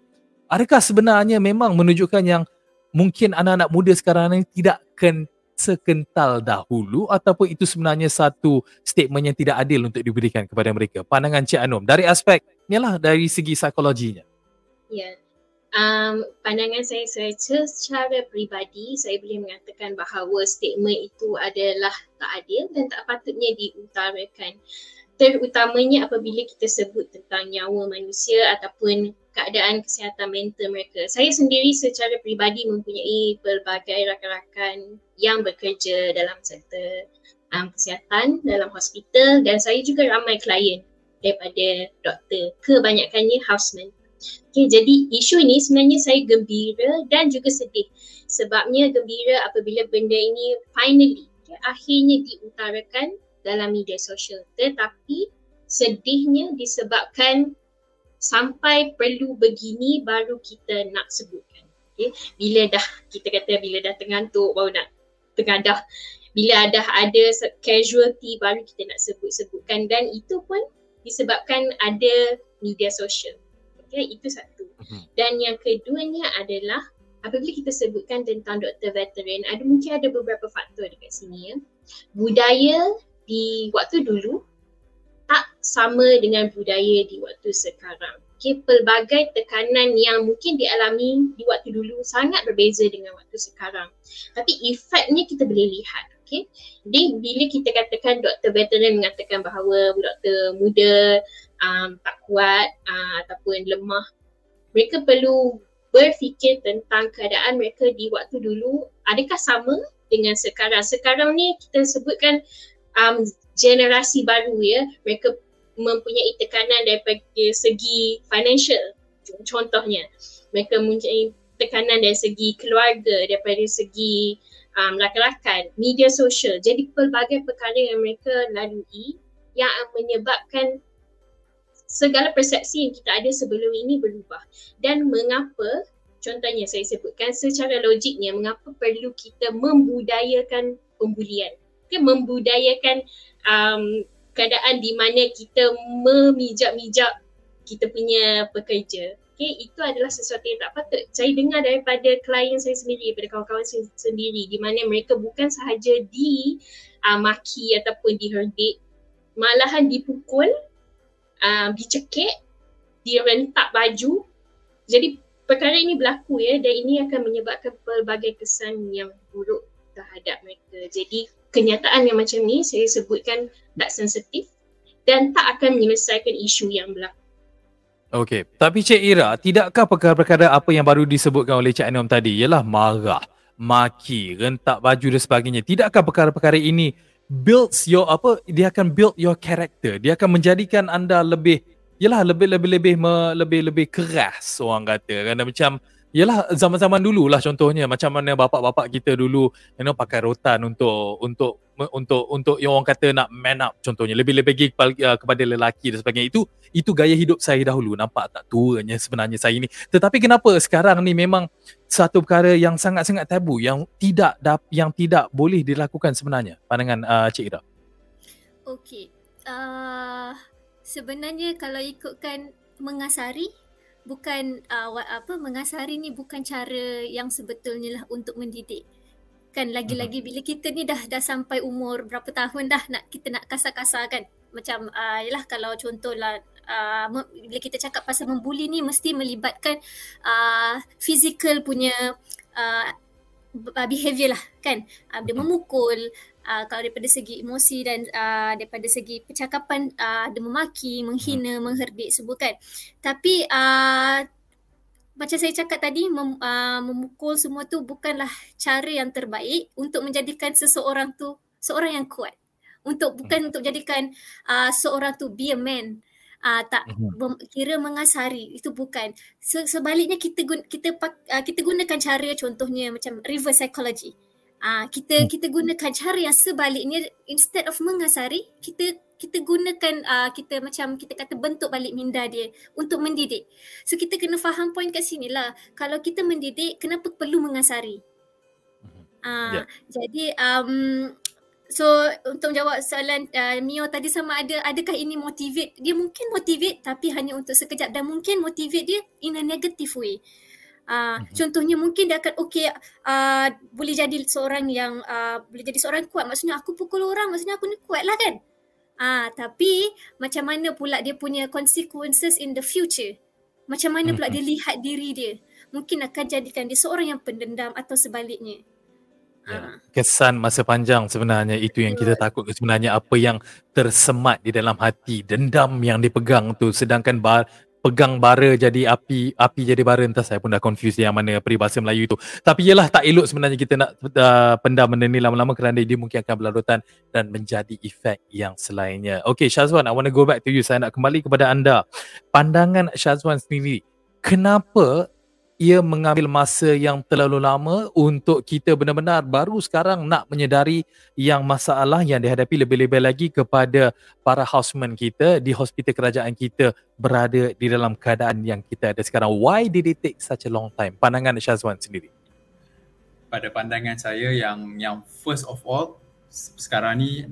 adakah 0.49 0.81
sebenarnya 0.81 1.37
memang 1.37 1.77
menunjukkan 1.77 2.23
yang 2.25 2.43
mungkin 2.89 3.37
anak-anak 3.37 3.69
muda 3.69 3.93
sekarang 3.93 4.33
ni 4.33 4.41
tidak 4.49 4.81
akan 4.97 5.29
sekental 5.59 6.39
dahulu 6.39 7.05
ataupun 7.11 7.51
itu 7.51 7.67
sebenarnya 7.67 8.07
satu 8.07 8.63
statement 8.81 9.31
yang 9.31 9.37
tidak 9.37 9.55
adil 9.61 9.85
untuk 9.85 10.01
diberikan 10.01 10.49
kepada 10.49 10.73
mereka? 10.73 11.05
Pandangan 11.05 11.45
Cik 11.45 11.61
Anum 11.61 11.83
dari 11.85 12.09
aspek 12.09 12.41
yalah 12.65 12.97
dari 12.97 13.29
segi 13.29 13.53
psikologinya. 13.53 14.25
Ya. 14.89 15.19
Um, 15.69 16.25
pandangan 16.41 16.81
saya, 16.81 17.05
saya 17.05 17.29
secara 17.69 18.25
peribadi 18.25 18.97
saya 18.97 19.21
boleh 19.21 19.45
mengatakan 19.45 19.93
bahawa 19.93 20.41
statement 20.41 21.13
itu 21.13 21.37
adalah 21.37 21.93
tak 22.17 22.41
adil 22.41 22.73
dan 22.73 22.89
tak 22.89 23.05
patutnya 23.05 23.53
diutarakan 23.53 24.57
terutamanya 25.19 26.07
apabila 26.07 26.47
kita 26.47 26.65
sebut 26.65 27.11
tentang 27.11 27.51
nyawa 27.51 27.91
manusia 27.91 28.39
ataupun 28.55 29.11
keadaan 29.35 29.83
kesihatan 29.83 30.31
mental 30.31 30.71
mereka. 30.71 31.05
Saya 31.11 31.27
sendiri 31.35 31.75
secara 31.75 32.15
peribadi 32.23 32.63
mempunyai 32.65 33.35
pelbagai 33.43 33.99
rakan-rakan 34.15 34.95
yang 35.19 35.43
bekerja 35.43 36.15
dalam 36.15 36.39
sektor 36.39 37.11
um, 37.51 37.67
kesihatan 37.75 38.39
dalam 38.47 38.71
hospital 38.71 39.43
dan 39.43 39.59
saya 39.59 39.83
juga 39.83 40.07
ramai 40.07 40.39
klien 40.39 40.87
daripada 41.19 41.91
doktor, 41.99 42.55
kebanyakannya 42.63 43.43
houseman. 43.43 43.91
Okay, 44.51 44.71
jadi 44.71 44.95
isu 45.15 45.43
ini 45.43 45.59
sebenarnya 45.59 45.99
saya 45.99 46.19
gembira 46.27 47.07
dan 47.11 47.31
juga 47.31 47.47
sedih 47.51 47.87
sebabnya 48.27 48.91
gembira 48.91 49.47
apabila 49.47 49.87
benda 49.87 50.15
ini 50.15 50.59
finally 50.75 51.27
okay, 51.43 51.55
akhirnya 51.63 52.23
diutarakan 52.27 53.15
dalam 53.45 53.71
media 53.75 53.95
sosial 53.99 54.43
tetapi 54.59 55.29
sedihnya 55.69 56.57
disebabkan 56.57 57.53
sampai 58.19 58.97
perlu 58.99 59.39
begini 59.39 60.03
baru 60.03 60.41
kita 60.43 60.91
nak 60.91 61.07
sebutkan 61.07 61.63
okay? 61.95 62.11
bila 62.35 62.67
dah 62.71 62.85
kita 63.11 63.27
kata 63.31 63.59
bila 63.63 63.83
dah 63.83 63.95
tengantuk 63.99 64.51
baru 64.55 64.71
nak 64.75 64.87
tengadah 65.39 65.79
bila 66.35 66.67
dah 66.71 66.85
ada 66.99 67.23
casualty 67.63 68.39
baru 68.39 68.63
kita 68.63 68.87
nak 68.87 68.99
sebut-sebutkan 68.99 69.87
dan 69.87 70.07
itu 70.11 70.39
pun 70.47 70.59
disebabkan 71.03 71.71
ada 71.79 72.39
media 72.59 72.91
sosial 72.91 73.35
okay? 73.79 74.03
itu 74.03 74.27
satu 74.27 74.67
mhm. 74.83 75.03
dan 75.15 75.39
yang 75.39 75.55
keduanya 75.59 76.27
adalah 76.39 76.83
apabila 77.23 77.51
kita 77.51 77.71
sebutkan 77.71 78.23
tentang 78.23 78.63
doktor 78.63 78.95
veteran 78.95 79.43
ada 79.47 79.63
mungkin 79.63 79.95
ada 79.95 80.07
beberapa 80.07 80.47
faktor 80.51 80.87
dekat 80.87 81.11
sini 81.11 81.51
ya 81.51 81.55
budaya 82.15 82.79
di 83.29 83.69
waktu 83.69 84.01
dulu 84.01 84.41
tak 85.29 85.45
sama 85.61 86.17
dengan 86.17 86.49
budaya 86.49 87.05
di 87.05 87.21
waktu 87.21 87.53
sekarang. 87.53 88.17
Okay, 88.39 88.57
pelbagai 88.63 89.35
tekanan 89.35 89.99
yang 89.99 90.25
mungkin 90.25 90.55
dialami 90.55 91.35
di 91.35 91.43
waktu 91.43 91.75
dulu 91.75 92.01
sangat 92.01 92.47
berbeza 92.47 92.87
dengan 92.87 93.13
waktu 93.13 93.35
sekarang. 93.37 93.91
Tapi 94.33 94.51
efeknya 94.73 95.27
kita 95.29 95.45
boleh 95.45 95.69
lihat. 95.69 96.07
Okay. 96.23 96.47
Jadi 96.87 97.19
bila 97.19 97.45
kita 97.51 97.69
katakan 97.73 98.21
doktor 98.23 98.55
veteran 98.55 99.01
mengatakan 99.01 99.43
bahawa 99.43 99.97
doktor 99.97 100.55
muda 100.55 101.19
um, 101.61 101.99
tak 101.99 102.15
kuat 102.25 102.69
uh, 102.87 103.15
ataupun 103.27 103.65
lemah, 103.65 104.05
mereka 104.71 105.03
perlu 105.03 105.59
berfikir 105.89 106.61
tentang 106.61 107.09
keadaan 107.11 107.57
mereka 107.57 107.89
di 107.91 108.13
waktu 108.13 108.39
dulu 108.39 108.87
adakah 109.09 109.41
sama 109.41 109.75
dengan 110.07 110.37
sekarang. 110.37 110.85
Sekarang 110.85 111.33
ni 111.33 111.57
kita 111.59 111.83
sebutkan 111.85 112.45
um, 112.99 113.23
generasi 113.55 114.27
baru 114.27 114.59
ya. 114.59 114.83
Mereka 115.07 115.35
mempunyai 115.79 116.35
tekanan 116.37 116.81
daripada 116.83 117.43
segi 117.55 118.19
financial 118.27 118.95
contohnya. 119.47 120.03
Mereka 120.51 120.83
mempunyai 120.83 121.31
tekanan 121.59 122.03
dari 122.03 122.15
segi 122.15 122.55
keluarga 122.59 123.27
daripada 123.27 123.63
segi 123.67 124.39
um, 124.75 124.99
rakan-rakan 124.99 125.71
media 125.79 126.11
sosial. 126.11 126.59
Jadi 126.59 126.91
pelbagai 126.95 127.47
perkara 127.47 127.75
yang 127.75 128.03
mereka 128.03 128.31
lalui 128.55 129.19
yang 129.55 129.71
menyebabkan 129.95 130.79
segala 131.89 132.31
persepsi 132.31 132.87
yang 132.87 132.93
kita 132.95 133.11
ada 133.11 133.31
sebelum 133.33 133.71
ini 133.75 133.99
berubah. 133.99 134.43
Dan 134.79 135.11
mengapa 135.11 135.87
contohnya 136.19 136.67
saya 136.67 136.83
sebutkan 136.83 137.31
secara 137.31 137.79
logiknya 137.83 138.35
mengapa 138.35 138.71
perlu 138.75 139.11
kita 139.15 139.55
membudayakan 139.55 140.75
pembulian 140.99 141.55
okay, 141.89 141.99
membudayakan 142.01 143.01
um, 143.49 144.05
keadaan 144.37 144.79
di 144.79 144.93
mana 144.95 145.27
kita 145.33 145.73
memijak-mijak 146.05 147.19
kita 147.67 147.85
punya 147.91 148.49
pekerja. 148.49 149.13
Okay, 149.39 149.55
itu 149.63 149.79
adalah 149.79 150.11
sesuatu 150.11 150.43
yang 150.43 150.59
tak 150.59 150.73
patut. 150.75 151.03
Saya 151.15 151.31
dengar 151.31 151.63
daripada 151.63 152.11
klien 152.27 152.59
saya 152.59 152.75
sendiri, 152.75 153.15
daripada 153.15 153.39
kawan-kawan 153.39 153.63
saya 153.63 153.87
sendiri 153.95 154.51
di 154.51 154.57
mana 154.59 154.83
mereka 154.83 155.15
bukan 155.15 155.47
sahaja 155.47 156.03
di 156.11 156.59
uh, 157.07 157.19
maki 157.23 157.77
ataupun 157.79 158.19
diherdik, 158.19 158.83
malahan 159.39 159.87
dipukul, 159.87 160.49
uh, 161.39 161.71
dicekik, 161.71 162.43
direntak 163.07 163.71
baju. 163.71 164.27
Jadi 164.91 165.15
perkara 165.47 165.77
ini 165.77 165.95
berlaku 165.95 166.43
ya 166.43 166.59
dan 166.59 166.73
ini 166.75 167.07
akan 167.07 167.19
menyebabkan 167.23 167.79
pelbagai 167.87 168.43
kesan 168.43 168.91
yang 168.91 169.13
buruk 169.31 169.68
terhadap 169.99 170.39
mereka. 170.47 170.79
Jadi 170.87 171.27
kenyataan 171.51 172.07
yang 172.07 172.15
macam 172.15 172.39
ni 172.47 172.63
saya 172.63 172.87
sebutkan 172.87 173.51
tak 173.75 173.91
sensitif 173.91 174.47
dan 175.03 175.35
tak 175.35 175.59
akan 175.59 175.75
menyelesaikan 175.75 176.31
isu 176.39 176.71
yang 176.71 176.95
berlaku. 176.95 177.19
Okey, 178.09 178.41
tapi 178.57 178.81
Cik 178.81 179.01
Ira, 179.05 179.37
tidakkah 179.37 179.85
perkara-perkara 179.85 180.49
apa 180.49 180.73
yang 180.73 180.81
baru 180.81 181.05
disebutkan 181.05 181.61
oleh 181.61 181.69
Cik 181.69 181.93
Anom 181.93 182.09
tadi 182.09 182.41
ialah 182.41 182.65
marah, 182.65 183.21
maki, 183.53 184.33
rentak 184.33 184.81
baju 184.81 185.13
dan 185.13 185.21
sebagainya. 185.21 185.61
Tidakkah 185.61 186.01
perkara-perkara 186.01 186.57
ini 186.57 186.89
builds 187.29 187.85
your 187.85 188.09
apa 188.09 188.41
dia 188.49 188.73
akan 188.73 188.89
build 188.97 189.13
your 189.13 189.37
character. 189.37 190.01
Dia 190.01 190.17
akan 190.17 190.41
menjadikan 190.41 190.89
anda 190.89 191.21
lebih 191.21 191.61
ialah 192.01 192.25
lebih 192.25 192.49
lebih 192.49 192.69
lebih 192.81 192.93
lebih 193.37 193.61
lebih 193.69 193.85
keras 193.93 194.57
orang 194.57 194.89
kata. 194.89 195.29
Kerana 195.29 195.45
macam 195.45 195.77
Yelah 196.09 196.49
zaman-zaman 196.57 196.97
dulu 196.97 197.29
lah 197.29 197.37
contohnya. 197.37 197.85
Macam 197.85 198.09
mana 198.09 198.33
bapak-bapak 198.33 198.89
kita 198.89 199.13
dulu 199.13 199.53
you 199.77 199.85
know 199.85 199.93
pakai 199.93 200.25
rotan 200.25 200.65
untuk 200.65 201.21
untuk 201.21 201.61
untuk 201.79 202.25
untuk 202.33 202.57
yang 202.57 202.73
orang 202.73 202.87
kata 202.89 203.13
nak 203.13 203.29
man 203.29 203.61
up 203.61 203.77
contohnya. 203.85 204.17
Lebih-lebih 204.17 204.73
uh, 204.73 205.17
kepada 205.21 205.43
lelaki 205.45 205.93
dan 205.93 206.01
sebagainya. 206.01 206.33
Itu 206.33 206.49
itu 206.73 206.97
gaya 206.97 207.13
hidup 207.13 207.37
saya 207.37 207.61
dahulu. 207.61 207.93
Nampak 207.93 208.33
tak 208.33 208.43
tuanya 208.49 208.97
sebenarnya 208.97 209.37
saya 209.37 209.53
ini 209.53 209.69
tetapi 209.93 210.17
kenapa 210.17 210.49
sekarang 210.57 210.97
ni 211.05 211.13
memang 211.13 211.45
satu 211.85 212.25
perkara 212.25 212.57
yang 212.57 212.77
sangat-sangat 212.77 213.29
tabu 213.29 213.61
yang 213.61 213.85
tidak 214.01 214.37
yang 214.73 214.89
tidak 214.89 215.29
boleh 215.29 215.61
dilakukan 215.61 216.17
sebenarnya? 216.17 216.57
Pandangan 216.65 217.05
uh, 217.05 217.29
Cik 217.29 217.53
Ira. 217.53 217.61
Okey. 218.65 219.13
Uh, 219.45 220.33
sebenarnya 220.81 221.53
kalau 221.57 221.81
ikutkan 221.81 222.49
mengasari 222.81 223.49
bukan 224.09 224.65
uh, 224.73 224.97
apa 224.97 225.37
mengasari 225.37 226.01
ni 226.01 226.09
bukan 226.09 226.41
cara 226.41 227.05
yang 227.05 227.29
sebetulnya 227.29 228.01
lah 228.01 228.03
untuk 228.09 228.41
mendidik. 228.41 228.89
Kan 229.53 229.69
lagi-lagi 229.69 230.25
bila 230.25 230.41
kita 230.41 230.73
ni 230.73 230.89
dah 230.89 230.97
dah 231.05 231.21
sampai 231.21 231.61
umur 231.61 232.09
berapa 232.09 232.25
tahun 232.33 232.65
dah 232.65 232.83
nak 232.89 233.03
kita 233.13 233.29
nak 233.29 233.45
kasar-kasar 233.45 234.09
kan. 234.09 234.25
macam 234.49 234.89
uh, 234.89 235.21
yalah 235.21 235.45
kalau 235.45 235.77
contohlah 235.77 236.41
uh, 236.65 237.05
bila 237.45 237.61
kita 237.61 237.77
cakap 237.77 238.01
pasal 238.01 238.25
membuli 238.25 238.65
ni 238.65 238.81
mesti 238.81 239.13
melibatkan 239.13 239.77
uh, 240.25 240.81
physical 240.97 241.61
punya 241.61 241.93
uh, 242.57 242.89
behavior 243.85 244.33
lah 244.33 244.43
kan 244.65 244.89
uh, 245.13 245.21
dia 245.21 245.37
memukul 245.37 246.09
uh, 246.49 246.63
kalau 246.65 246.81
daripada 246.81 247.05
segi 247.05 247.45
emosi 247.45 247.77
dan 247.85 247.99
uh, 248.09 248.53
daripada 248.57 248.89
segi 248.89 249.21
percakapan 249.21 249.93
uh, 249.93 250.33
dia 250.33 250.41
memaki 250.41 251.05
menghina 251.05 251.61
mengherdik 251.61 252.09
semua 252.09 252.33
kan. 252.33 252.57
Tapi 252.97 253.45
uh, 253.45 254.25
macam 255.19 255.37
saya 255.37 255.53
cakap 255.53 255.79
tadi 255.83 256.09
mem, 256.09 256.39
uh, 256.41 256.79
memukul 256.81 257.37
semua 257.37 257.69
tu 257.69 257.85
bukanlah 257.85 258.31
cara 258.57 258.89
yang 258.89 259.13
terbaik 259.13 259.69
untuk 259.77 260.01
menjadikan 260.01 260.57
seseorang 260.57 261.13
tu 261.13 261.37
seorang 261.61 262.01
yang 262.01 262.07
kuat. 262.09 262.33
Untuk 262.81 263.19
bukan 263.19 263.45
hmm. 263.45 263.49
untuk 263.53 263.61
jadikan 263.61 264.09
uh, 264.49 264.71
seorang 264.73 265.13
tu 265.19 265.29
be 265.29 265.53
a 265.53 265.59
man. 265.59 266.01
Uh, 266.39 266.63
tak 266.71 266.87
hmm. 266.87 267.35
kira 267.51 267.75
mengasari. 267.75 268.55
Itu 268.55 268.71
bukan. 268.71 269.11
Se- 269.43 269.67
sebaliknya 269.67 270.15
kita 270.15 270.47
guna, 270.47 270.63
kita 270.63 270.95
uh, 270.95 271.43
kita 271.43 271.67
gunakan 271.67 271.99
cara 271.99 272.31
contohnya 272.39 272.95
macam 272.95 273.19
reverse 273.27 273.59
psychology 273.59 274.15
uh, 274.63 274.85
kita 274.91 275.25
hmm. 275.25 275.29
kita 275.31 275.47
gunakan 275.51 275.91
cara 275.91 276.19
yang 276.19 276.35
sebaliknya 276.35 277.07
instead 277.27 277.65
of 277.67 277.75
mengasari 277.79 278.47
kita 278.59 278.99
kita 279.19 279.43
gunakan 279.43 279.95
uh, 280.07 280.29
kita 280.31 280.63
macam 280.63 280.95
kita 280.95 281.11
kata 281.11 281.35
bentuk 281.35 281.67
balik 281.67 281.91
minda 281.91 282.23
dia 282.31 282.47
untuk 282.79 283.03
mendidik. 283.03 283.51
So 283.83 283.99
kita 283.99 284.15
kena 284.15 284.39
faham 284.39 284.71
point 284.71 284.95
kat 284.95 285.03
sini 285.03 285.27
lah. 285.27 285.51
Kalau 285.75 285.99
kita 285.99 286.23
mendidik, 286.23 286.79
kenapa 286.79 287.11
perlu 287.11 287.43
mengasari? 287.43 287.99
Uh, 289.19 289.27
mhm. 289.27 289.53
yeah. 289.59 289.65
Jadi 289.91 290.23
um, 290.39 290.71
so 291.67 291.83
untuk 292.31 292.55
jawab 292.55 292.79
soalan 292.79 293.27
uh, 293.35 293.59
Mio 293.59 293.91
tadi 293.91 294.07
sama 294.07 294.39
ada 294.39 294.63
adakah 294.63 294.95
ini 294.95 295.19
motivate? 295.19 295.75
Dia 295.75 295.91
mungkin 295.91 296.31
motivate 296.31 296.79
tapi 296.79 297.11
hanya 297.11 297.35
untuk 297.35 297.59
sekejap 297.59 297.91
dan 297.91 298.07
mungkin 298.07 298.39
motivate 298.39 298.87
dia 298.87 299.03
in 299.19 299.35
a 299.35 299.43
negative 299.43 299.91
way. 299.99 300.23
Uh, 300.89 301.21
mm-hmm. 301.21 301.37
Contohnya 301.37 301.75
mungkin 301.77 302.09
dia 302.09 302.17
akan 302.17 302.33
okay 302.41 302.73
uh, 303.05 303.47
boleh 303.69 303.93
jadi 303.93 304.25
seorang 304.25 304.65
yang 304.73 304.97
uh, 305.05 305.37
boleh 305.45 305.61
jadi 305.61 305.77
seorang 305.77 306.09
kuat. 306.09 306.25
Maksudnya 306.25 306.57
aku 306.57 306.73
pukul 306.73 307.05
orang 307.05 307.29
maksudnya 307.29 307.61
aku 307.61 307.69
ni 307.69 307.77
kuat 307.85 308.01
lah 308.01 308.17
kan. 308.17 308.41
Ah, 308.99 309.31
tapi 309.31 309.87
macam 310.19 310.43
mana 310.43 310.75
pula 310.75 310.99
dia 310.99 311.15
punya 311.15 311.47
consequences 311.47 312.35
in 312.35 312.51
the 312.51 312.59
future? 312.59 313.15
Macam 313.69 313.95
mana 313.95 314.11
pula 314.11 314.27
dia 314.27 314.43
lihat 314.43 314.83
diri 314.83 315.15
dia? 315.15 315.33
Mungkin 315.71 316.03
akan 316.03 316.25
jadikan 316.27 316.67
dia 316.67 316.75
seorang 316.75 317.15
yang 317.15 317.21
pendendam 317.23 317.71
atau 317.77 317.95
sebaliknya. 317.95 318.59
Ya. 319.47 319.79
Kesan 319.95 320.35
masa 320.35 320.67
panjang 320.67 321.07
sebenarnya 321.07 321.55
itu 321.55 321.79
yang 321.79 321.95
kita 321.95 322.19
takut 322.19 322.43
sebenarnya 322.51 322.99
apa 322.99 323.15
yang 323.15 323.39
tersemat 323.71 324.43
di 324.43 324.51
dalam 324.51 324.75
hati 324.75 325.23
dendam 325.23 325.79
yang 325.79 326.03
dipegang 326.03 326.53
tu 326.59 326.69
sedangkan 326.75 327.23
bar, 327.23 327.47
pegang 327.79 328.19
bara 328.19 328.55
jadi 328.55 328.91
api 328.91 329.35
api 329.35 329.61
jadi 329.63 329.81
bara. 329.83 330.03
Entah 330.03 330.23
saya 330.25 330.39
pun 330.39 330.51
dah 330.51 330.61
confuse 330.61 330.99
yang 330.99 331.15
mana 331.15 331.39
peribahasa 331.39 331.79
Melayu 331.79 332.07
itu 332.07 332.15
tapi 332.41 332.67
ialah 332.67 332.87
tak 332.91 333.03
elok 333.07 333.25
sebenarnya 333.27 333.57
kita 333.59 333.73
nak 333.79 333.89
uh, 333.99 334.55
pendam 334.59 334.87
benda 334.91 335.05
ni 335.07 335.19
lama-lama 335.19 335.51
kerana 335.55 335.79
dia 335.83 335.97
mungkin 335.99 336.19
akan 336.21 336.35
berlarutan 336.39 336.79
dan 337.11 337.31
menjadi 337.31 337.75
efek 337.83 338.23
yang 338.31 338.53
selainnya. 338.59 339.23
Okay 339.23 339.47
Syazwan 339.47 339.87
I 339.87 339.93
want 339.93 340.07
to 340.07 340.13
go 340.13 340.23
back 340.23 340.43
to 340.45 340.49
you. 340.51 340.63
Saya 340.63 340.87
nak 340.87 340.95
kembali 340.95 341.23
kepada 341.25 341.51
anda. 341.51 341.87
Pandangan 342.31 342.91
Syazwan 342.95 343.39
sendiri 343.39 343.83
kenapa 344.19 345.07
ia 345.59 345.83
mengambil 345.83 346.23
masa 346.31 346.71
yang 346.71 347.03
terlalu 347.03 347.35
lama 347.35 347.91
untuk 347.91 348.39
kita 348.47 348.79
benar-benar 348.79 349.19
baru 349.27 349.59
sekarang 349.59 350.07
nak 350.07 350.23
menyedari 350.31 350.87
yang 351.19 351.43
masalah 351.43 351.99
yang 351.99 352.23
dihadapi 352.23 352.63
lebih-lebih 352.63 353.03
lagi 353.03 353.27
kepada 353.27 353.91
para 354.23 354.47
houseman 354.47 354.95
kita 354.95 355.43
di 355.43 355.51
hospital 355.51 355.91
kerajaan 355.91 356.31
kita 356.31 356.71
berada 356.95 357.51
di 357.51 357.67
dalam 357.67 357.91
keadaan 357.91 358.39
yang 358.47 358.63
kita 358.63 358.95
ada 358.95 359.03
sekarang. 359.03 359.35
Why 359.35 359.67
did 359.67 359.91
it 359.91 359.99
take 359.99 360.23
such 360.23 360.47
a 360.47 360.51
long 360.51 360.71
time? 360.79 360.95
Pandangan 360.95 361.35
Syazwan 361.43 361.75
sendiri. 361.75 362.07
Pada 363.27 363.51
pandangan 363.51 363.99
saya 363.99 364.31
yang 364.31 364.79
yang 364.79 365.03
first 365.03 365.43
of 365.43 365.59
all 365.67 365.99
sekarang 366.31 367.03
ni 367.03 367.27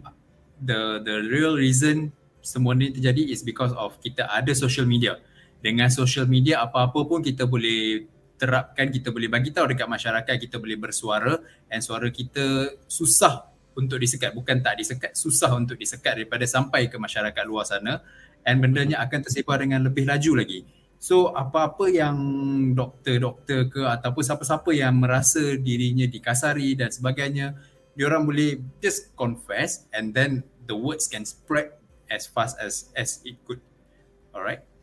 the 0.59 0.99
the 0.99 1.23
real 1.31 1.55
reason 1.55 2.11
semua 2.43 2.75
ni 2.75 2.91
terjadi 2.91 3.23
is 3.31 3.39
because 3.39 3.71
of 3.79 3.95
kita 4.03 4.27
ada 4.27 4.51
social 4.51 4.83
media. 4.83 5.15
Dengan 5.63 5.87
social 5.87 6.27
media 6.27 6.59
apa-apa 6.67 7.07
pun 7.07 7.23
kita 7.23 7.47
boleh 7.47 8.16
terapkan 8.37 8.87
kita 8.93 9.09
boleh 9.09 9.27
bagi 9.27 9.49
tahu 9.49 9.73
dekat 9.73 9.89
masyarakat 9.89 10.35
kita 10.37 10.61
boleh 10.61 10.77
bersuara. 10.77 11.41
Dan 11.67 11.81
suara 11.81 12.07
kita 12.13 12.77
susah 12.85 13.49
untuk 13.73 13.97
disekat. 13.97 14.31
Bukan 14.31 14.61
tak 14.61 14.77
disekat 14.77 15.17
susah 15.17 15.57
untuk 15.57 15.75
disekat 15.75 16.21
daripada 16.21 16.45
sampai 16.45 16.87
ke 16.87 16.95
masyarakat 16.95 17.43
luar 17.43 17.65
sana. 17.65 17.99
Dan 18.45 18.63
bendanya 18.63 19.03
akan 19.03 19.19
tersebar 19.25 19.59
dengan 19.59 19.83
lebih 19.83 20.07
laju 20.07 20.39
lagi. 20.39 20.63
So 20.97 21.29
apa-apa 21.33 21.93
yang 21.93 22.17
doktor-doktor 22.73 23.69
ke 23.69 23.81
ataupun 23.85 24.23
siapa-siapa 24.23 24.71
yang 24.73 24.97
merasa 24.97 25.53
dirinya 25.59 26.09
dikasari 26.09 26.73
dan 26.73 26.89
sebagainya 26.89 27.53
diorang 27.93 28.25
boleh 28.25 28.57
just 28.81 29.13
confess 29.13 29.85
and 29.93 30.17
then 30.17 30.41
the 30.65 30.73
words 30.73 31.05
can 31.05 31.21
spread 31.21 31.69
as 32.09 32.25
fast 32.25 32.57
as 32.57 32.89
as 32.97 33.21
it 33.29 33.37
could. 33.45 33.61
Alright 34.33 34.76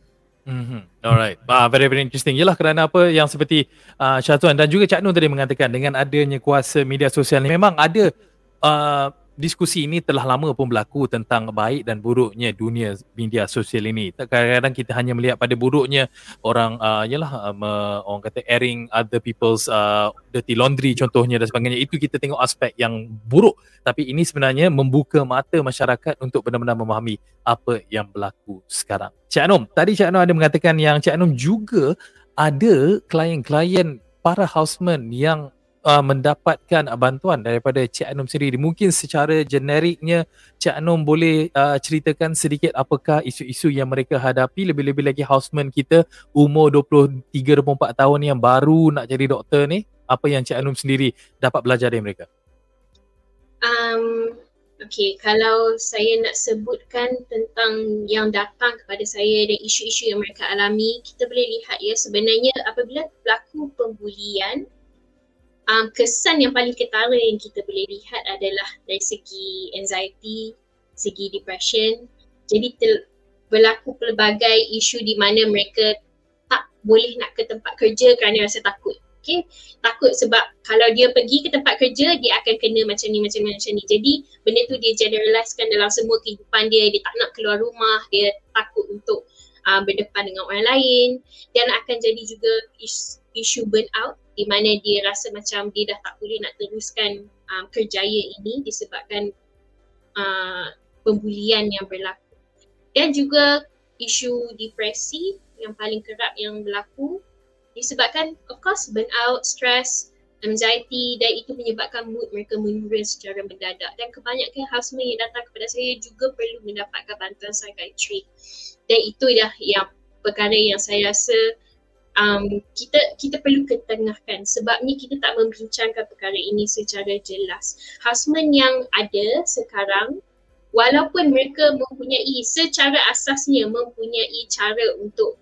Mm-hmm. 0.45 1.01
Alright, 1.01 1.41
uh, 1.49 1.65
very 1.73 1.89
very 1.89 2.05
interesting. 2.05 2.37
Yalah 2.37 2.53
kerana 2.53 2.85
apa 2.85 3.09
yang 3.09 3.25
seperti 3.25 3.65
uh, 3.97 4.21
Syahtuan 4.21 4.53
dan 4.53 4.69
juga 4.69 4.85
Cak 4.85 5.01
Nur 5.01 5.09
tadi 5.09 5.25
mengatakan 5.25 5.73
dengan 5.73 5.97
adanya 5.97 6.37
kuasa 6.37 6.85
media 6.85 7.09
sosial 7.09 7.41
ni 7.41 7.49
memang 7.49 7.73
ada 7.73 8.13
uh, 8.61 9.09
diskusi 9.35 9.83
ini 9.83 9.99
telah 9.99 10.23
lama 10.23 10.55
pun 10.55 10.71
berlaku 10.71 11.05
tentang 11.11 11.51
baik 11.51 11.83
dan 11.83 11.99
buruknya 11.99 12.55
dunia 12.55 12.95
media 13.13 13.45
sosial 13.45 13.85
ini. 13.87 14.15
Kadang-kadang 14.15 14.73
kita 14.73 14.91
hanya 14.95 15.13
melihat 15.13 15.35
pada 15.35 15.53
buruknya 15.59 16.07
orang 16.41 16.79
uh, 16.79 17.03
yalah 17.03 17.51
uh, 17.51 17.99
orang 18.07 18.23
kata 18.23 18.41
airing 18.47 18.87
other 18.89 19.19
people's 19.19 19.67
uh, 19.67 20.09
dirty 20.31 20.55
laundry 20.55 20.95
contohnya 20.95 21.35
dan 21.37 21.47
sebagainya. 21.51 21.79
Itu 21.79 21.99
kita 21.99 22.17
tengok 22.17 22.39
aspek 22.39 22.71
yang 22.79 23.11
buruk. 23.27 23.59
Tapi 23.83 24.07
ini 24.09 24.23
sebenarnya 24.23 24.71
membuka 24.71 25.21
mata 25.27 25.59
masyarakat 25.59 26.17
untuk 26.23 26.41
benar-benar 26.47 26.79
memahami 26.79 27.19
apa 27.45 27.83
yang 27.91 28.07
berlaku 28.09 28.63
sekarang. 28.65 29.13
Cik 29.29 29.45
Anum, 29.45 29.67
tadi 29.69 29.93
Cik 29.93 30.09
Anum 30.09 30.23
ada 30.23 30.33
mengatakan 30.33 30.75
yang 30.79 30.97
Cik 31.03 31.13
Anum 31.13 31.35
juga 31.35 31.93
ada 32.35 32.99
klien-klien 33.05 33.99
para 34.25 34.47
houseman 34.49 35.13
yang 35.13 35.53
uh, 35.85 36.01
mendapatkan 36.01 36.89
bantuan 36.97 37.45
daripada 37.45 37.85
Cik 37.85 38.09
Anum 38.09 38.25
sendiri. 38.25 38.57
Mungkin 38.57 38.89
secara 38.89 39.45
generiknya 39.45 40.25
Cik 40.57 40.81
Anum 40.81 41.05
boleh 41.05 41.53
uh, 41.53 41.77
ceritakan 41.77 42.33
sedikit 42.33 42.73
apakah 42.73 43.21
isu-isu 43.21 43.69
yang 43.69 43.87
mereka 43.87 44.17
hadapi 44.17 44.65
lebih-lebih 44.65 45.05
lagi 45.05 45.21
houseman 45.21 45.69
kita 45.69 46.03
umur 46.33 46.73
23-24 46.73 48.01
tahun 48.01 48.19
yang 48.25 48.39
baru 48.41 48.91
nak 48.97 49.05
jadi 49.05 49.29
doktor 49.29 49.69
ni. 49.69 49.85
Apa 50.09 50.25
yang 50.29 50.41
Cik 50.41 50.57
Anum 50.57 50.73
sendiri 50.73 51.13
dapat 51.37 51.61
belajar 51.61 51.93
dari 51.93 52.01
mereka? 52.01 52.25
Um, 53.65 54.37
okay, 54.77 55.17
kalau 55.17 55.73
saya 55.81 56.21
nak 56.21 56.37
sebutkan 56.37 57.09
tentang 57.25 58.05
yang 58.05 58.29
datang 58.29 58.77
kepada 58.85 59.01
saya 59.01 59.49
dan 59.49 59.57
isu-isu 59.65 60.13
yang 60.13 60.21
mereka 60.21 60.45
alami, 60.45 61.01
kita 61.01 61.25
boleh 61.25 61.45
lihat 61.57 61.81
ya 61.81 61.97
sebenarnya 61.97 62.53
apabila 62.69 63.09
berlaku 63.25 63.73
pembulian, 63.73 64.69
um, 65.69 65.89
kesan 65.93 66.41
yang 66.41 66.53
paling 66.53 66.73
ketara 66.73 67.13
yang 67.13 67.37
kita 67.41 67.61
boleh 67.65 67.85
lihat 67.89 68.21
adalah 68.37 68.69
dari 68.85 69.01
segi 69.01 69.73
anxiety, 69.77 70.53
segi 70.95 71.33
depression. 71.33 72.05
Jadi 72.45 72.77
tel- 72.77 73.05
berlaku 73.49 73.97
pelbagai 73.97 74.57
isu 74.73 75.01
di 75.05 75.17
mana 75.17 75.45
mereka 75.49 75.97
tak 76.49 76.65
boleh 76.85 77.17
nak 77.21 77.33
ke 77.37 77.45
tempat 77.45 77.73
kerja 77.77 78.17
kerana 78.17 78.45
rasa 78.45 78.61
takut. 78.61 78.97
Okay. 79.25 79.41
Takut 79.81 80.13
sebab 80.13 80.53
kalau 80.69 80.85
dia 80.93 81.09
pergi 81.09 81.41
ke 81.41 81.49
tempat 81.49 81.81
kerja, 81.81 82.13
dia 82.21 82.37
akan 82.45 82.61
kena 82.61 82.85
macam 82.85 83.09
ni, 83.09 83.25
macam 83.25 83.41
ni, 83.41 83.57
macam 83.57 83.71
ni. 83.73 83.83
Jadi 83.89 84.13
benda 84.45 84.61
tu 84.69 84.77
dia 84.77 84.93
generalisekan 84.93 85.65
dalam 85.73 85.89
semua 85.89 86.21
kehidupan 86.21 86.69
dia. 86.69 86.93
Dia 86.93 87.01
tak 87.01 87.13
nak 87.17 87.29
keluar 87.33 87.57
rumah, 87.57 88.05
dia 88.13 88.29
takut 88.53 88.85
untuk 88.93 89.25
uh, 89.65 89.81
berdepan 89.81 90.29
dengan 90.29 90.45
orang 90.45 90.65
lain. 90.69 91.09
Dan 91.57 91.65
akan 91.73 91.97
jadi 92.05 92.21
juga 92.21 92.53
isu, 92.77 93.17
isu 93.33 93.65
burnout 93.65 94.21
di 94.35 94.43
mana 94.47 94.77
dia 94.83 95.03
rasa 95.07 95.31
macam 95.31 95.71
dia 95.71 95.91
dah 95.91 95.99
tak 96.03 96.15
boleh 96.19 96.37
nak 96.43 96.53
teruskan 96.59 97.27
um, 97.51 97.65
kerjaya 97.71 98.21
ini 98.39 98.61
disebabkan 98.63 99.31
uh, 100.19 100.75
pembulian 101.07 101.71
yang 101.71 101.87
berlaku. 101.87 102.35
Dan 102.95 103.11
juga 103.11 103.63
isu 103.99 104.55
depresi 104.59 105.39
yang 105.59 105.71
paling 105.75 106.03
kerap 106.03 106.35
yang 106.35 106.63
berlaku 106.67 107.23
disebabkan 107.75 108.35
of 108.51 108.59
course 108.63 108.87
burnout, 108.91 109.43
stress, 109.43 110.15
anxiety 110.43 111.17
dan 111.19 111.31
itu 111.35 111.51
menyebabkan 111.55 112.07
mood 112.11 112.27
mereka 112.31 112.55
menurun 112.59 113.03
secara 113.03 113.39
mendadak 113.43 113.91
dan 113.97 114.07
kebanyakan 114.11 114.63
housemate 114.71 115.15
yang 115.15 115.21
datang 115.27 115.43
kepada 115.51 115.67
saya 115.71 115.91
juga 115.99 116.31
perlu 116.35 116.59
mendapatkan 116.63 117.15
bantuan 117.17 117.51
psikiatri 117.51 118.27
dan 118.91 118.99
itu 119.01 119.25
dah 119.39 119.51
yang 119.59 119.87
perkara 120.21 120.55
yang 120.55 120.81
saya 120.81 121.11
rasa 121.11 121.35
um, 122.19 122.63
kita 122.75 122.99
kita 123.19 123.39
perlu 123.43 123.67
ketengahkan 123.67 124.43
sebabnya 124.47 124.95
kita 124.95 125.19
tak 125.19 125.35
membincangkan 125.35 126.03
perkara 126.07 126.35
ini 126.35 126.67
secara 126.67 127.19
jelas. 127.23 127.79
Husband 128.03 128.51
yang 128.55 128.87
ada 128.95 129.43
sekarang 129.47 130.19
walaupun 130.75 131.31
mereka 131.31 131.75
mempunyai 131.75 132.43
secara 132.43 132.97
asasnya 133.11 133.67
mempunyai 133.71 134.43
cara 134.51 134.99
untuk 134.99 135.39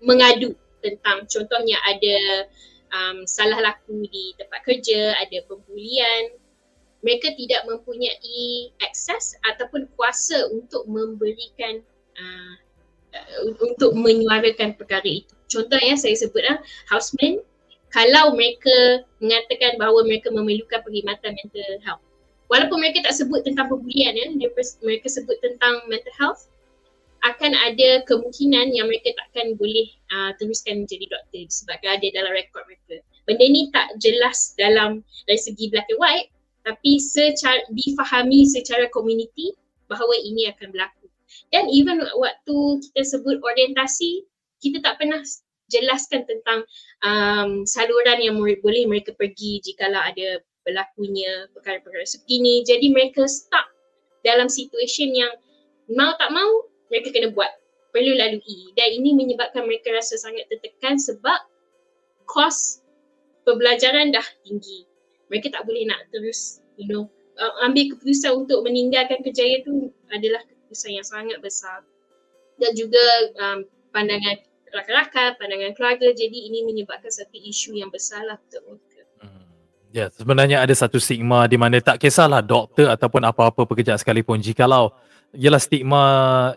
mengadu 0.00 0.56
tentang 0.80 1.24
contohnya 1.28 1.76
ada 1.88 2.18
um, 2.92 3.28
salah 3.28 3.58
laku 3.60 4.06
di 4.08 4.32
tempat 4.40 4.60
kerja, 4.64 5.16
ada 5.18 5.38
pembulian, 5.48 6.36
mereka 7.04 7.32
tidak 7.36 7.62
mempunyai 7.68 8.72
akses 8.80 9.36
ataupun 9.52 9.88
kuasa 9.94 10.48
untuk 10.52 10.88
memberikan 10.88 11.84
uh, 12.16 12.54
untuk 13.60 13.96
menyuarakan 13.96 14.76
perkara 14.76 15.06
itu. 15.06 15.35
Contohnya 15.56 15.96
saya 15.96 16.12
sebutlah 16.20 16.60
houseman 16.92 17.40
kalau 17.88 18.36
mereka 18.36 19.08
mengatakan 19.24 19.80
bahawa 19.80 20.04
mereka 20.04 20.28
memerlukan 20.28 20.84
perkhidmatan 20.84 21.32
mental 21.32 21.80
health 21.80 22.04
walaupun 22.52 22.78
mereka 22.78 23.00
tak 23.08 23.16
sebut 23.16 23.40
tentang 23.42 23.72
pembulian 23.72 24.12
ya, 24.12 24.28
mereka 24.84 25.08
sebut 25.08 25.36
tentang 25.40 25.80
mental 25.88 26.14
health 26.20 26.52
akan 27.24 27.56
ada 27.56 28.06
kemungkinan 28.06 28.70
yang 28.70 28.86
mereka 28.86 29.10
takkan 29.18 29.58
boleh 29.58 29.90
uh, 30.14 30.30
teruskan 30.38 30.86
menjadi 30.86 31.10
doktor 31.10 31.48
sebab 31.50 31.74
ada 31.82 32.06
dalam 32.14 32.30
rekod 32.30 32.62
mereka. 32.70 33.02
Benda 33.26 33.46
ni 33.50 33.66
tak 33.74 33.98
jelas 33.98 34.54
dalam 34.54 35.02
dari 35.26 35.40
segi 35.40 35.66
black 35.72 35.90
and 35.90 35.98
white 35.98 36.28
tapi 36.66 36.98
secara 36.98 37.62
difahami 37.74 38.46
secara 38.46 38.90
community 38.90 39.54
bahawa 39.86 40.14
ini 40.22 40.50
akan 40.50 40.74
berlaku. 40.74 41.06
Dan 41.54 41.70
even 41.70 42.02
waktu 42.18 42.56
kita 42.82 43.02
sebut 43.06 43.38
orientasi, 43.38 44.26
kita 44.58 44.82
tak 44.82 44.98
pernah 44.98 45.22
jelaskan 45.66 46.26
tentang 46.26 46.62
um, 47.02 47.66
saluran 47.66 48.22
yang 48.22 48.38
boleh 48.38 48.84
mereka 48.86 49.14
pergi 49.14 49.62
jikalau 49.62 49.98
ada 49.98 50.40
berlakunya 50.66 51.46
perkara-perkara 51.54 52.02
sebegini. 52.06 52.66
Jadi 52.66 52.90
mereka 52.90 53.26
stuck 53.30 53.70
dalam 54.26 54.50
situasi 54.50 55.14
yang 55.14 55.30
mau 55.94 56.14
tak 56.18 56.34
mau 56.34 56.66
mereka 56.90 57.14
kena 57.14 57.30
buat 57.30 57.50
perlu 57.94 58.12
lalui 58.18 58.74
dan 58.74 58.88
ini 58.92 59.14
menyebabkan 59.14 59.64
mereka 59.64 59.94
rasa 59.94 60.18
sangat 60.18 60.50
tertekan 60.50 60.98
sebab 60.98 61.38
kos 62.26 62.82
pembelajaran 63.46 64.10
dah 64.10 64.26
tinggi. 64.42 64.84
Mereka 65.30 65.54
tak 65.54 65.62
boleh 65.64 65.86
nak 65.86 66.02
terus 66.10 66.60
you 66.74 66.90
know 66.90 67.06
uh, 67.38 67.54
ambil 67.64 67.94
keputusan 67.94 68.44
untuk 68.46 68.66
meninggalkan 68.66 69.22
kejayaan 69.22 69.62
tu 69.62 69.74
adalah 70.10 70.42
keputusan 70.44 70.98
yang 70.98 71.06
sangat 71.06 71.38
besar. 71.38 71.86
Dan 72.58 72.72
juga 72.74 73.04
um, 73.38 73.58
pandangan 73.94 74.40
rakan-rakan, 74.76 75.40
pandangan 75.40 75.72
keluarga. 75.72 76.08
Jadi 76.12 76.52
ini 76.52 76.62
menyebabkan 76.62 77.08
satu 77.08 77.34
isu 77.34 77.74
yang 77.74 77.88
besar 77.88 78.22
lah 78.28 78.36
untuk 78.68 78.86
Ya, 79.96 80.12
sebenarnya 80.12 80.60
ada 80.60 80.76
satu 80.76 81.00
stigma 81.00 81.48
di 81.48 81.56
mana 81.56 81.80
tak 81.80 81.96
kisahlah 81.96 82.44
doktor 82.44 82.92
ataupun 82.92 83.24
apa-apa 83.24 83.64
pekerja 83.64 83.96
sekalipun. 83.96 84.36
Jikalau 84.44 84.92
ialah 85.32 85.56
stigma 85.56 86.02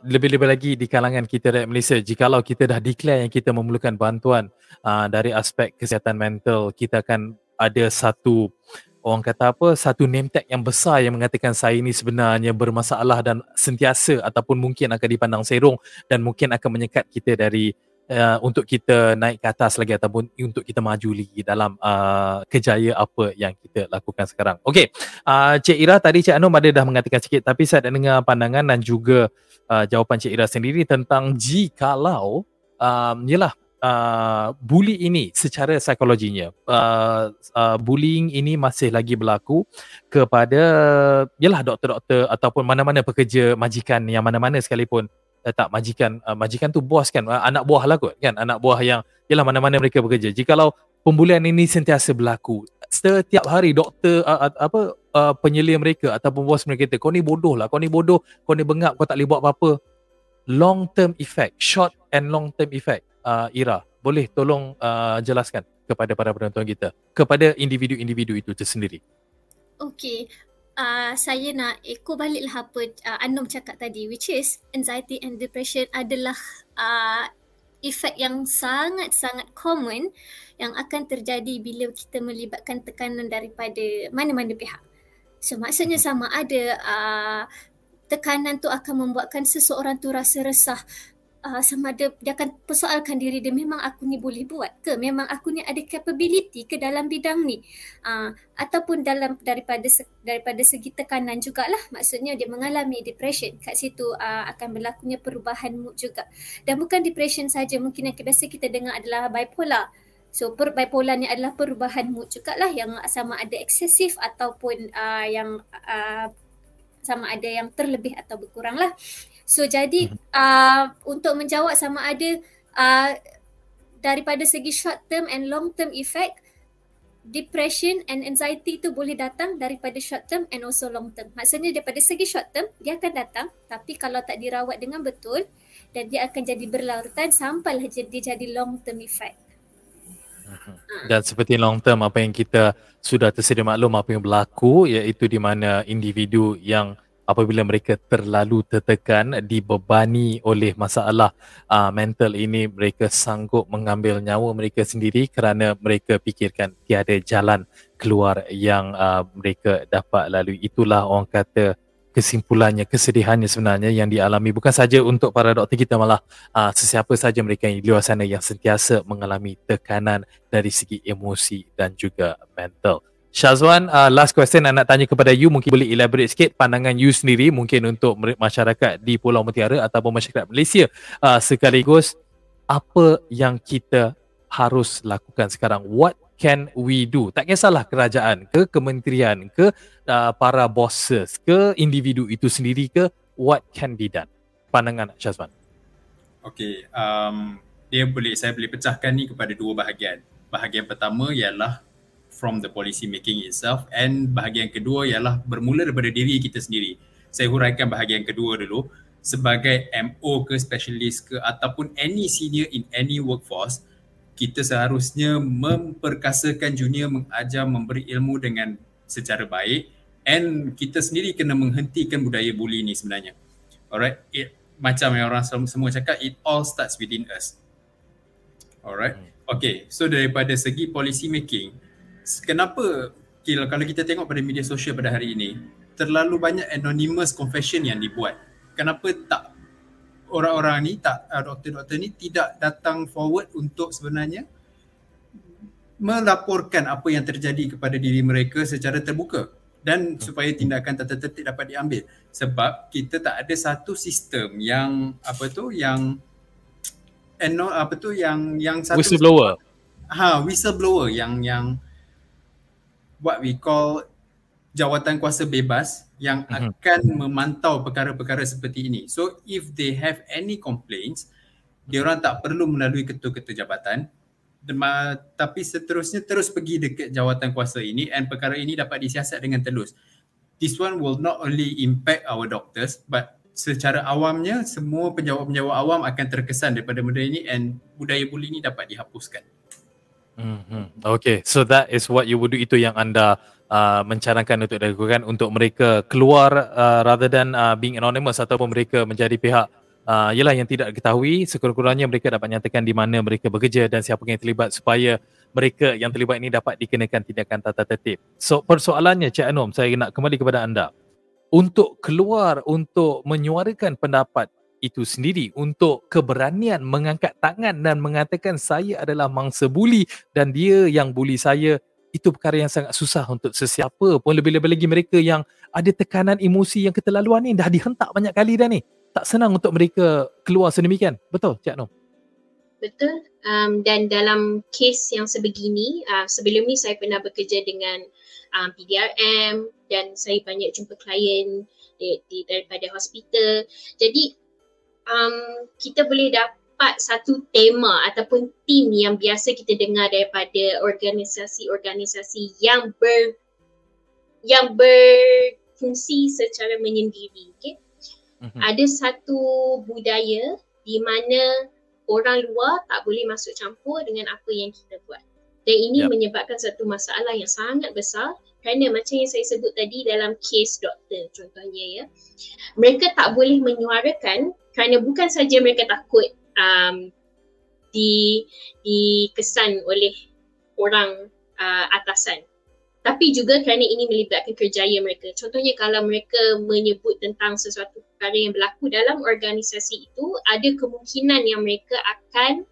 lebih-lebih 0.04 0.44
lagi 0.44 0.72
di 0.76 0.92
kalangan 0.92 1.24
kita 1.24 1.56
rakyat 1.56 1.70
Malaysia. 1.72 1.96
Jikalau 2.04 2.44
kita 2.44 2.68
dah 2.68 2.84
declare 2.84 3.24
yang 3.24 3.32
kita 3.32 3.56
memerlukan 3.56 3.96
bantuan 3.96 4.52
uh, 4.84 5.08
dari 5.08 5.32
aspek 5.32 5.72
kesihatan 5.80 6.20
mental 6.20 6.76
kita 6.76 7.00
akan 7.00 7.32
ada 7.56 7.88
satu 7.88 8.52
orang 9.00 9.24
kata 9.24 9.56
apa 9.56 9.68
satu 9.80 10.04
name 10.04 10.28
tag 10.28 10.44
yang 10.52 10.60
besar 10.60 11.00
yang 11.00 11.16
mengatakan 11.16 11.56
saya 11.56 11.80
ini 11.80 11.96
sebenarnya 11.96 12.52
bermasalah 12.52 13.24
dan 13.24 13.40
sentiasa 13.56 14.20
ataupun 14.20 14.60
mungkin 14.60 14.92
akan 14.92 15.08
dipandang 15.08 15.44
serong 15.48 15.80
dan 16.12 16.20
mungkin 16.20 16.52
akan 16.52 16.70
menyekat 16.76 17.08
kita 17.08 17.40
dari 17.40 17.72
uh, 18.10 18.38
untuk 18.42 18.66
kita 18.66 19.14
naik 19.14 19.40
ke 19.40 19.48
atas 19.48 19.78
lagi 19.78 19.94
ataupun 19.96 20.34
untuk 20.36 20.66
kita 20.66 20.82
maju 20.82 21.10
lagi 21.14 21.42
dalam 21.46 21.78
uh, 21.80 22.42
kejaya 22.50 22.98
apa 22.98 23.32
yang 23.38 23.54
kita 23.56 23.86
lakukan 23.88 24.26
sekarang. 24.26 24.58
Okey, 24.66 24.90
uh, 25.24 25.56
Cik 25.62 25.78
Ira 25.78 26.02
tadi 26.02 26.26
Cik 26.26 26.36
Anum 26.36 26.52
ada 26.52 26.70
dah 26.74 26.86
mengatakan 26.86 27.22
sikit 27.22 27.46
tapi 27.46 27.64
saya 27.70 27.88
dah 27.88 27.94
dengar 27.94 28.26
pandangan 28.26 28.66
dan 28.66 28.80
juga 28.82 29.30
uh, 29.70 29.86
jawapan 29.86 30.18
Cik 30.18 30.34
Ira 30.34 30.46
sendiri 30.50 30.82
tentang 30.84 31.38
jikalau 31.38 32.44
um, 32.82 33.18
yalah 33.30 33.54
Uh, 33.80 34.52
bully 34.60 35.08
ini 35.08 35.32
secara 35.32 35.80
psikologinya 35.80 36.52
uh, 36.68 37.32
uh, 37.32 37.80
bullying 37.80 38.28
ini 38.28 38.60
masih 38.60 38.92
lagi 38.92 39.16
berlaku 39.16 39.64
kepada 40.12 40.60
yalah 41.40 41.64
doktor-doktor 41.64 42.28
ataupun 42.28 42.68
mana-mana 42.68 43.08
pekerja 43.08 43.56
majikan 43.56 44.04
yang 44.12 44.20
mana-mana 44.20 44.60
sekalipun 44.60 45.08
uh, 45.46 45.54
tak 45.54 45.68
majikan 45.72 46.20
uh, 46.24 46.36
majikan 46.36 46.70
tu 46.72 46.80
bos 46.84 47.08
kan? 47.10 47.24
Uh, 47.24 47.42
anak 47.44 47.64
buah 47.64 47.84
lah 47.88 47.98
kot 48.00 48.16
kan? 48.20 48.36
Anak 48.36 48.60
buah 48.60 48.80
yang 48.84 49.02
ialah 49.30 49.46
mana-mana 49.46 49.78
mereka 49.80 50.04
bekerja. 50.04 50.34
Jikalau 50.34 50.74
pembulian 51.06 51.44
ini 51.46 51.70
sentiasa 51.70 52.12
berlaku 52.12 52.66
setiap 52.90 53.46
hari 53.46 53.72
doktor 53.72 54.26
uh, 54.26 54.50
uh, 54.50 54.52
apa 54.58 54.82
uh, 55.14 55.34
penyelia 55.38 55.78
mereka 55.78 56.10
ataupun 56.18 56.42
bos 56.44 56.66
mereka 56.66 56.90
kata 56.90 56.98
kau 56.98 57.14
ni 57.14 57.22
bodoh 57.22 57.54
lah 57.54 57.70
kau 57.70 57.78
ni 57.78 57.86
bodoh 57.86 58.26
kau 58.44 58.58
ni 58.58 58.66
bengap 58.66 58.98
kau 58.98 59.06
tak 59.06 59.16
boleh 59.16 59.30
buat 59.30 59.42
apa-apa. 59.46 59.72
Long 60.50 60.90
term 60.98 61.14
effect 61.22 61.62
short 61.62 61.94
and 62.10 62.34
long 62.34 62.50
term 62.58 62.74
effect 62.74 63.06
uh, 63.22 63.54
Ira 63.54 63.86
boleh 64.02 64.26
tolong 64.34 64.74
uh, 64.82 65.22
jelaskan 65.22 65.62
kepada 65.86 66.18
para 66.18 66.34
penonton 66.34 66.66
kita 66.66 66.90
kepada 67.14 67.54
individu-individu 67.54 68.34
itu 68.34 68.52
tersendiri? 68.58 68.98
Okay, 69.78 70.28
uh, 70.80 71.14
saya 71.20 71.52
nak 71.52 71.84
echo 71.84 72.16
baliklah 72.16 72.64
apa 72.64 72.82
uh, 73.04 73.20
Anom 73.20 73.46
cakap 73.46 73.76
tadi 73.76 74.08
which 74.08 74.32
is 74.32 74.64
anxiety 74.72 75.20
and 75.20 75.36
depression 75.36 75.86
adalah 75.92 76.36
uh, 76.80 77.28
efek 77.84 78.16
yang 78.16 78.44
sangat-sangat 78.48 79.52
common 79.56 80.12
yang 80.60 80.76
akan 80.76 81.08
terjadi 81.08 81.60
bila 81.60 81.92
kita 81.92 82.20
melibatkan 82.20 82.84
tekanan 82.84 83.32
daripada 83.32 84.12
mana-mana 84.12 84.52
pihak. 84.52 84.84
So 85.40 85.56
maksudnya 85.56 85.96
sama 85.96 86.28
ada 86.28 86.64
uh, 86.84 87.44
tekanan 88.12 88.60
tu 88.60 88.68
akan 88.68 89.08
membuatkan 89.08 89.48
seseorang 89.48 90.04
tu 90.04 90.12
rasa 90.12 90.44
resah 90.44 90.84
uh, 91.44 91.62
sama 91.64 91.96
ada 91.96 92.12
dia 92.20 92.34
akan 92.36 92.64
persoalkan 92.68 93.16
diri 93.16 93.40
dia 93.40 93.52
memang 93.56 93.80
aku 93.80 94.04
ni 94.04 94.20
boleh 94.20 94.44
buat 94.44 94.84
ke? 94.84 95.00
Memang 95.00 95.28
aku 95.28 95.56
ni 95.56 95.62
ada 95.64 95.80
capability 95.88 96.68
ke 96.68 96.76
dalam 96.76 97.08
bidang 97.08 97.44
ni? 97.48 97.64
Uh, 98.04 98.36
ataupun 98.60 99.04
dalam 99.04 99.40
daripada 99.40 99.88
daripada 100.24 100.62
segi 100.64 100.92
tekanan 100.92 101.40
jugalah. 101.40 101.80
Maksudnya 101.96 102.36
dia 102.36 102.48
mengalami 102.52 103.00
depression. 103.04 103.56
Kat 103.60 103.80
situ 103.80 104.04
uh, 104.16 104.44
akan 104.52 104.76
berlakunya 104.76 105.18
perubahan 105.20 105.76
mood 105.80 105.96
juga. 105.96 106.28
Dan 106.68 106.80
bukan 106.80 107.04
depression 107.04 107.48
saja 107.48 107.80
mungkin 107.80 108.12
yang 108.12 108.16
biasa 108.16 108.52
kita 108.52 108.68
dengar 108.68 109.00
adalah 109.00 109.32
bipolar. 109.32 109.92
So 110.30 110.54
per, 110.54 110.78
bipolar 110.78 111.18
ni 111.18 111.26
adalah 111.26 111.58
perubahan 111.58 112.14
mood 112.14 112.30
juga 112.30 112.54
lah 112.54 112.70
yang 112.70 113.02
sama 113.10 113.42
ada 113.42 113.58
eksesif 113.58 114.14
ataupun 114.22 114.94
uh, 114.94 115.26
yang 115.26 115.58
uh, 115.74 116.30
sama 117.00 117.32
ada 117.32 117.48
yang 117.48 117.72
terlebih 117.74 118.14
atau 118.14 118.38
berkurang 118.38 118.76
lah. 118.78 118.92
So 119.50 119.66
jadi 119.66 120.14
hmm. 120.14 120.30
uh, 120.30 120.94
untuk 121.10 121.34
menjawab 121.34 121.74
sama 121.74 122.06
ada 122.06 122.38
uh, 122.78 123.18
daripada 123.98 124.46
segi 124.46 124.70
short 124.70 125.10
term 125.10 125.26
and 125.26 125.50
long 125.50 125.74
term 125.74 125.90
effect, 125.90 126.38
depression 127.26 128.06
and 128.06 128.22
anxiety 128.22 128.78
tu 128.78 128.94
boleh 128.94 129.18
datang 129.18 129.58
daripada 129.58 129.98
short 129.98 130.30
term 130.30 130.46
and 130.54 130.62
also 130.62 130.86
long 130.94 131.10
term. 131.18 131.34
Maksudnya 131.34 131.74
daripada 131.74 131.98
segi 131.98 132.30
short 132.30 132.54
term 132.54 132.70
dia 132.78 133.02
akan 133.02 133.10
datang 133.10 133.50
tapi 133.66 133.98
kalau 133.98 134.22
tak 134.22 134.38
dirawat 134.38 134.78
dengan 134.78 135.02
betul 135.02 135.42
dan 135.98 136.06
dia 136.14 136.30
akan 136.30 136.46
jadi 136.46 136.66
berlarutan 136.70 137.34
sampailah 137.34 137.90
dia 137.90 138.06
jadi 138.06 138.46
long 138.54 138.78
term 138.86 139.02
effect. 139.02 139.50
Hmm. 140.46 140.78
Dan 141.10 141.26
seperti 141.26 141.58
long 141.58 141.82
term 141.82 142.06
apa 142.06 142.22
yang 142.22 142.30
kita 142.30 142.78
sudah 143.02 143.34
tersedia 143.34 143.66
maklum 143.66 143.98
apa 143.98 144.14
yang 144.14 144.22
berlaku 144.22 144.86
iaitu 144.86 145.26
di 145.26 145.42
mana 145.42 145.82
individu 145.90 146.54
yang 146.54 146.94
apabila 147.30 147.62
mereka 147.62 147.94
terlalu 147.94 148.66
tertekan 148.66 149.38
dibebani 149.46 150.42
oleh 150.42 150.74
masalah 150.74 151.30
uh, 151.70 151.94
mental 151.94 152.34
ini 152.34 152.66
mereka 152.66 153.06
sanggup 153.06 153.70
mengambil 153.70 154.18
nyawa 154.18 154.50
mereka 154.58 154.82
sendiri 154.82 155.30
kerana 155.30 155.78
mereka 155.78 156.18
fikirkan 156.18 156.74
tiada 156.90 157.14
jalan 157.22 157.70
keluar 158.02 158.50
yang 158.50 158.98
uh, 158.98 159.22
mereka 159.38 159.86
dapat 159.86 160.34
lalui. 160.34 160.58
Itulah 160.58 161.06
orang 161.06 161.30
kata 161.30 161.78
kesimpulannya 162.10 162.90
kesedihannya 162.90 163.46
sebenarnya 163.46 163.94
yang 163.94 164.10
dialami. 164.10 164.50
Bukan 164.50 164.74
saja 164.74 164.98
untuk 165.06 165.30
para 165.30 165.54
doktor 165.54 165.78
kita 165.78 166.02
malah 166.02 166.26
uh, 166.58 166.74
sesiapa 166.74 167.14
saja 167.14 167.46
mereka 167.46 167.70
yang 167.70 167.78
di 167.78 167.86
luar 167.94 168.02
sana 168.02 168.26
yang 168.26 168.42
sentiasa 168.42 169.06
mengalami 169.06 169.54
tekanan 169.70 170.26
dari 170.50 170.74
segi 170.74 170.98
emosi 171.06 171.70
dan 171.78 171.94
juga 171.94 172.34
mental 172.58 173.09
Syazwan, 173.30 173.86
uh, 173.94 174.10
last 174.10 174.34
question 174.34 174.66
nak 174.66 174.90
tanya 174.90 175.06
kepada 175.06 175.30
you 175.30 175.54
mungkin 175.54 175.70
boleh 175.70 175.86
elaborate 175.86 176.34
sikit 176.34 176.58
pandangan 176.58 176.98
you 176.98 177.14
sendiri 177.14 177.54
mungkin 177.54 177.86
untuk 177.86 178.18
masyarakat 178.18 178.98
di 179.06 179.22
Pulau 179.22 179.46
Mutiara 179.46 179.86
ataupun 179.86 180.18
masyarakat 180.18 180.50
Malaysia. 180.50 180.90
Uh, 181.22 181.38
sekaligus 181.38 182.18
apa 182.66 183.22
yang 183.30 183.62
kita 183.62 184.18
harus 184.50 185.06
lakukan 185.06 185.46
sekarang? 185.54 185.86
What 185.86 186.18
can 186.42 186.74
we 186.74 187.06
do? 187.06 187.30
Tak 187.30 187.46
kisahlah 187.46 187.86
kerajaan 187.86 188.50
ke 188.50 188.66
kementerian 188.66 189.46
ke 189.54 189.70
uh, 190.10 190.32
para 190.34 190.66
bosses 190.66 191.38
ke 191.38 191.78
individu 191.78 192.26
itu 192.34 192.50
sendiri 192.50 192.90
ke 192.90 193.14
what 193.38 193.62
can 193.70 193.94
be 193.94 194.10
done? 194.10 194.30
Pandangan 194.74 195.14
Syazwan 195.22 195.54
Okay, 196.40 196.88
um, 196.96 197.60
dia 197.92 198.08
boleh 198.08 198.34
saya 198.34 198.56
boleh 198.56 198.72
pecahkan 198.72 199.12
ni 199.12 199.28
kepada 199.28 199.52
dua 199.54 199.86
bahagian. 199.86 200.24
Bahagian 200.50 200.88
pertama 200.88 201.30
ialah 201.36 201.84
from 202.40 202.64
the 202.64 202.72
policy 202.72 203.04
making 203.04 203.44
itself. 203.44 203.84
And 203.92 204.32
bahagian 204.32 204.72
kedua 204.72 205.12
ialah 205.12 205.44
bermula 205.44 205.84
daripada 205.84 206.08
diri 206.08 206.40
kita 206.40 206.64
sendiri. 206.64 206.96
Saya 207.28 207.52
huraikan 207.52 207.92
bahagian 207.92 208.24
kedua 208.24 208.56
dulu. 208.56 208.88
Sebagai 209.20 209.92
MO 209.92 210.48
ke 210.48 210.56
specialist 210.56 211.28
ke 211.28 211.36
ataupun 211.44 211.92
any 212.00 212.32
senior 212.32 212.72
in 212.72 212.88
any 212.96 213.20
workforce 213.20 213.84
kita 214.40 214.64
seharusnya 214.64 215.36
memperkasakan 215.36 216.72
junior 216.72 217.12
mengajar 217.12 217.68
memberi 217.68 218.08
ilmu 218.08 218.40
dengan 218.40 218.80
secara 219.04 219.44
baik. 219.44 219.92
And 220.24 220.80
kita 220.80 221.04
sendiri 221.04 221.36
kena 221.36 221.52
menghentikan 221.60 222.24
budaya 222.24 222.56
bully 222.56 222.80
ni 222.80 222.96
sebenarnya. 222.96 223.36
Alright? 223.92 224.24
It, 224.32 224.56
macam 224.80 225.12
yang 225.20 225.28
orang 225.28 225.44
semua 225.44 225.92
cakap 225.92 226.24
it 226.24 226.40
all 226.48 226.64
starts 226.64 226.96
within 226.96 227.28
us. 227.36 227.60
Alright? 228.80 229.20
Hmm. 229.20 229.60
okay. 229.60 229.92
So 229.92 230.08
daripada 230.08 230.56
segi 230.56 230.88
policy 230.88 231.28
making 231.28 231.76
kenapa 232.46 233.14
kalau 233.44 233.86
kita 233.88 234.06
tengok 234.06 234.30
pada 234.30 234.42
media 234.46 234.62
sosial 234.62 234.94
pada 234.94 235.10
hari 235.10 235.34
ini 235.34 235.58
terlalu 236.00 236.40
banyak 236.40 236.68
anonymous 236.72 237.36
confession 237.36 237.84
yang 237.84 238.00
dibuat. 238.00 238.40
Kenapa 238.78 239.12
tak 239.28 239.52
orang-orang 240.32 240.78
ni 240.88 240.94
tak 241.04 241.28
uh, 241.28 241.44
doktor-doktor 241.44 242.00
ni 242.00 242.16
tidak 242.16 242.56
datang 242.62 243.04
forward 243.10 243.52
untuk 243.58 243.92
sebenarnya 243.92 244.48
melaporkan 246.00 246.88
apa 246.88 247.12
yang 247.12 247.28
terjadi 247.28 247.76
kepada 247.76 248.00
diri 248.00 248.24
mereka 248.24 248.64
secara 248.64 249.04
terbuka 249.04 249.52
dan 249.84 250.16
supaya 250.16 250.48
tindakan 250.56 251.04
tertentu 251.04 251.44
dapat 251.44 251.76
diambil? 251.76 252.08
Sebab 252.32 252.88
kita 252.88 253.20
tak 253.20 253.36
ada 253.44 253.56
satu 253.60 254.00
sistem 254.00 254.56
yang 254.64 255.20
apa 255.28 255.52
tu 255.52 255.76
yang 255.76 256.16
eno 257.36 257.68
apa 257.68 258.00
tu 258.00 258.16
yang 258.16 258.56
yang 258.56 258.80
satu 258.88 259.04
whistleblower. 259.04 259.60
Ha 260.08 260.40
whistleblower 260.40 261.12
yang 261.12 261.44
yang 261.44 261.76
what 263.20 263.40
we 263.44 263.56
call 263.56 264.04
jawatan 264.74 265.20
kuasa 265.20 265.44
bebas 265.44 266.08
yang 266.20 266.44
mm-hmm. 266.46 266.76
akan 266.76 267.00
memantau 267.16 267.82
perkara-perkara 267.84 268.44
seperti 268.44 268.92
ini. 268.92 269.02
So 269.08 269.40
if 269.48 269.72
they 269.76 269.96
have 269.96 270.24
any 270.30 270.60
complaints, 270.60 271.32
dia 271.90 272.06
orang 272.06 272.22
tak 272.22 272.46
perlu 272.46 272.70
melalui 272.70 273.08
ketua-ketua 273.08 273.66
jabatan 273.66 274.08
tapi 275.40 275.64
seterusnya 275.64 276.22
terus 276.28 276.52
pergi 276.52 276.78
dekat 276.78 277.10
jawatan 277.16 277.56
kuasa 277.56 277.80
ini 277.80 278.12
and 278.12 278.28
perkara 278.28 278.60
ini 278.60 278.76
dapat 278.76 279.02
disiasat 279.02 279.40
dengan 279.40 279.64
telus. 279.64 279.96
This 280.60 280.76
one 280.76 281.00
will 281.00 281.16
not 281.16 281.40
only 281.40 281.80
impact 281.80 282.28
our 282.28 282.44
doctors 282.46 283.00
but 283.08 283.40
secara 283.56 284.04
awamnya 284.04 284.68
semua 284.68 285.16
penjawat-penjawat 285.16 285.74
awam 285.74 286.02
akan 286.04 286.26
terkesan 286.28 286.76
daripada 286.76 287.00
benda 287.00 287.24
ini 287.24 287.48
and 287.48 287.80
budaya 287.96 288.28
bully 288.28 288.52
ini 288.52 288.60
dapat 288.60 288.92
dihapuskan. 288.92 289.44
Mm-hmm. 290.40 291.04
Okay, 291.04 291.44
so 291.44 291.68
that 291.68 291.92
is 291.92 292.08
what 292.08 292.24
you 292.24 292.40
would 292.40 292.56
do 292.56 292.60
itu 292.60 292.80
yang 292.80 292.96
anda 292.96 293.36
uh, 293.68 294.02
mencarankan 294.08 294.64
untuk 294.64 294.80
dilakukan 294.80 295.28
untuk 295.28 295.52
mereka 295.52 296.02
keluar 296.08 296.72
uh, 296.72 297.04
rather 297.04 297.28
than 297.28 297.52
uh, 297.52 297.76
being 297.76 298.00
anonymous 298.00 298.40
ataupun 298.40 298.72
mereka 298.72 299.04
menjadi 299.04 299.36
pihak 299.36 299.68
uh, 300.08 300.32
ialah 300.32 300.56
yang 300.56 300.64
tidak 300.66 300.96
diketahui 300.96 301.44
sekurang-kurangnya 301.44 302.08
mereka 302.08 302.32
dapat 302.32 302.56
nyatakan 302.56 302.88
di 302.88 302.96
mana 302.96 303.20
mereka 303.20 303.52
bekerja 303.52 303.92
dan 303.92 304.00
siapa 304.00 304.24
yang 304.26 304.40
terlibat 304.40 304.72
supaya 304.72 305.22
mereka 305.52 305.94
yang 305.94 306.10
terlibat 306.14 306.40
ini 306.40 306.48
dapat 306.48 306.80
dikenakan 306.80 307.22
tindakan 307.26 307.60
tata 307.60 307.84
tertib. 307.86 308.18
So 308.40 308.66
persoalannya 308.66 309.34
Cik 309.34 309.50
Anom, 309.50 309.76
saya 309.76 309.92
nak 310.00 310.16
kembali 310.16 310.40
kepada 310.40 310.64
anda. 310.64 310.96
Untuk 311.50 311.98
keluar 311.98 312.62
untuk 312.70 313.26
menyuarakan 313.26 313.98
pendapat 313.98 314.54
itu 314.80 315.04
sendiri 315.04 315.52
untuk 315.56 316.08
keberanian 316.08 316.84
mengangkat 316.84 317.36
tangan 317.40 317.76
dan 317.80 318.00
mengatakan 318.00 318.56
saya 318.56 319.00
adalah 319.04 319.28
mangsa 319.28 319.68
buli 319.68 320.08
dan 320.34 320.52
dia 320.52 320.88
yang 320.88 321.12
buli 321.14 321.36
saya. 321.40 321.80
Itu 322.10 322.34
perkara 322.34 322.58
yang 322.58 322.74
sangat 322.74 322.98
susah 322.98 323.30
untuk 323.30 323.54
sesiapa 323.54 324.18
pun. 324.18 324.34
Lebih-lebih 324.34 324.70
lagi 324.74 324.88
mereka 324.90 325.18
yang 325.22 325.46
ada 325.70 325.92
tekanan 325.94 326.42
emosi 326.42 326.90
yang 326.90 326.96
keterlaluan 326.96 327.46
ni 327.46 327.54
dah 327.54 327.70
dihentak 327.70 328.10
banyak 328.10 328.34
kali 328.34 328.58
dah 328.58 328.66
ni. 328.66 328.82
Tak 329.14 329.30
senang 329.30 329.54
untuk 329.54 329.78
mereka 329.78 330.26
keluar 330.42 330.74
sedemikian. 330.74 331.22
Betul 331.30 331.62
Cik 331.62 331.78
Nom? 331.78 331.90
Betul. 332.80 333.28
Um, 333.44 333.84
dan 333.84 334.08
dalam 334.08 334.64
kes 334.72 335.12
yang 335.12 335.28
sebegini 335.28 336.04
uh, 336.08 336.26
sebelum 336.26 336.68
ni 336.68 336.80
saya 336.80 336.96
pernah 336.96 337.20
bekerja 337.20 337.64
dengan 337.68 338.04
um, 338.56 338.70
PDRM 338.74 339.68
dan 339.92 340.16
saya 340.16 340.40
banyak 340.44 340.72
jumpa 340.72 340.96
klien 341.00 341.68
di, 342.00 342.24
di, 342.32 342.48
daripada 342.48 342.88
hospital. 342.96 343.68
Jadi 344.00 344.36
um, 345.10 345.66
kita 345.82 346.06
boleh 346.06 346.32
dapat 346.32 347.02
satu 347.02 347.44
tema 347.52 348.08
ataupun 348.14 348.48
tim 348.64 348.94
yang 348.94 349.20
biasa 349.20 349.58
kita 349.58 349.76
dengar 349.76 350.08
daripada 350.14 350.80
organisasi-organisasi 350.86 352.62
yang 352.64 352.96
ber 353.02 353.36
yang 354.48 354.80
berfungsi 354.80 356.32
secara 356.32 356.80
menyendiri 356.80 357.52
okay? 357.60 357.76
mm-hmm. 358.40 358.62
ada 358.64 358.86
satu 358.88 359.40
budaya 359.84 360.56
di 360.88 360.98
mana 361.04 361.68
orang 362.08 362.48
luar 362.48 362.80
tak 362.88 363.04
boleh 363.04 363.28
masuk 363.28 363.52
campur 363.60 364.00
dengan 364.08 364.32
apa 364.32 364.50
yang 364.56 364.72
kita 364.72 364.98
buat 365.04 365.20
dan 365.68 365.76
ini 365.76 366.08
yep. 366.08 366.10
menyebabkan 366.10 366.56
satu 366.56 366.88
masalah 366.88 367.36
yang 367.36 367.50
sangat 367.50 367.92
besar 367.92 368.34
kerana 368.64 368.92
macam 368.92 369.20
yang 369.20 369.30
saya 369.30 369.46
sebut 369.46 369.72
tadi 369.76 370.08
dalam 370.08 370.36
case 370.40 370.80
doktor 370.80 371.28
contohnya 371.36 371.86
ya 372.02 372.04
mereka 372.80 373.12
tak 373.16 373.36
boleh 373.36 373.60
menyuarakan 373.60 374.56
kerana 374.76 375.02
bukan 375.02 375.28
saja 375.32 375.60
mereka 375.60 375.90
takut 375.90 376.30
um, 376.58 377.10
di 377.90 378.46
dikesan 378.86 379.82
oleh 379.90 380.14
orang 380.78 381.32
uh, 381.58 381.86
atasan 381.96 382.46
tapi 383.00 383.32
juga 383.32 383.64
kerana 383.64 383.82
ini 383.82 384.12
melibatkan 384.12 384.54
kerjaya 384.60 385.00
mereka. 385.00 385.32
Contohnya 385.32 385.72
kalau 385.80 386.04
mereka 386.04 386.60
menyebut 386.68 387.16
tentang 387.24 387.56
sesuatu 387.56 388.04
perkara 388.04 388.36
yang 388.36 388.52
berlaku 388.52 388.92
dalam 388.92 389.24
organisasi 389.24 390.04
itu, 390.04 390.26
ada 390.52 390.70
kemungkinan 390.76 391.48
yang 391.48 391.64
mereka 391.64 391.96
akan 392.04 392.68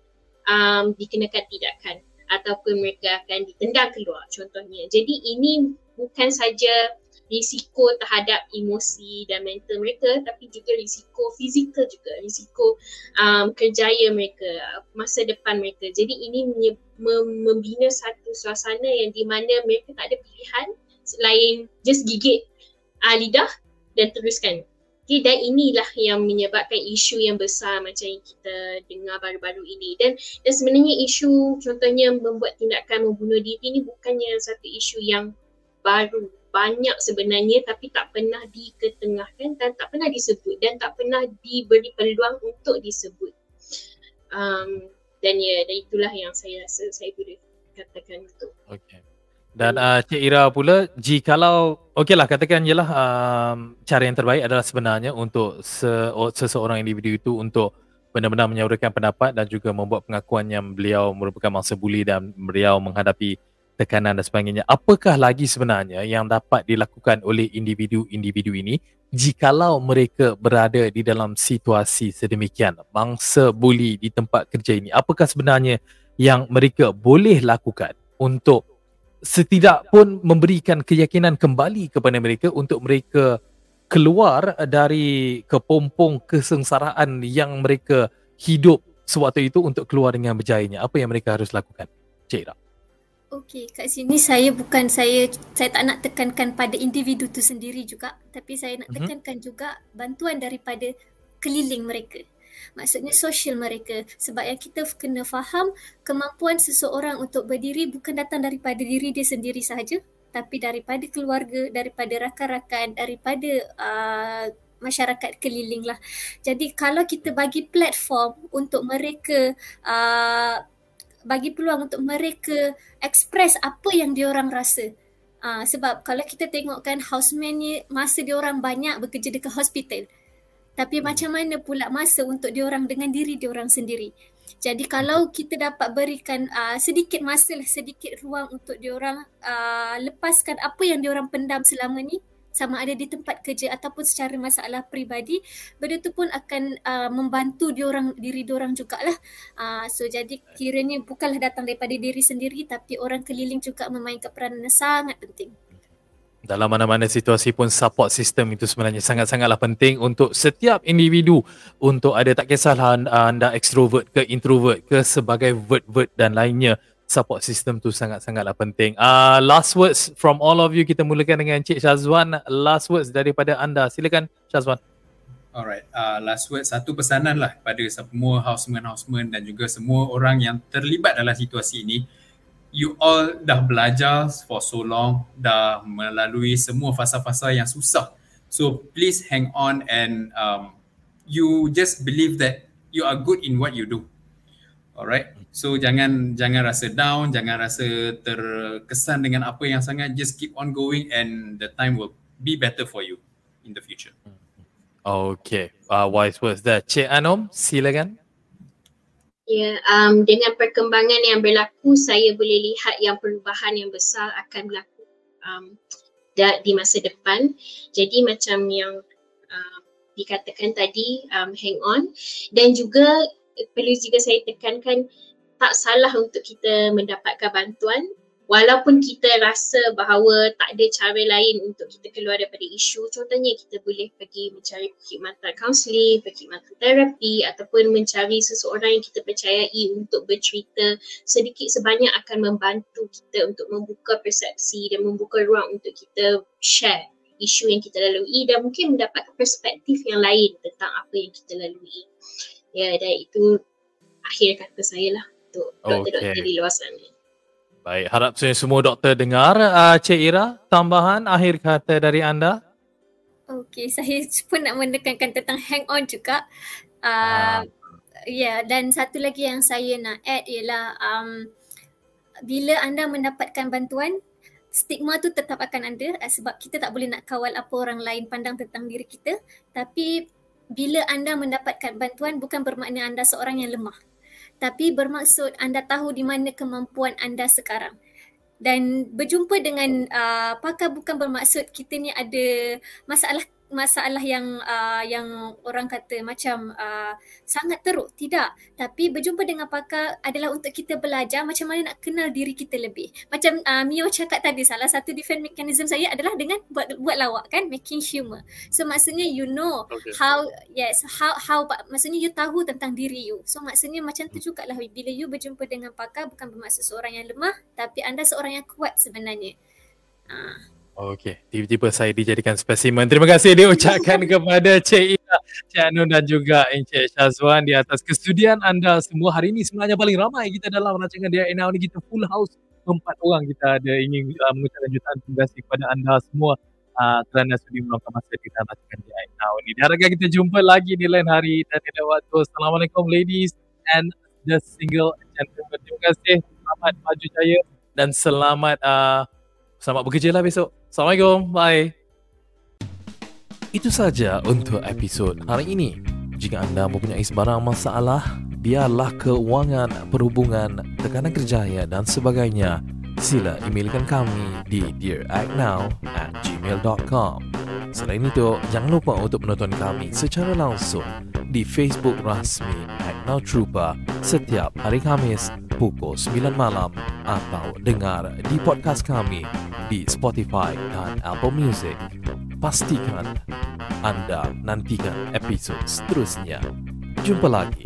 um, 0.52 0.86
dikenakan 1.00 1.44
tindakan 1.48 1.98
ataupun 2.28 2.84
mereka 2.84 3.24
akan 3.24 3.48
ditendang 3.48 3.90
keluar 3.96 4.20
contohnya. 4.28 4.84
Jadi 4.92 5.16
ini 5.16 5.72
bukan 5.96 6.28
saja 6.28 6.92
risiko 7.28 7.92
terhadap 8.00 8.48
emosi 8.56 9.28
dan 9.28 9.44
mental 9.44 9.84
mereka 9.84 10.24
tapi 10.24 10.48
juga 10.48 10.76
risiko 10.76 11.32
fizikal 11.36 11.84
juga 11.88 12.12
risiko 12.24 12.80
um, 13.20 13.52
kerjaya 13.54 14.12
mereka 14.12 14.48
masa 14.96 15.28
depan 15.28 15.60
mereka. 15.60 15.92
Jadi 15.92 16.14
ini 16.14 16.48
membina 16.98 17.88
satu 17.92 18.34
suasana 18.34 18.88
yang 18.88 19.14
di 19.14 19.24
mana 19.28 19.64
mereka 19.68 19.94
tak 19.94 20.12
ada 20.12 20.18
pilihan 20.24 20.68
selain 21.08 21.56
just 21.86 22.04
gigit 22.08 22.44
uh, 23.04 23.16
lidah 23.16 23.50
dan 23.96 24.12
teruskan. 24.16 24.64
Okay, 25.08 25.24
dan 25.24 25.40
inilah 25.40 25.88
yang 25.96 26.28
menyebabkan 26.28 26.84
isu 26.84 27.24
yang 27.24 27.40
besar 27.40 27.80
macam 27.80 28.12
yang 28.12 28.20
kita 28.20 28.84
dengar 28.92 29.16
baru-baru 29.24 29.64
ini. 29.64 29.96
Dan 29.96 30.20
dan 30.44 30.52
sebenarnya 30.52 31.00
isu 31.08 31.64
contohnya 31.64 32.12
membuat 32.12 32.60
tindakan 32.60 33.08
membunuh 33.08 33.40
diri 33.40 33.56
ini 33.64 33.88
bukannya 33.88 34.36
satu 34.44 34.68
isu 34.68 35.00
yang 35.00 35.32
baru 35.80 36.28
banyak 36.50 36.98
sebenarnya 37.00 37.64
tapi 37.68 37.92
tak 37.92 38.12
pernah 38.16 38.42
diketengahkan 38.50 39.60
dan 39.60 39.72
tak 39.76 39.88
pernah 39.92 40.10
disebut 40.10 40.56
dan 40.64 40.80
tak 40.80 40.96
pernah 40.96 41.24
diberi 41.44 41.92
peluang 41.94 42.40
untuk 42.44 42.80
disebut. 42.82 43.34
Um, 44.32 44.92
dan 45.24 45.36
ya, 45.40 45.66
dan 45.66 45.76
itulah 45.82 46.14
yang 46.14 46.34
saya 46.36 46.64
rasa 46.64 46.88
saya 46.94 47.12
boleh 47.18 47.38
katakan 47.74 48.26
itu. 48.26 48.48
Okay. 48.70 49.02
Dan 49.58 49.74
uh, 49.82 50.06
Cik 50.06 50.22
Ira 50.22 50.54
pula, 50.54 50.86
jikalau, 51.02 51.82
okeylah 51.98 52.30
katakan 52.30 52.62
je 52.62 52.78
lah 52.78 52.86
um, 52.86 53.74
cara 53.82 54.06
yang 54.06 54.14
terbaik 54.14 54.46
adalah 54.46 54.62
sebenarnya 54.62 55.18
untuk 55.18 55.66
se- 55.66 56.14
seseorang 56.38 56.78
individu 56.78 57.18
itu 57.18 57.32
untuk 57.42 57.74
benar-benar 58.14 58.46
menyuarakan 58.50 58.94
pendapat 58.94 59.34
dan 59.34 59.50
juga 59.50 59.74
membuat 59.74 60.06
pengakuan 60.06 60.46
yang 60.46 60.78
beliau 60.78 61.10
merupakan 61.10 61.50
mangsa 61.50 61.74
buli 61.74 62.06
dan 62.06 62.34
beliau 62.38 62.78
menghadapi 62.78 63.42
tekanan 63.78 64.18
dan 64.18 64.26
sebagainya. 64.26 64.66
Apakah 64.66 65.16
lagi 65.16 65.46
sebenarnya 65.46 66.02
yang 66.04 66.26
dapat 66.26 66.66
dilakukan 66.66 67.22
oleh 67.22 67.46
individu-individu 67.54 68.52
ini 68.58 68.82
jikalau 69.14 69.80
mereka 69.80 70.34
berada 70.36 70.90
di 70.90 71.06
dalam 71.06 71.38
situasi 71.38 72.12
sedemikian, 72.12 72.76
mangsa 72.92 73.54
buli 73.54 73.96
di 74.02 74.10
tempat 74.10 74.50
kerja 74.50 74.76
ini? 74.76 74.90
Apakah 74.90 75.30
sebenarnya 75.30 75.78
yang 76.18 76.50
mereka 76.50 76.90
boleh 76.90 77.40
lakukan 77.46 77.94
untuk 78.18 78.66
setidak 79.22 79.88
pun 79.94 80.20
memberikan 80.26 80.82
keyakinan 80.82 81.38
kembali 81.38 81.94
kepada 81.94 82.18
mereka 82.18 82.50
untuk 82.50 82.82
mereka 82.82 83.38
keluar 83.88 84.58
dari 84.68 85.42
kepompong 85.48 86.26
kesengsaraan 86.28 87.24
yang 87.24 87.64
mereka 87.64 88.12
hidup 88.36 88.84
sewaktu 89.08 89.48
itu 89.48 89.64
untuk 89.64 89.88
keluar 89.88 90.12
dengan 90.14 90.36
berjayanya. 90.36 90.84
Apa 90.84 91.00
yang 91.00 91.10
mereka 91.10 91.40
harus 91.40 91.56
lakukan? 91.56 91.88
Cik 92.28 92.42
Ira. 92.44 92.67
Okey, 93.28 93.68
kat 93.76 93.92
sini 93.92 94.16
saya 94.16 94.56
bukan 94.56 94.88
saya 94.88 95.28
saya 95.52 95.68
tak 95.68 95.84
nak 95.84 96.00
tekankan 96.00 96.56
pada 96.56 96.80
individu 96.80 97.28
tu 97.28 97.44
sendiri 97.44 97.84
juga, 97.84 98.16
tapi 98.32 98.56
saya 98.56 98.80
nak 98.80 98.88
mhm. 98.88 98.96
tekankan 98.96 99.36
mm-hmm. 99.36 99.48
juga 99.52 99.70
bantuan 99.92 100.40
daripada 100.40 100.96
keliling 101.44 101.84
mereka. 101.84 102.24
Maksudnya 102.74 103.12
sosial 103.12 103.60
mereka 103.60 104.08
sebab 104.16 104.48
yang 104.48 104.56
kita 104.56 104.88
kena 104.96 105.28
faham 105.28 105.76
kemampuan 106.08 106.58
seseorang 106.58 107.20
untuk 107.20 107.46
berdiri 107.46 107.92
bukan 107.92 108.18
datang 108.18 108.42
daripada 108.42 108.80
diri 108.80 109.14
dia 109.14 109.28
sendiri 109.28 109.62
sahaja 109.62 110.02
tapi 110.32 110.58
daripada 110.58 111.06
keluarga, 111.12 111.70
daripada 111.70 112.30
rakan-rakan, 112.30 112.96
daripada 112.98 113.52
uh, 113.78 114.46
masyarakat 114.80 115.42
keliling 115.42 115.86
lah. 115.86 115.98
Jadi 116.46 116.74
kalau 116.78 117.04
kita 117.04 117.34
bagi 117.34 117.66
platform 117.66 118.50
untuk 118.54 118.86
mereka 118.86 119.54
uh, 119.86 120.62
bagi 121.24 121.54
peluang 121.54 121.90
untuk 121.90 122.02
mereka 122.04 122.76
express 123.02 123.58
apa 123.64 123.90
yang 123.94 124.14
diorang 124.14 124.52
rasa. 124.52 124.94
Uh, 125.38 125.62
sebab 125.64 126.02
kalau 126.02 126.26
kita 126.26 126.50
tengokkan 126.50 126.98
houseman 126.98 127.62
ni 127.62 127.74
masa 127.94 128.26
diorang 128.26 128.58
banyak 128.60 128.98
bekerja 128.98 129.30
dekat 129.30 129.54
hospital. 129.54 130.04
Tapi 130.78 131.02
macam 131.02 131.34
mana 131.34 131.58
pula 131.58 131.90
masa 131.90 132.22
untuk 132.22 132.54
diorang 132.54 132.86
dengan 132.86 133.10
diri 133.10 133.34
diorang 133.38 133.70
sendiri. 133.70 134.14
Jadi 134.58 134.90
kalau 134.90 135.30
kita 135.30 135.58
dapat 135.58 135.94
berikan 135.94 136.50
uh, 136.50 136.78
sedikit 136.82 137.22
masa 137.22 137.54
lah, 137.58 137.68
sedikit 137.68 138.18
ruang 138.22 138.50
untuk 138.54 138.78
diorang 138.82 139.22
uh, 139.46 139.96
lepaskan 140.02 140.58
apa 140.62 140.82
yang 140.86 141.02
diorang 141.04 141.30
pendam 141.30 141.62
selama 141.62 142.02
ni 142.02 142.18
sama 142.58 142.82
ada 142.82 142.98
di 142.98 143.06
tempat 143.06 143.46
kerja 143.46 143.70
ataupun 143.78 144.02
secara 144.02 144.34
masalah 144.42 144.82
peribadi 144.82 145.38
benda 145.78 146.02
tu 146.02 146.10
pun 146.10 146.26
akan 146.26 146.82
uh, 146.82 147.10
membantu 147.14 147.70
diorang 147.70 148.18
diri 148.18 148.42
diorang 148.42 148.74
jugalah. 148.74 149.14
Uh, 149.54 149.86
so 149.94 150.10
jadi 150.10 150.42
kiranya 150.58 150.98
bukanlah 151.06 151.38
datang 151.38 151.70
daripada 151.70 151.94
diri 151.94 152.26
sendiri 152.26 152.66
tapi 152.66 152.98
orang 152.98 153.22
keliling 153.22 153.62
juga 153.62 153.86
memainkan 153.94 154.34
peranan 154.34 154.66
yang 154.66 154.74
sangat 154.74 155.22
penting. 155.22 155.54
Dalam 156.48 156.72
mana-mana 156.72 157.12
situasi 157.12 157.52
pun 157.52 157.68
support 157.68 158.08
system 158.08 158.56
itu 158.56 158.64
sebenarnya 158.64 159.04
sangat-sangatlah 159.04 159.60
penting 159.60 160.00
untuk 160.00 160.32
setiap 160.32 160.80
individu. 160.88 161.44
Untuk 161.76 162.16
ada 162.16 162.32
tak 162.32 162.48
kisahlah 162.48 163.04
anda 163.04 163.52
extrovert 163.52 164.08
ke 164.16 164.24
introvert 164.32 164.80
ke 164.88 165.04
sebagai 165.04 165.52
vert-vert 165.60 166.08
dan 166.16 166.32
lainnya 166.32 166.80
support 167.08 167.40
system 167.40 167.80
tu 167.80 167.90
sangat-sangatlah 167.90 168.52
penting. 168.52 168.92
Uh, 169.00 169.40
last 169.40 169.74
words 169.80 170.12
from 170.20 170.44
all 170.44 170.60
of 170.60 170.76
you 170.76 170.84
kita 170.84 171.08
mulakan 171.08 171.40
dengan 171.40 171.64
Cik 171.64 171.80
Syazwan. 171.80 172.44
Last 172.52 172.92
words 172.92 173.10
daripada 173.16 173.56
anda. 173.56 173.88
Silakan 173.88 174.28
Syazwan. 174.52 174.78
Alright, 175.58 175.90
uh, 175.90 176.22
last 176.22 176.54
word 176.54 176.70
satu 176.70 176.94
pesanan 176.94 177.42
lah 177.42 177.58
pada 177.66 177.82
semua 177.90 178.46
houseman-houseman 178.46 179.34
dan 179.34 179.42
juga 179.42 179.66
semua 179.66 180.06
orang 180.06 180.38
yang 180.38 180.62
terlibat 180.70 181.18
dalam 181.18 181.34
situasi 181.34 181.82
ini. 181.82 182.06
You 182.70 182.94
all 183.02 183.42
dah 183.42 183.66
belajar 183.66 184.30
for 184.46 184.62
so 184.62 184.86
long, 184.86 185.26
dah 185.34 185.82
melalui 185.82 186.54
semua 186.62 186.94
fasa-fasa 186.94 187.50
yang 187.58 187.66
susah. 187.66 188.14
So 188.54 188.86
please 188.94 189.26
hang 189.34 189.50
on 189.58 189.82
and 189.90 190.30
um, 190.38 190.78
you 191.26 191.74
just 191.74 192.06
believe 192.06 192.38
that 192.38 192.70
you 192.94 193.02
are 193.02 193.18
good 193.18 193.42
in 193.42 193.58
what 193.58 193.74
you 193.74 193.90
do. 193.90 194.06
Alright, 194.94 195.34
So 195.52 195.78
jangan 195.78 196.38
jangan 196.38 196.62
rasa 196.66 196.94
down, 196.94 197.34
jangan 197.34 197.58
rasa 197.58 198.14
terkesan 198.22 199.26
dengan 199.26 199.50
apa 199.50 199.66
yang 199.66 199.82
sangat. 199.82 200.14
Just 200.14 200.38
keep 200.38 200.54
on 200.54 200.70
going 200.74 201.10
and 201.10 201.58
the 201.58 201.74
time 201.74 201.98
will 201.98 202.14
be 202.42 202.54
better 202.54 202.86
for 202.86 203.02
you 203.02 203.18
in 203.66 203.74
the 203.74 203.82
future. 203.82 204.14
Okay, 205.08 205.72
uh, 205.88 206.06
wise 206.12 206.44
words 206.44 206.62
there. 206.62 206.84
Cik 206.84 207.08
Anom, 207.08 207.48
silakan. 207.50 208.20
Ya, 209.48 209.56
yeah, 209.56 209.76
um, 209.88 210.28
dengan 210.28 210.60
perkembangan 210.60 211.24
yang 211.24 211.40
berlaku, 211.40 211.96
saya 211.96 212.36
boleh 212.36 212.68
lihat 212.68 213.00
yang 213.00 213.16
perubahan 213.16 213.80
yang 213.80 213.88
besar 213.88 214.36
akan 214.36 214.68
berlaku 214.68 215.08
um, 215.48 215.66
di 216.36 216.76
masa 216.76 217.00
depan. 217.00 217.56
Jadi 217.96 218.28
macam 218.28 218.68
yang 218.68 219.00
uh, 219.48 219.80
dikatakan 220.20 220.76
tadi, 220.76 221.24
um, 221.32 221.56
hang 221.56 221.80
on. 221.88 222.12
Dan 222.52 222.76
juga 222.76 223.08
perlu 223.72 223.96
juga 223.96 224.20
saya 224.20 224.44
tekankan, 224.44 225.08
tak 225.58 225.74
salah 225.74 226.14
untuk 226.14 226.42
kita 226.46 226.94
mendapatkan 226.94 227.50
bantuan 227.50 228.06
walaupun 228.48 229.04
kita 229.04 229.28
rasa 229.44 229.78
bahawa 229.94 230.56
tak 230.56 230.80
ada 230.80 230.86
cara 230.96 231.20
lain 231.20 231.68
untuk 231.68 231.92
kita 231.92 232.16
keluar 232.16 232.40
daripada 232.40 232.64
isu 232.64 233.12
contohnya 233.12 233.54
kita 233.60 233.84
boleh 233.84 234.08
pergi 234.16 234.56
mencari 234.56 234.88
perkhidmatan 234.96 235.52
kaunseling, 235.60 236.24
perkhidmatan 236.24 236.74
terapi 236.80 237.44
ataupun 237.44 237.92
mencari 237.92 238.40
seseorang 238.40 238.98
yang 238.98 239.04
kita 239.04 239.20
percayai 239.28 239.84
untuk 239.94 240.24
bercerita 240.26 240.96
sedikit 241.28 241.68
sebanyak 241.68 242.10
akan 242.24 242.38
membantu 242.56 243.12
kita 243.12 243.52
untuk 243.52 243.68
membuka 243.68 244.18
persepsi 244.24 244.88
dan 244.96 245.04
membuka 245.04 245.44
ruang 245.44 245.78
untuk 245.78 245.92
kita 245.92 246.42
share 246.64 247.12
isu 247.38 247.70
yang 247.70 247.84
kita 247.84 248.02
lalui 248.02 248.50
dan 248.50 248.66
mungkin 248.66 248.98
mendapat 248.98 249.30
perspektif 249.38 250.02
yang 250.10 250.26
lain 250.26 250.58
tentang 250.66 250.90
apa 250.90 251.14
yang 251.14 251.30
kita 251.30 251.54
lalui. 251.54 252.02
Ya 252.74 252.98
dan 252.98 253.14
itu 253.14 253.62
akhir 254.26 254.58
kata 254.58 254.82
saya 254.82 255.22
lah 255.22 255.37
untuk 255.48 255.68
doktor-doktor 255.82 256.44
di 256.44 256.54
luar 256.60 256.74
sana. 256.74 257.06
Baik, 257.88 258.08
harap 258.12 258.32
semua 258.36 258.84
doktor 258.84 259.16
dengar. 259.16 259.56
Uh, 259.56 259.96
Cik 259.96 260.20
Ira, 260.20 260.60
tambahan 260.68 261.24
akhir 261.24 261.64
kata 261.64 262.04
dari 262.04 262.20
anda? 262.20 262.60
Okey, 263.48 263.88
saya 263.88 264.28
pun 264.52 264.60
nak 264.60 264.76
menekankan 264.76 265.32
tentang 265.32 265.56
hang 265.56 265.88
on 265.88 266.04
juga. 266.04 266.44
Uh, 267.00 267.08
uh. 267.08 267.60
Ya, 268.28 268.44
yeah, 268.44 268.58
dan 268.68 268.92
satu 268.92 269.24
lagi 269.24 269.48
yang 269.48 269.64
saya 269.64 269.96
nak 270.04 270.20
add 270.28 270.44
ialah 270.52 271.00
um, 271.00 271.48
bila 272.44 272.76
anda 272.84 273.08
mendapatkan 273.08 273.72
bantuan, 273.72 274.20
stigma 274.68 275.16
tu 275.24 275.32
tetap 275.32 275.64
akan 275.64 275.96
ada 275.96 276.20
uh, 276.20 276.28
sebab 276.28 276.60
kita 276.60 276.84
tak 276.84 276.92
boleh 276.92 277.08
nak 277.08 277.24
kawal 277.24 277.56
apa 277.56 277.72
orang 277.72 278.04
lain 278.04 278.28
pandang 278.28 278.60
tentang 278.60 278.92
diri 278.92 279.08
kita. 279.08 279.40
Tapi 279.72 280.28
bila 280.68 281.08
anda 281.08 281.40
mendapatkan 281.40 281.96
bantuan 281.96 282.44
bukan 282.44 282.68
bermakna 282.68 283.08
anda 283.08 283.24
seorang 283.24 283.64
yang 283.64 283.80
lemah 283.80 283.96
tapi 284.58 284.94
bermaksud 284.94 285.58
anda 285.62 285.86
tahu 285.86 286.14
di 286.14 286.26
mana 286.26 286.54
kemampuan 286.54 287.14
anda 287.22 287.46
sekarang. 287.46 287.98
Dan 288.58 289.14
berjumpa 289.14 289.62
dengan 289.62 290.10
uh, 290.10 290.58
pakar 290.58 290.90
bukan 290.90 291.22
bermaksud 291.22 291.70
kita 291.70 292.02
ni 292.02 292.10
ada 292.10 292.82
masalah 293.06 293.46
masalah 293.70 294.24
yang 294.24 294.60
uh, 294.64 295.04
yang 295.04 295.56
orang 295.68 295.88
kata 295.92 296.24
macam 296.24 296.74
uh, 296.76 297.14
sangat 297.44 297.84
teruk. 297.84 298.12
Tidak. 298.16 298.78
Tapi 298.80 299.12
berjumpa 299.12 299.44
dengan 299.44 299.68
pakar 299.68 300.20
adalah 300.24 300.56
untuk 300.56 300.72
kita 300.72 300.98
belajar 300.98 301.44
macam 301.44 301.72
mana 301.72 301.94
nak 301.94 301.98
kenal 302.00 302.32
diri 302.32 302.56
kita 302.56 302.80
lebih. 302.80 303.12
Macam 303.28 303.60
uh, 303.62 303.84
Mio 303.84 304.08
cakap 304.08 304.44
tadi 304.44 304.64
salah 304.64 304.88
satu 304.88 305.12
defense 305.12 305.44
mechanism 305.44 305.86
saya 305.88 306.12
adalah 306.12 306.34
dengan 306.40 306.60
buat 306.72 306.96
buat 307.00 307.16
lawak 307.20 307.52
kan? 307.52 307.68
Making 307.68 308.00
humor 308.04 308.42
so 308.72 308.84
maksudnya 308.88 309.26
you 309.26 309.46
know 309.48 309.86
okay. 309.90 310.14
how 310.18 310.44
yes 310.72 311.04
how 311.20 311.34
how 311.38 311.68
maksudnya 311.92 312.20
you 312.20 312.32
tahu 312.32 312.64
tentang 312.64 312.96
diri 312.96 313.28
you. 313.28 313.44
So 313.44 313.60
maksudnya 313.64 314.00
macam 314.02 314.30
tu 314.32 314.40
jugalah 314.40 314.76
bila 314.78 315.12
you 315.12 315.28
berjumpa 315.28 315.64
dengan 315.68 315.92
pakar 315.92 316.32
bukan 316.32 316.52
bermaksud 316.54 316.84
seorang 316.84 317.18
yang 317.20 317.28
lemah 317.28 317.56
tapi 317.76 318.04
anda 318.04 318.24
seorang 318.24 318.60
yang 318.62 318.66
kuat 318.68 318.98
sebenarnya. 319.00 319.56
Uh. 320.28 320.77
Okey, 320.98 321.38
tiba-tiba 321.54 321.94
saya 321.94 322.10
dijadikan 322.10 322.58
spesimen. 322.58 323.06
Terima 323.06 323.30
kasih 323.30 323.54
diucapkan 323.54 324.18
kepada 324.34 324.82
Cik 324.82 325.14
Ina, 325.14 325.38
Cik 325.70 325.82
Anu 325.94 326.10
dan 326.10 326.26
juga 326.26 326.66
Encik 326.74 327.14
Syazwan 327.14 327.70
di 327.70 327.78
atas 327.78 328.02
kesudian 328.02 328.58
anda 328.66 328.98
semua. 329.06 329.30
Hari 329.30 329.54
ini 329.54 329.62
sebenarnya 329.62 329.94
paling 329.94 330.18
ramai 330.18 330.50
kita 330.50 330.74
dalam 330.74 330.98
rancangan 330.98 331.30
Dia 331.30 331.46
Now 331.54 331.70
ni. 331.70 331.86
Kita 331.86 332.02
full 332.02 332.26
house, 332.26 332.58
empat 332.90 333.14
orang 333.22 333.46
kita 333.46 333.78
ada 333.78 333.94
ingin 333.94 334.34
uh, 334.42 334.54
mengucapkan 334.58 334.90
jutaan 334.90 335.18
terima 335.22 335.38
kasih 335.46 335.60
kepada 335.70 335.86
anda 335.94 336.14
semua 336.34 336.54
uh, 336.98 337.22
kerana 337.30 337.54
sudi 337.62 337.78
meluangkan 337.86 338.12
masa 338.18 338.34
di 338.34 338.50
dalam 338.50 338.66
rancangan 338.66 339.00
Dia 339.06 339.22
Now 339.38 339.54
ni. 339.62 339.70
Diharapkan 339.78 340.10
kita 340.18 340.26
jumpa 340.34 340.60
lagi 340.66 340.94
di 340.98 341.06
lain 341.06 341.30
hari 341.30 341.62
dan 341.70 341.78
di 341.78 341.90
lain 341.94 342.10
waktu. 342.10 342.36
Assalamualaikum 342.42 343.06
ladies 343.06 343.54
and 343.94 344.10
the 344.50 344.58
single 344.66 345.14
gentlemen. 345.38 345.78
Terima 345.78 346.02
kasih. 346.10 346.42
Selamat 346.42 346.94
maju 347.06 347.26
jaya 347.38 347.60
dan 347.94 348.10
selamat 348.10 348.82
uh, 348.82 349.30
selamat 349.88 350.04
bekerja 350.04 350.30
lah 350.36 350.44
besok. 350.44 350.68
Assalamualaikum. 350.92 351.48
Bye. 351.56 351.96
Itu 353.72 353.88
saja 353.88 354.44
untuk 354.44 354.84
episod 354.84 355.40
hari 355.48 355.72
ini. 355.72 356.04
Jika 356.36 356.60
anda 356.60 356.92
mempunyai 356.92 357.24
sebarang 357.24 357.64
masalah, 357.64 358.20
biarlah 358.60 359.16
keuangan, 359.16 360.12
perhubungan, 360.12 360.84
tekanan 361.00 361.32
kerjaya 361.32 361.88
dan 361.88 362.04
sebagainya, 362.04 362.84
sila 363.24 363.56
emailkan 363.64 364.04
kami 364.04 364.60
di 364.68 364.92
dearactnow 365.00 365.88
at 366.04 366.36
gmail.com. 366.44 367.40
Selain 367.96 368.28
itu, 368.28 368.60
jangan 368.76 368.92
lupa 368.92 369.16
untuk 369.16 369.48
menonton 369.48 369.72
kami 369.80 370.12
secara 370.12 370.52
langsung 370.52 371.08
di 371.56 371.64
Facebook 371.64 372.20
rasmi 372.28 372.92
Act 373.08 373.24
Now 373.24 373.40
Trooper 373.40 373.96
setiap 374.20 374.76
hari 374.84 375.00
Kamis 375.00 375.48
pukul 375.78 376.18
9 376.18 376.58
malam 376.58 376.90
atau 377.22 377.78
dengar 377.86 378.34
di 378.50 378.58
podcast 378.58 379.06
kami 379.06 379.46
di 379.94 380.04
Spotify 380.10 380.74
dan 380.90 381.22
Apple 381.22 381.54
Music. 381.54 381.94
Pastikan 382.58 383.38
anda 384.02 384.50
nantikan 384.66 385.38
episod 385.38 385.78
seterusnya. 385.86 386.58
Jumpa 387.22 387.46
lagi 387.46 387.86